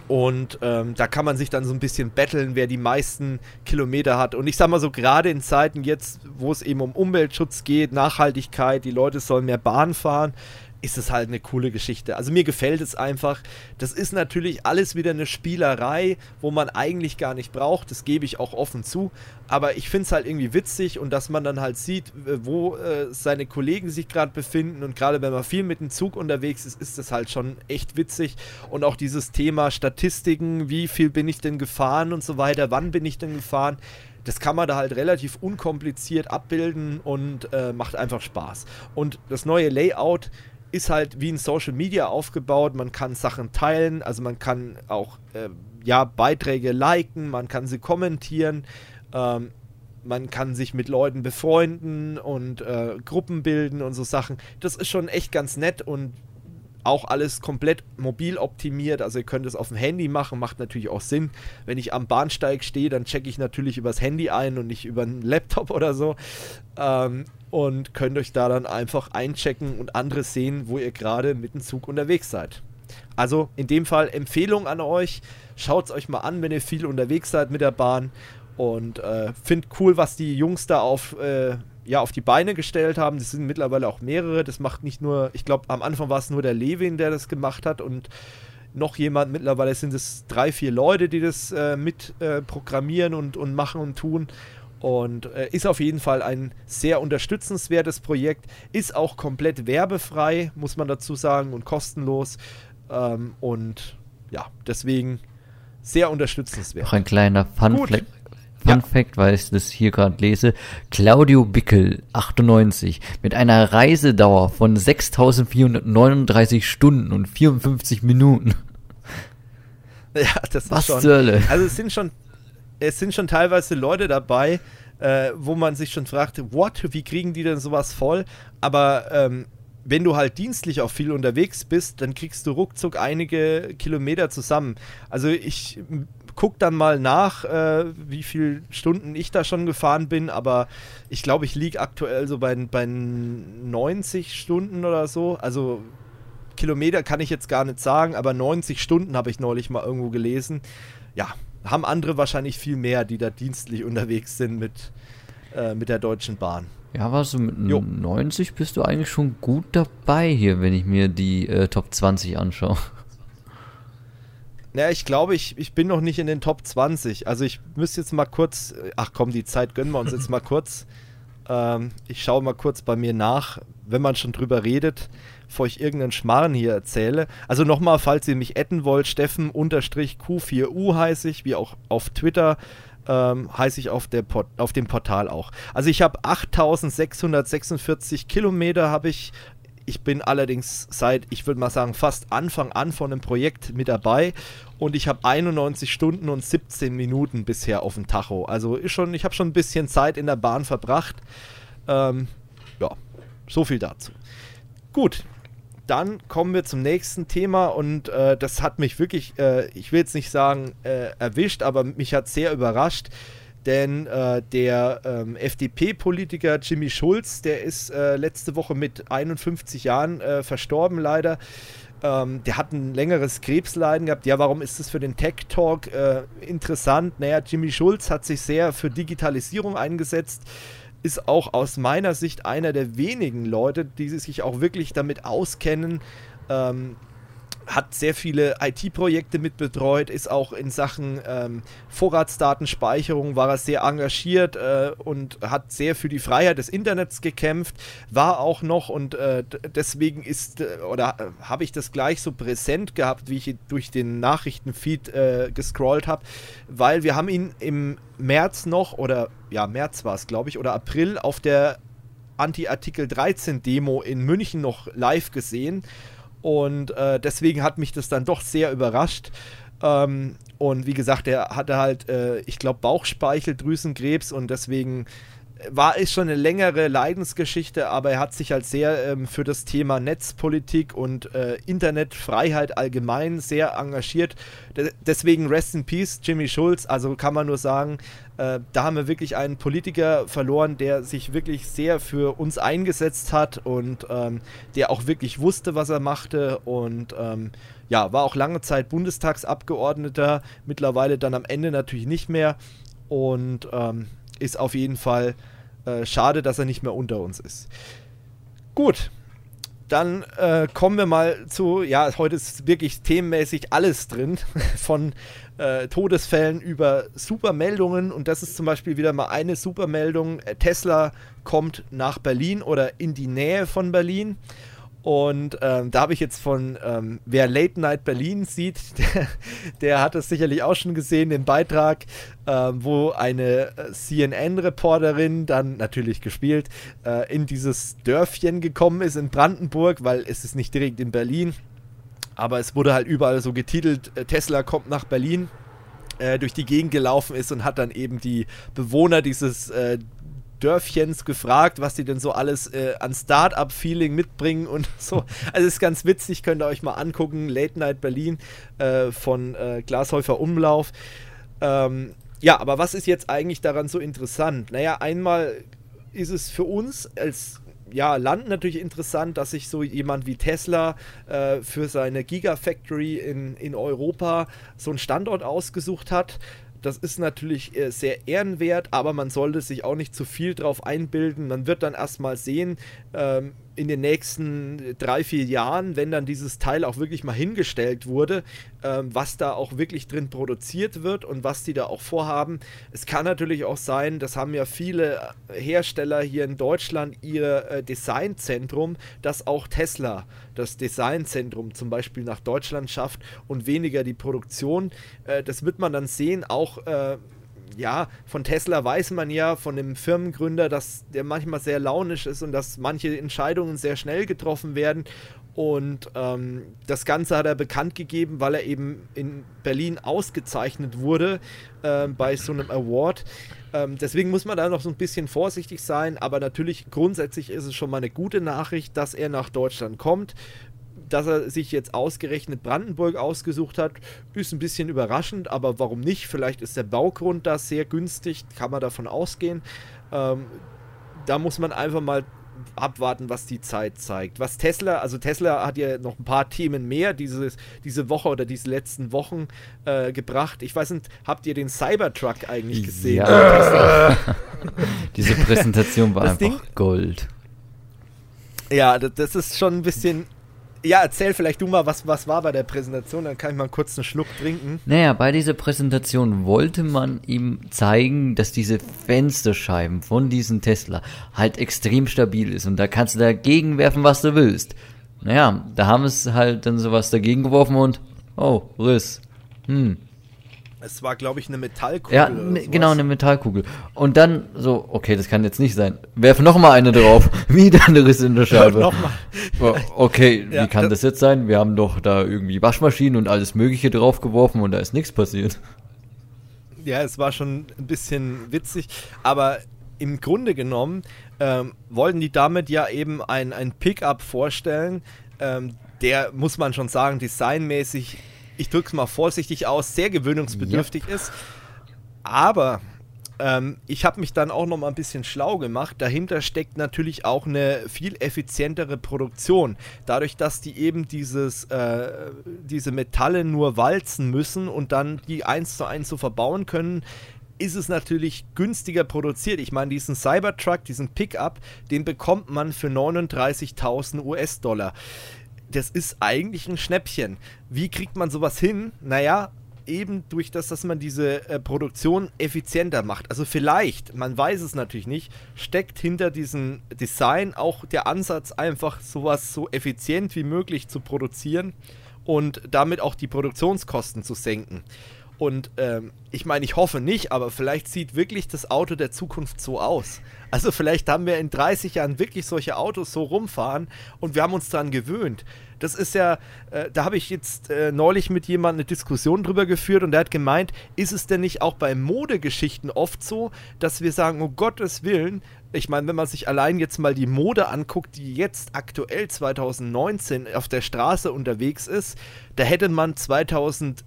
[0.09, 4.17] und ähm, da kann man sich dann so ein bisschen betteln, wer die meisten Kilometer
[4.17, 4.33] hat.
[4.33, 7.93] Und ich sag mal so, gerade in Zeiten jetzt, wo es eben um Umweltschutz geht,
[7.93, 10.33] Nachhaltigkeit, die Leute sollen mehr Bahn fahren,
[10.81, 12.15] ist es halt eine coole Geschichte.
[12.15, 13.41] Also mir gefällt es einfach.
[13.77, 17.91] Das ist natürlich alles wieder eine Spielerei, wo man eigentlich gar nicht braucht.
[17.91, 19.11] Das gebe ich auch offen zu.
[19.47, 23.07] Aber ich finde es halt irgendwie witzig und dass man dann halt sieht, wo äh,
[23.11, 24.83] seine Kollegen sich gerade befinden.
[24.83, 27.97] Und gerade wenn man viel mit dem Zug unterwegs ist, ist das halt schon echt
[27.97, 28.35] witzig.
[28.69, 32.91] Und auch dieses Thema Statistiken, wie viel bin ich denn gefahren und so weiter, wann
[32.91, 33.77] bin ich denn gefahren
[34.25, 38.65] das kann man da halt relativ unkompliziert abbilden und äh, macht einfach Spaß.
[38.93, 40.29] Und das neue Layout
[40.71, 42.75] ist halt wie ein Social Media aufgebaut.
[42.75, 45.49] Man kann Sachen teilen, also man kann auch äh,
[45.83, 48.65] ja, Beiträge liken, man kann sie kommentieren.
[49.13, 49.51] Ähm,
[50.03, 54.37] man kann sich mit Leuten befreunden und äh, Gruppen bilden und so Sachen.
[54.59, 56.13] Das ist schon echt ganz nett und
[56.83, 59.01] auch alles komplett mobil optimiert.
[59.01, 61.29] Also ihr könnt es auf dem Handy machen, macht natürlich auch Sinn.
[61.65, 65.03] Wenn ich am Bahnsteig stehe, dann checke ich natürlich übers Handy ein und nicht über
[65.03, 66.15] einen Laptop oder so.
[66.77, 71.53] Ähm, und könnt euch da dann einfach einchecken und andere sehen, wo ihr gerade mit
[71.53, 72.61] dem Zug unterwegs seid.
[73.15, 75.21] Also in dem Fall Empfehlung an euch.
[75.55, 78.11] Schaut es euch mal an, wenn ihr viel unterwegs seid mit der Bahn.
[78.55, 81.57] Und äh, finde cool, was die Jungs da auf, äh,
[81.89, 83.17] ja, auf die Beine gestellt haben.
[83.17, 84.43] Das sind mittlerweile auch mehrere.
[84.43, 87.27] Das macht nicht nur, ich glaube, am Anfang war es nur der Levin, der das
[87.27, 87.81] gemacht hat.
[87.81, 88.09] Und
[88.75, 89.31] noch jemand.
[89.31, 93.81] Mittlerweile sind es drei, vier Leute, die das äh, mit äh, programmieren und, und machen
[93.81, 94.27] und tun.
[94.79, 98.45] Und äh, ist auf jeden Fall ein sehr unterstützenswertes Projekt.
[98.71, 102.37] Ist auch komplett werbefrei, muss man dazu sagen, und kostenlos.
[102.91, 103.97] Ähm, und
[104.29, 105.21] ja, deswegen
[105.81, 106.85] sehr unterstützenswert.
[106.85, 107.77] Noch ein kleiner Fun,
[108.63, 108.81] Fun ja.
[108.81, 110.53] Fact, weil ich das hier gerade lese.
[110.91, 118.55] Claudio Bickel, 98, mit einer Reisedauer von 6439 Stunden und 54 Minuten.
[120.15, 121.03] Ja, das Was ist schon.
[121.03, 121.43] Hölle?
[121.49, 122.09] Also es sind schon,
[122.79, 124.59] es sind schon teilweise Leute dabei,
[124.97, 128.25] äh, wo man sich schon fragt, what, wie kriegen die denn sowas voll?
[128.59, 129.45] Aber ähm,
[129.85, 134.75] wenn du halt dienstlich auch viel unterwegs bist, dann kriegst du ruckzuck einige Kilometer zusammen.
[135.09, 135.79] Also ich
[136.39, 140.69] gucke dann mal nach, äh, wie viele Stunden ich da schon gefahren bin, aber
[141.09, 145.35] ich glaube, ich liege aktuell so bei, bei 90 Stunden oder so.
[145.35, 145.81] Also
[146.55, 150.11] Kilometer kann ich jetzt gar nicht sagen, aber 90 Stunden habe ich neulich mal irgendwo
[150.11, 150.61] gelesen.
[151.13, 151.27] Ja,
[151.65, 154.93] haben andere wahrscheinlich viel mehr, die da dienstlich unterwegs sind mit,
[155.53, 156.67] äh, mit der Deutschen Bahn.
[156.95, 157.81] Ja, warst du mit jo.
[157.81, 162.37] 90 bist du eigentlich schon gut dabei hier, wenn ich mir die äh, Top 20
[162.37, 162.77] anschaue.
[164.79, 167.27] Naja, ich glaube, ich, ich bin noch nicht in den Top 20.
[167.27, 170.39] Also ich müsste jetzt mal kurz, ach komm, die Zeit gönnen wir uns jetzt mal
[170.39, 170.87] kurz.
[171.49, 175.09] Ähm, ich schaue mal kurz bei mir nach, wenn man schon drüber redet,
[175.47, 177.27] bevor ich irgendeinen Schmarrn hier erzähle.
[177.49, 182.55] Also nochmal, falls ihr mich etten wollt, Steffen-Q4U heiße ich, wie auch auf Twitter
[183.05, 184.23] ähm, heiße ich auf, der
[184.55, 185.51] auf dem Portal auch.
[185.73, 189.33] Also ich habe 8646 Kilometer habe ich.
[189.85, 193.87] Ich bin allerdings seit, ich würde mal sagen, fast Anfang an von dem Projekt mit
[193.87, 194.33] dabei
[194.79, 198.45] und ich habe 91 Stunden und 17 Minuten bisher auf dem Tacho.
[198.45, 201.17] Also ist schon, ich habe schon ein bisschen Zeit in der Bahn verbracht.
[201.87, 202.27] Ähm,
[202.79, 202.91] ja,
[203.47, 204.13] so viel dazu.
[204.93, 205.25] Gut,
[205.85, 209.99] dann kommen wir zum nächsten Thema und äh, das hat mich wirklich, äh, ich will
[209.99, 213.09] jetzt nicht sagen äh, erwischt, aber mich hat sehr überrascht,
[213.65, 220.21] denn äh, der ähm, FDP-Politiker Jimmy Schulz, der ist äh, letzte Woche mit 51 Jahren
[220.21, 221.37] äh, verstorben leider.
[222.01, 224.25] Ähm, der hat ein längeres Krebsleiden gehabt.
[224.25, 225.89] Ja, warum ist das für den Tech Talk
[226.41, 227.19] interessant?
[227.19, 230.43] Naja, Jimmy Schulz hat sich sehr für Digitalisierung eingesetzt
[231.01, 236.01] ist auch aus meiner Sicht einer der wenigen Leute, die sich auch wirklich damit auskennen,
[236.49, 236.95] ähm,
[237.69, 244.55] hat sehr viele IT-Projekte mitbetreut, ist auch in Sachen ähm, Vorratsdatenspeicherung, war er sehr engagiert
[244.55, 247.75] äh, und hat sehr für die Freiheit des Internets gekämpft,
[248.09, 249.43] war auch noch und äh,
[249.75, 253.91] deswegen ist äh, oder äh, habe ich das gleich so präsent gehabt, wie ich durch
[253.91, 256.23] den Nachrichtenfeed äh, gescrollt habe,
[256.67, 260.73] weil wir haben ihn im März noch oder ja, März war es, glaube ich, oder
[260.73, 261.77] April auf der
[262.37, 265.83] Anti-Artikel 13 Demo in München noch live gesehen
[266.41, 269.31] und äh, deswegen hat mich das dann doch sehr überrascht.
[269.81, 275.05] Ähm, und wie gesagt, er hatte halt, äh, ich glaube, Bauchspeicheldrüsenkrebs und deswegen
[275.69, 279.65] war es schon eine längere Leidensgeschichte, aber er hat sich halt sehr ähm, für das
[279.65, 284.35] Thema Netzpolitik und äh, Internetfreiheit allgemein sehr engagiert.
[284.77, 286.85] De deswegen Rest in Peace, Jimmy Schulz.
[286.85, 287.97] Also kann man nur sagen,
[288.37, 293.33] äh, da haben wir wirklich einen Politiker verloren, der sich wirklich sehr für uns eingesetzt
[293.33, 294.41] hat und ähm,
[294.75, 297.51] der auch wirklich wusste, was er machte und ähm,
[297.89, 302.55] ja, war auch lange Zeit Bundestagsabgeordneter, mittlerweile dann am Ende natürlich nicht mehr
[303.09, 304.07] und ähm,
[304.39, 305.35] ist auf jeden Fall
[305.85, 307.67] äh, schade, dass er nicht mehr unter uns ist.
[308.75, 309.11] Gut,
[309.87, 314.37] dann äh, kommen wir mal zu, ja, heute ist wirklich themenmäßig alles drin,
[314.77, 315.13] von
[315.57, 320.39] äh, Todesfällen über Supermeldungen und das ist zum Beispiel wieder mal eine Supermeldung.
[320.59, 321.11] Tesla
[321.43, 324.37] kommt nach Berlin oder in die Nähe von Berlin
[325.01, 329.27] Und ähm, da habe ich jetzt von, ähm, wer Late Night Berlin sieht, der,
[329.79, 332.05] der, hat es sicherlich auch schon gesehen, den Beitrag,
[332.45, 336.67] ähm, wo eine äh, CNN-Reporterin, dann natürlich gespielt,
[337.05, 341.53] äh, in dieses Dörfchen gekommen ist in Brandenburg, weil es ist nicht direkt in Berlin.
[342.35, 345.47] Aber es wurde halt überall so getitelt, äh, Tesla kommt nach Berlin
[346.19, 348.45] äh, durch die Gegend gelaufen ist und hat dann eben die
[348.75, 349.97] Bewohner dieses äh,
[350.59, 355.25] Dörfchens gefragt, was die denn so alles äh, an Start-up-Feeling mitbringen und so.
[355.53, 357.49] Also ist ganz witzig, könnt ihr euch mal angucken.
[357.49, 358.37] Late Night Berlin
[358.77, 360.91] äh, von äh, Glashäufer Umlauf.
[361.61, 364.71] Ähm, ja, aber was ist jetzt eigentlich daran so interessant?
[364.71, 365.63] Naja, einmal
[366.13, 370.95] ist es für uns als ja, Land natürlich interessant, dass sich so jemand wie Tesla
[371.27, 374.47] äh, für seine Gigafactory in, in Europa
[374.77, 376.39] so einen Standort ausgesucht hat.
[376.81, 380.85] Das ist natürlich äh, sehr ehrenwert, aber man sollte sich auch nicht zu viel drauf
[380.85, 381.47] einbilden.
[381.47, 382.77] Man wird dann erstmal sehen,
[383.13, 388.07] ähm, in den nächsten drei, vier Jahren, wenn dann dieses Teil auch wirklich mal hingestellt
[388.07, 388.43] wurde,
[388.83, 392.59] ähm, was da auch wirklich drin produziert wird und was die da auch vorhaben.
[392.91, 397.81] Es kann natürlich auch sein, das haben ja viele Hersteller hier in Deutschland ihr äh,
[397.81, 400.25] Designzentrum, dass auch Tesla
[400.55, 404.91] das Designzentrum zum Beispiel nach Deutschland schafft und weniger die Produktion.
[405.23, 407.17] Äh, das wird man dann sehen, auch äh,
[407.77, 412.41] ja, von Tesla weiß man ja, von dem Firmengründer, dass der manchmal sehr launisch ist
[412.41, 415.05] und dass manche Entscheidungen sehr schnell getroffen werden.
[415.55, 421.41] Und ähm, das Ganze hat er bekannt gegeben, weil er eben in Berlin ausgezeichnet wurde
[421.81, 423.25] äh, bei so einem Award.
[423.73, 427.65] Ähm, deswegen muss man da noch so ein bisschen vorsichtig sein, aber natürlich grundsätzlich ist
[427.65, 430.33] es schon mal eine gute Nachricht, dass er nach Deutschland kommt
[431.09, 433.93] dass er sich jetzt ausgerechnet Brandenburg ausgesucht hat,
[434.33, 436.27] ist ein bisschen überraschend, aber warum nicht?
[436.27, 439.61] Vielleicht ist der Baugrund da sehr günstig, kann man davon ausgehen.
[440.11, 440.45] Ähm,
[441.25, 442.23] da muss man einfach mal
[442.75, 444.39] abwarten, was die Zeit zeigt.
[444.39, 448.45] Was Tesla, also Tesla hat ja noch ein paar Themen mehr dieses, diese Woche oder
[448.45, 449.47] diese letzten Wochen
[449.85, 450.63] äh, gebracht.
[450.63, 453.17] Ich weiß nicht, habt ihr den Cybertruck eigentlich gesehen?
[453.17, 454.17] Ja.
[455.15, 457.27] diese Präsentation war das einfach Ding, Gold.
[458.71, 460.25] Ja, das ist schon ein bisschen
[460.83, 463.69] ja, erzähl vielleicht du mal, was, was war bei der Präsentation, dann kann ich mal
[463.69, 464.79] kurz einen Schluck trinken.
[464.85, 471.01] Naja, bei dieser Präsentation wollte man ihm zeigen, dass diese Fensterscheiben von diesem Tesla
[471.33, 474.75] halt extrem stabil ist und da kannst du dagegen werfen, was du willst.
[475.21, 477.99] Naja, da haben es halt dann sowas dagegen geworfen und,
[478.37, 479.21] oh, Riss.
[479.67, 479.97] Hm,
[480.81, 482.15] es war, glaube ich, eine Metallkugel.
[482.15, 483.63] Ja, ne, genau, eine Metallkugel.
[483.93, 485.97] Und dann so, okay, das kann jetzt nicht sein.
[486.15, 487.29] Werfe noch mal eine drauf.
[487.49, 488.79] Wieder eine Riss in der Scheibe.
[488.79, 489.11] nochmal.
[489.95, 491.47] Okay, ja, wie kann das, das jetzt sein?
[491.47, 495.59] Wir haben doch da irgendwie Waschmaschinen und alles Mögliche draufgeworfen und da ist nichts passiert.
[496.85, 498.87] Ja, es war schon ein bisschen witzig,
[499.21, 499.59] aber
[499.97, 501.01] im Grunde genommen
[501.41, 505.01] ähm, wollten die damit ja eben ein, ein Pickup vorstellen,
[505.39, 508.17] ähm, der, muss man schon sagen, designmäßig
[508.59, 511.15] ich drücke es mal vorsichtig aus, sehr gewöhnungsbedürftig ja.
[511.15, 511.31] ist.
[512.23, 512.81] Aber
[513.39, 515.95] ähm, ich habe mich dann auch noch mal ein bisschen schlau gemacht.
[515.99, 519.77] Dahinter steckt natürlich auch eine viel effizientere Produktion.
[520.05, 525.77] Dadurch, dass die eben dieses, äh, diese Metalle nur walzen müssen und dann die eins
[525.77, 527.03] zu eins so verbauen können,
[527.59, 529.59] ist es natürlich günstiger produziert.
[529.59, 531.59] Ich meine, diesen Cybertruck, diesen Pickup,
[531.91, 534.93] den bekommt man für 39.000 US-Dollar
[535.71, 537.37] das ist eigentlich ein Schnäppchen.
[537.69, 538.91] Wie kriegt man sowas hin?
[539.01, 539.51] Naja,
[539.89, 543.29] eben durch das, dass man diese äh, Produktion effizienter macht.
[543.29, 549.01] Also vielleicht, man weiß es natürlich nicht, steckt hinter diesem Design auch der Ansatz, einfach
[549.01, 551.73] sowas so effizient wie möglich zu produzieren
[552.23, 554.83] und damit auch die Produktionskosten zu senken.
[555.39, 559.61] Und ähm, ich meine, ich hoffe nicht, aber vielleicht sieht wirklich das Auto der Zukunft
[559.61, 560.19] so aus.
[560.51, 563.87] Also vielleicht haben wir in 30 Jahren wirklich solche Autos so rumfahren
[564.19, 565.45] und wir haben uns daran gewöhnt.
[565.79, 566.39] Das ist ja,
[566.71, 570.19] äh, da habe ich jetzt äh, neulich mit jemandem eine Diskussion drüber geführt und der
[570.19, 574.57] hat gemeint, ist es denn nicht auch bei Modegeschichten oft so, dass wir sagen, um
[574.57, 578.71] Gottes Willen, ich meine, wenn man sich allein jetzt mal die Mode anguckt, die jetzt
[578.73, 582.17] aktuell 2019 auf der Straße unterwegs ist,
[582.57, 584.03] da hätte man 2000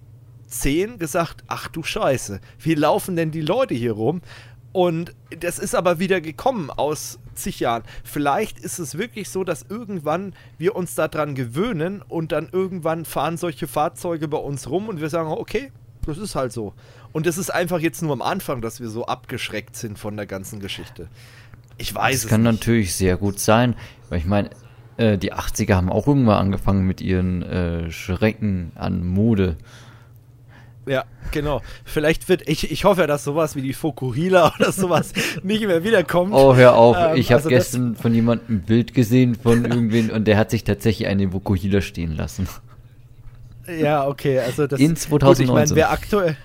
[0.61, 4.21] 10 gesagt, ach du Scheiße, wie laufen denn die Leute hier rum?
[4.71, 7.83] Und das ist aber wieder gekommen aus zig Jahren.
[8.03, 13.37] Vielleicht ist es wirklich so, dass irgendwann wir uns daran gewöhnen und dann irgendwann fahren
[13.37, 15.71] solche Fahrzeuge bei uns rum und wir sagen, okay,
[16.05, 16.73] das ist halt so.
[17.11, 20.25] Und es ist einfach jetzt nur am Anfang, dass wir so abgeschreckt sind von der
[20.25, 21.07] ganzen Geschichte.
[21.77, 22.53] Ich weiß das es kann nicht.
[22.53, 23.75] natürlich sehr gut sein,
[24.09, 24.49] weil ich meine,
[24.97, 29.57] äh, die 80er haben auch irgendwann angefangen mit ihren äh, Schrecken an Mode
[30.85, 31.61] Ja, genau.
[31.85, 35.83] Vielleicht wird, ich, ich hoffe ja, dass sowas wie die Fokuhila oder sowas nicht mehr
[35.83, 36.33] wiederkommt.
[36.33, 36.97] Oh, hör auf.
[36.99, 40.51] Ähm, ich habe also gestern von jemandem ein Bild gesehen von irgendwen und der hat
[40.51, 42.47] sich tatsächlich eine Vokuhila stehen lassen.
[43.67, 45.27] Ja, okay, also das In 2019.
[45.27, 46.37] Gut, ich meine, wer aktuell,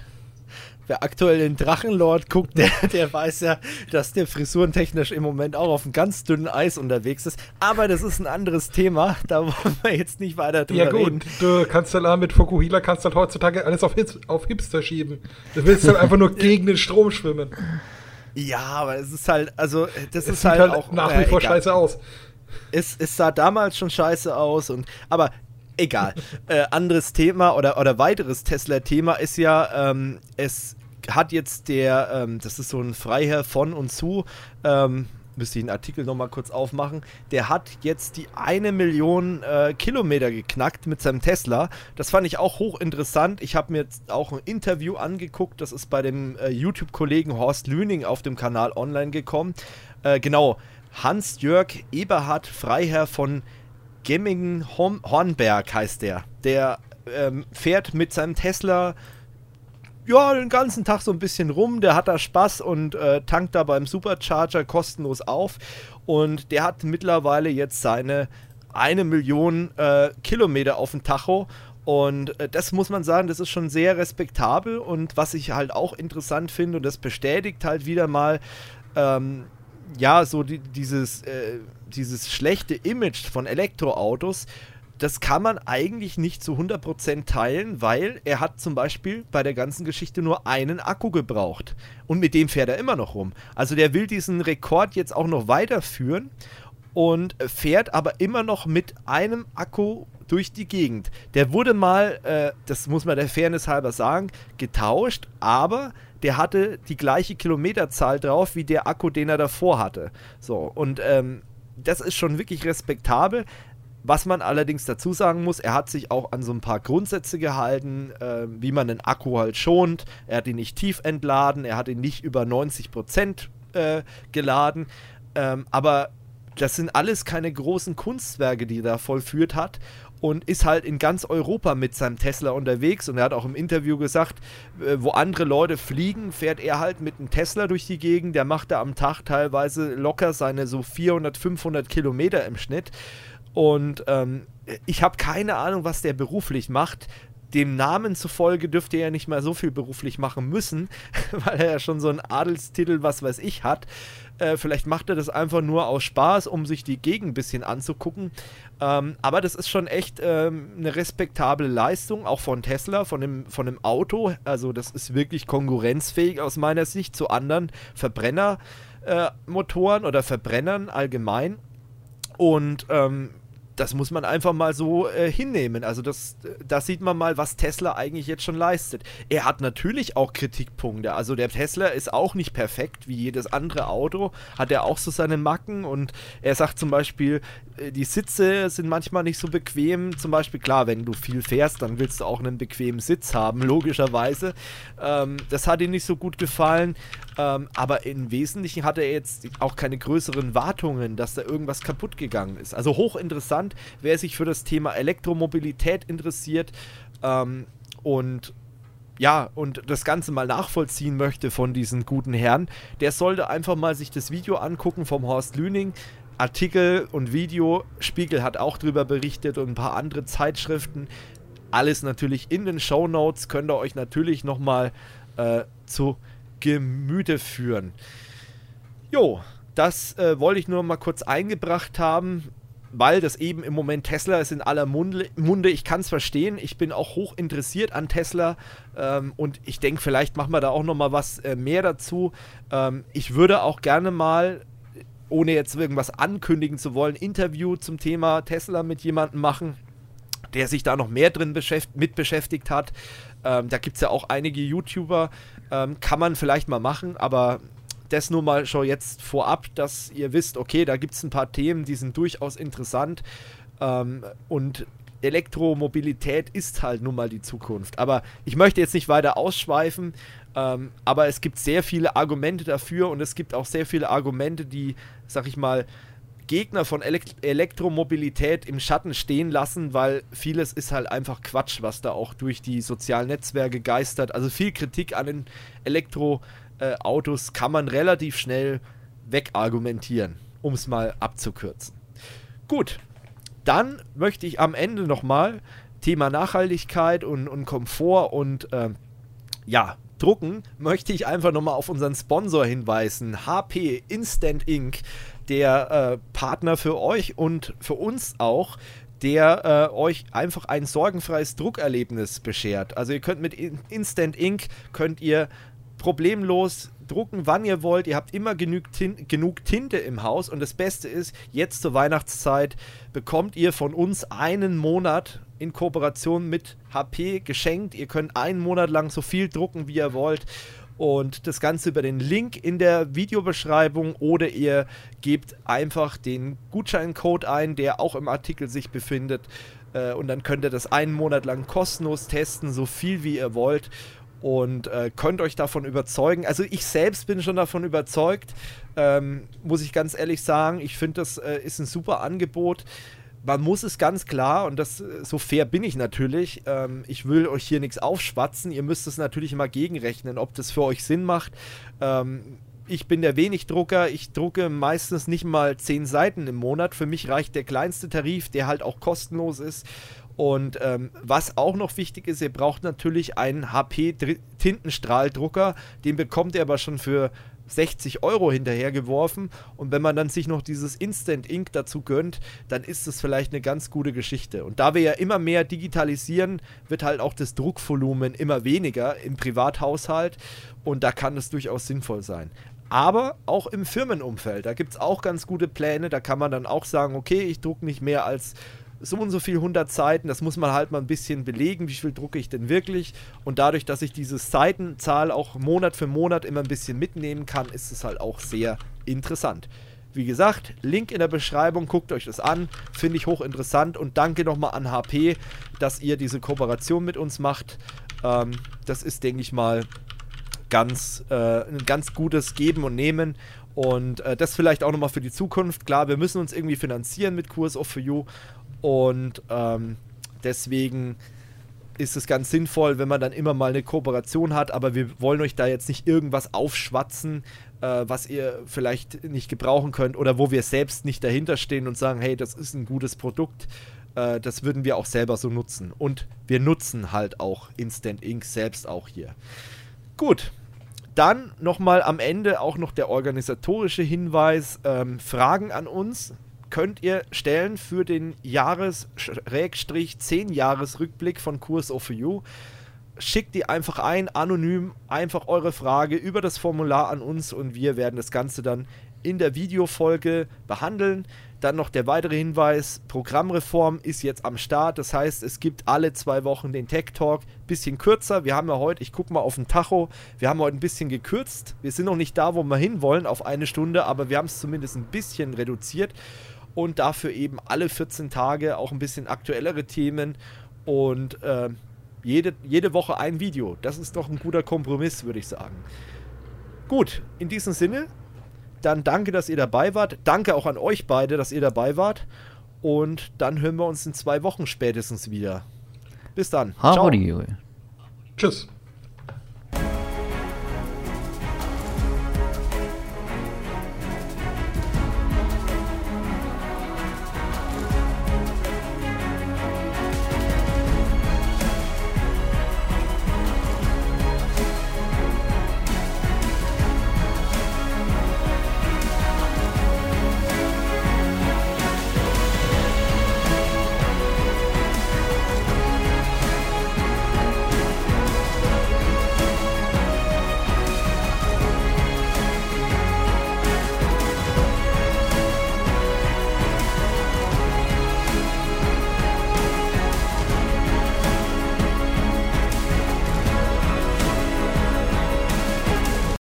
[0.89, 3.59] wer aktuell den Drachenlord guckt, der, der weiß ja,
[3.91, 7.39] dass der frisurentechnisch im Moment auch auf einem ganz dünnen Eis unterwegs ist.
[7.61, 9.17] Aber das ist ein anderes Thema.
[9.29, 11.21] Da wollen wir jetzt nicht weiter drüber Ja gut, reden.
[11.41, 15.21] du kannst dann mit Fukuhila kannst dann heutzutage alles auf, Hip auf Hipster schieben.
[15.55, 17.51] Du willst dann einfach nur gegen den Strom schwimmen.
[18.35, 21.39] Ja, aber es ist halt, also das es ist halt, halt, auch nach wie vor
[21.39, 21.57] egal.
[21.57, 21.99] scheiße aus.
[22.71, 25.31] Es, es sah damals schon scheiße aus und aber
[25.77, 26.15] egal.
[26.47, 30.77] äh, anderes Thema oder, oder weiteres Tesla-Thema ist ja, ähm, es
[31.11, 34.25] hat jetzt der, ähm, das ist so ein Freiherr von und zu,
[34.65, 35.07] ähm,
[35.39, 40.31] müsste ich den Artikel nochmal kurz aufmachen, der hat jetzt die eine Million äh, Kilometer
[40.31, 41.71] geknackt mit seinem Tesla.
[41.97, 43.41] Das fand ich auch hochinteressant.
[43.41, 47.69] Ich habe mir jetzt auch ein Interview angeguckt, das ist bei dem äh, YouTube-Kollegen Horst
[47.69, 49.55] Lüning auf dem Kanal online gekommen.
[50.03, 50.59] Äh, genau,
[50.93, 53.43] Hans-Jörg Eberhard Freiherr von
[54.05, 56.25] Gemmingen-Hornberg heißt der.
[56.45, 56.79] Der
[57.15, 58.95] ähm, fährt mit seinem Tesla
[60.09, 63.55] ja, den ganzen Tag so ein bisschen rum, der hat da Spaß und äh, tankt
[63.55, 65.59] da beim Supercharger kostenlos auf.
[66.07, 68.29] Und der hat mittlerweile jetzt seine
[68.73, 71.47] eine Million äh, Kilometer auf dem Tacho.
[71.85, 74.79] Und äh, das muss man sagen, das ist schon sehr respektabel.
[74.79, 78.41] Und was ich halt auch interessant finde, und das bestätigt halt wieder mal,
[78.97, 79.45] ähm,
[79.99, 84.47] ja, so die, dieses, äh, dieses schlechte Image von Elektroautos
[84.99, 89.55] das kann man eigentlich nicht zu 100% teilen, weil er hat zum Beispiel bei der
[89.55, 91.77] ganzen Geschichte nur einen Akku gebraucht.
[92.07, 93.33] Und mit dem fährt er immer noch rum.
[93.55, 96.31] Also der will diesen Rekord jetzt auch noch weiterführen
[96.95, 101.11] und fährt aber immer noch mit einem Akku durch die Gegend.
[101.35, 105.93] Der wurde mal, äh, das muss man der Fairness halber sagen, getauscht, aber
[106.23, 110.11] der hatte die gleiche Kilometerzahl drauf wie der Akku, den er davor hatte.
[110.41, 111.43] So, und ähm,
[111.83, 113.45] das ist schon wirklich respektabel.
[114.09, 117.39] Was man allerdings dazu sagen muss, er hat sich auch an so ein paar Grundsätze
[117.39, 120.07] gehalten, äh, wie man einen Akku halt schont.
[120.27, 124.01] Er hat ihn nicht tief entladen, er hat ihn nicht über 90 Prozent, äh,
[124.33, 124.87] geladen.
[125.35, 126.09] Ähm, aber
[126.57, 129.79] das sind alles keine großen Kunstwerke, die er da vollführt hat
[130.23, 133.11] und ist halt in ganz Europa mit seinem Tesla unterwegs.
[133.11, 134.37] Und er hat auch im Interview gesagt,
[134.81, 138.35] äh, wo andere Leute fliegen, fährt er halt mit einem Tesla durch die Gegend.
[138.35, 142.91] Der macht da am Tag teilweise locker seine so 400, 500 Kilometer im Schnitt.
[143.59, 144.47] Und ähm,
[144.87, 147.09] ich habe keine Ahnung, was der beruflich macht.
[147.55, 150.89] Dem Namen zufolge dürfte er ja nicht mal so viel beruflich machen müssen,
[151.33, 153.89] weil er ja schon so einen Adelstitel, was weiß ich, hat.
[154.39, 157.65] Äh, vielleicht macht er das einfach nur aus Spaß, um sich die Gegend ein bisschen
[157.65, 158.31] anzugucken.
[158.81, 163.47] Ähm, aber das ist schon echt ähm, eine respektable Leistung, auch von Tesla, von dem,
[163.47, 164.35] von dem Auto.
[164.45, 171.59] Also das ist wirklich konkurrenzfähig aus meiner Sicht zu anderen Verbrennermotoren äh, oder Verbrennern allgemein.
[172.37, 173.31] Und ähm,
[173.79, 175.85] das muss man einfach mal so äh, hinnehmen.
[175.85, 176.37] Also das,
[176.67, 179.03] das sieht man mal, was Tesla eigentlich jetzt schon leistet.
[179.29, 181.15] Er hat natürlich auch Kritikpunkte.
[181.15, 184.33] Also der Tesla ist auch nicht perfekt wie jedes andere Auto.
[184.59, 187.41] Hat er auch so seine Macken und er sagt zum Beispiel,
[187.77, 190.17] äh, die Sitze sind manchmal nicht so bequem.
[190.19, 193.63] Zum Beispiel, klar, wenn du viel fährst, dann willst du auch einen bequemen Sitz haben,
[193.63, 194.55] logischerweise.
[195.01, 196.97] Ähm, das hat ihm nicht so gut gefallen.
[197.39, 202.17] Ähm, aber im Wesentlichen hat er jetzt auch keine größeren Wartungen, dass da irgendwas kaputt
[202.17, 202.75] gegangen ist.
[202.75, 203.68] Also hochinteressant,
[204.03, 206.73] wer sich für das Thema Elektromobilität interessiert
[207.23, 207.67] ähm,
[208.03, 208.55] und
[209.19, 212.69] ja, und das Ganze mal nachvollziehen möchte von diesen guten Herren,
[213.01, 215.93] der sollte einfach mal sich das Video angucken vom Horst Lüning.
[216.39, 217.85] Artikel und Video.
[217.99, 221.09] Spiegel hat auch darüber berichtet und ein paar andere Zeitschriften.
[221.73, 223.49] Alles natürlich in den Show Notes.
[223.49, 224.93] Könnt ihr euch natürlich nochmal
[225.37, 226.17] äh, zu
[226.61, 227.93] Gemüte führen.
[229.11, 229.41] Jo,
[229.75, 232.45] das äh, wollte ich nur mal kurz eingebracht haben,
[232.93, 235.71] weil das eben im Moment Tesla ist in aller Munde.
[235.71, 236.59] Ich kann es verstehen.
[236.61, 238.57] Ich bin auch hoch interessiert an Tesla
[238.97, 242.33] ähm, und ich denke, vielleicht machen wir da auch noch mal was äh, mehr dazu.
[242.71, 244.63] Ähm, ich würde auch gerne mal
[245.29, 249.77] ohne jetzt irgendwas ankündigen zu wollen, Interview zum Thema Tesla mit jemandem machen,
[250.55, 252.93] der sich da noch mehr drin beschäft mit beschäftigt hat.
[253.45, 255.31] Ähm, da gibt es ja auch einige YouTuber,
[255.71, 257.61] ähm, kann man vielleicht mal machen, aber
[258.09, 261.53] das nur mal schon jetzt vorab, dass ihr wisst, okay, da gibt es ein paar
[261.53, 263.23] Themen, die sind durchaus interessant
[263.81, 264.87] ähm, und
[265.21, 267.99] Elektromobilität ist halt nun mal die Zukunft.
[267.99, 270.15] Aber ich möchte jetzt nicht weiter ausschweifen.
[270.55, 274.65] Ähm, aber es gibt sehr viele Argumente dafür und es gibt auch sehr viele Argumente,
[274.65, 275.87] die, sag ich mal,
[276.47, 282.01] Gegner von Elekt Elektromobilität im Schatten stehen lassen, weil vieles ist halt einfach Quatsch, was
[282.01, 284.35] da auch durch die sozialen Netzwerke geistert.
[284.35, 285.45] Also viel Kritik an den
[285.85, 286.47] Elektroautos
[286.79, 286.97] äh,
[287.53, 288.81] kann man relativ schnell
[289.27, 291.95] wegargumentieren, um es mal abzukürzen.
[292.67, 292.99] Gut,
[293.65, 295.61] dann möchte ich am Ende nochmal
[296.01, 298.91] Thema Nachhaltigkeit und, und Komfort und äh,
[299.67, 303.47] ja, Drucken, möchte ich einfach nochmal auf unseren Sponsor hinweisen.
[303.47, 305.01] HP Instant Ink,
[305.49, 308.79] der äh, Partner für euch und für uns auch,
[309.23, 312.97] der äh, euch einfach ein sorgenfreies Druckerlebnis beschert.
[312.97, 315.49] Also ihr könnt mit Instant Ink, könnt ihr
[315.99, 318.07] problemlos drucken, wann ihr wollt.
[318.07, 320.49] Ihr habt immer genug, Tin genug Tinte im Haus.
[320.49, 322.77] Und das Beste ist, jetzt zur Weihnachtszeit
[323.13, 327.95] bekommt ihr von uns einen Monat in Kooperation mit HP geschenkt.
[327.95, 330.47] Ihr könnt einen Monat lang so viel drucken, wie ihr wollt.
[330.97, 334.87] Und das Ganze über den Link in der Videobeschreibung oder ihr
[335.21, 339.43] gebt einfach den Gutscheincode ein, der auch im Artikel sich befindet.
[339.93, 343.55] Äh, und dann könnt ihr das einen Monat lang kostenlos testen, so viel wie ihr
[343.55, 343.91] wollt
[344.41, 346.47] und äh, könnt euch davon überzeugen.
[346.47, 348.55] Also ich selbst bin schon davon überzeugt,
[348.97, 350.81] ähm, muss ich ganz ehrlich sagen.
[350.81, 352.85] Ich finde, das äh, ist ein super Angebot.
[353.45, 357.27] Man muss es ganz klar, und das äh, so fair bin ich natürlich, ähm, ich
[357.27, 361.05] will euch hier nichts aufschwatzen, ihr müsst es natürlich immer gegenrechnen, ob das für euch
[361.05, 361.53] Sinn macht.
[362.01, 362.59] Ähm,
[362.91, 366.95] ich bin der Wenigdrucker, ich drucke meistens nicht mal 10 Seiten im Monat.
[366.95, 369.87] Für mich reicht der kleinste Tarif, der halt auch kostenlos ist.
[370.39, 374.15] Und ähm, was auch noch wichtig ist, ihr braucht natürlich einen HP
[374.59, 375.75] Tintenstrahldrucker.
[376.05, 377.33] Den bekommt ihr aber schon für
[377.67, 379.51] 60 Euro hinterhergeworfen.
[379.77, 382.39] Und wenn man dann sich noch dieses Instant Ink dazu gönnt,
[382.69, 384.65] dann ist das vielleicht eine ganz gute Geschichte.
[384.65, 389.37] Und da wir ja immer mehr digitalisieren, wird halt auch das Druckvolumen immer weniger im
[389.37, 390.37] Privathaushalt.
[390.85, 392.53] Und da kann es durchaus sinnvoll sein.
[392.91, 396.11] Aber auch im Firmenumfeld, da gibt es auch ganz gute Pläne.
[396.11, 398.55] Da kann man dann auch sagen, okay, ich drucke nicht mehr als
[399.01, 401.95] so und so viel 100 Seiten, das muss man halt mal ein bisschen belegen, wie
[401.95, 403.15] viel drucke ich denn wirklich.
[403.45, 407.69] Und dadurch, dass ich diese Seitenzahl auch Monat für Monat immer ein bisschen mitnehmen kann,
[407.69, 409.69] ist es halt auch sehr interessant.
[410.15, 414.45] Wie gesagt, Link in der Beschreibung, guckt euch das an, finde ich hochinteressant und danke
[414.45, 415.37] nochmal an HP,
[415.79, 417.79] dass ihr diese Kooperation mit uns macht.
[418.25, 418.53] Ähm,
[418.87, 419.85] das ist, denke ich mal,
[420.71, 423.37] ganz, äh, ein ganz gutes Geben und Nehmen
[423.75, 425.87] und äh, das vielleicht auch nochmal für die Zukunft.
[425.87, 428.25] Klar, wir müssen uns irgendwie finanzieren mit Kurs of For You
[428.81, 429.97] und ähm,
[430.45, 431.17] deswegen
[431.99, 435.41] ist es ganz sinnvoll, wenn man dann immer mal eine Kooperation hat, aber wir wollen
[435.41, 437.43] euch da jetzt nicht irgendwas aufschwatzen,
[437.81, 441.99] äh, was ihr vielleicht nicht gebrauchen könnt oder wo wir selbst nicht dahinter stehen und
[441.99, 443.67] sagen, hey, das ist ein gutes Produkt.
[444.15, 445.93] Äh, das würden wir auch selber so nutzen.
[445.97, 449.35] Und wir nutzen halt auch Instant Ink selbst auch hier.
[450.17, 450.53] Gut,
[451.15, 456.33] dann nochmal am Ende auch noch der organisatorische Hinweis, ähm, Fragen an uns
[456.71, 462.43] könnt ihr stellen für den Jahres-10-Jahres-Rückblick von Kurs of You.
[463.19, 467.97] Schickt die einfach ein, anonym, einfach eure Frage über das Formular an uns und wir
[467.97, 468.87] werden das Ganze dann
[469.23, 471.27] in der Videofolge behandeln.
[471.61, 474.99] Dann noch der weitere Hinweis: Programmreform ist jetzt am Start.
[474.99, 477.43] Das heißt, es gibt alle zwei Wochen den Tech Talk.
[477.67, 478.45] Bisschen kürzer.
[478.45, 480.09] Wir haben ja heute, ich gucke mal auf den Tacho,
[480.39, 481.75] wir haben heute ein bisschen gekürzt.
[481.83, 484.61] Wir sind noch nicht da, wo wir hinwollen, auf eine Stunde, aber wir haben es
[484.61, 486.15] zumindest ein bisschen reduziert
[486.79, 490.39] und dafür eben alle 14 Tage auch ein bisschen aktuellere Themen
[490.85, 491.71] und äh,
[492.23, 493.77] jede, jede Woche ein Video.
[493.83, 495.75] Das ist doch ein guter Kompromiss, würde ich sagen.
[496.87, 498.07] Gut, in diesem Sinne,
[498.81, 500.19] dann danke, dass ihr dabei wart.
[500.23, 502.29] Danke auch an euch beide, dass ihr dabei wart.
[502.81, 505.65] Und dann hören wir uns in zwei Wochen spätestens wieder.
[506.37, 506.77] Bis dann.
[506.95, 507.07] Ciao.
[508.37, 508.69] Tschüss.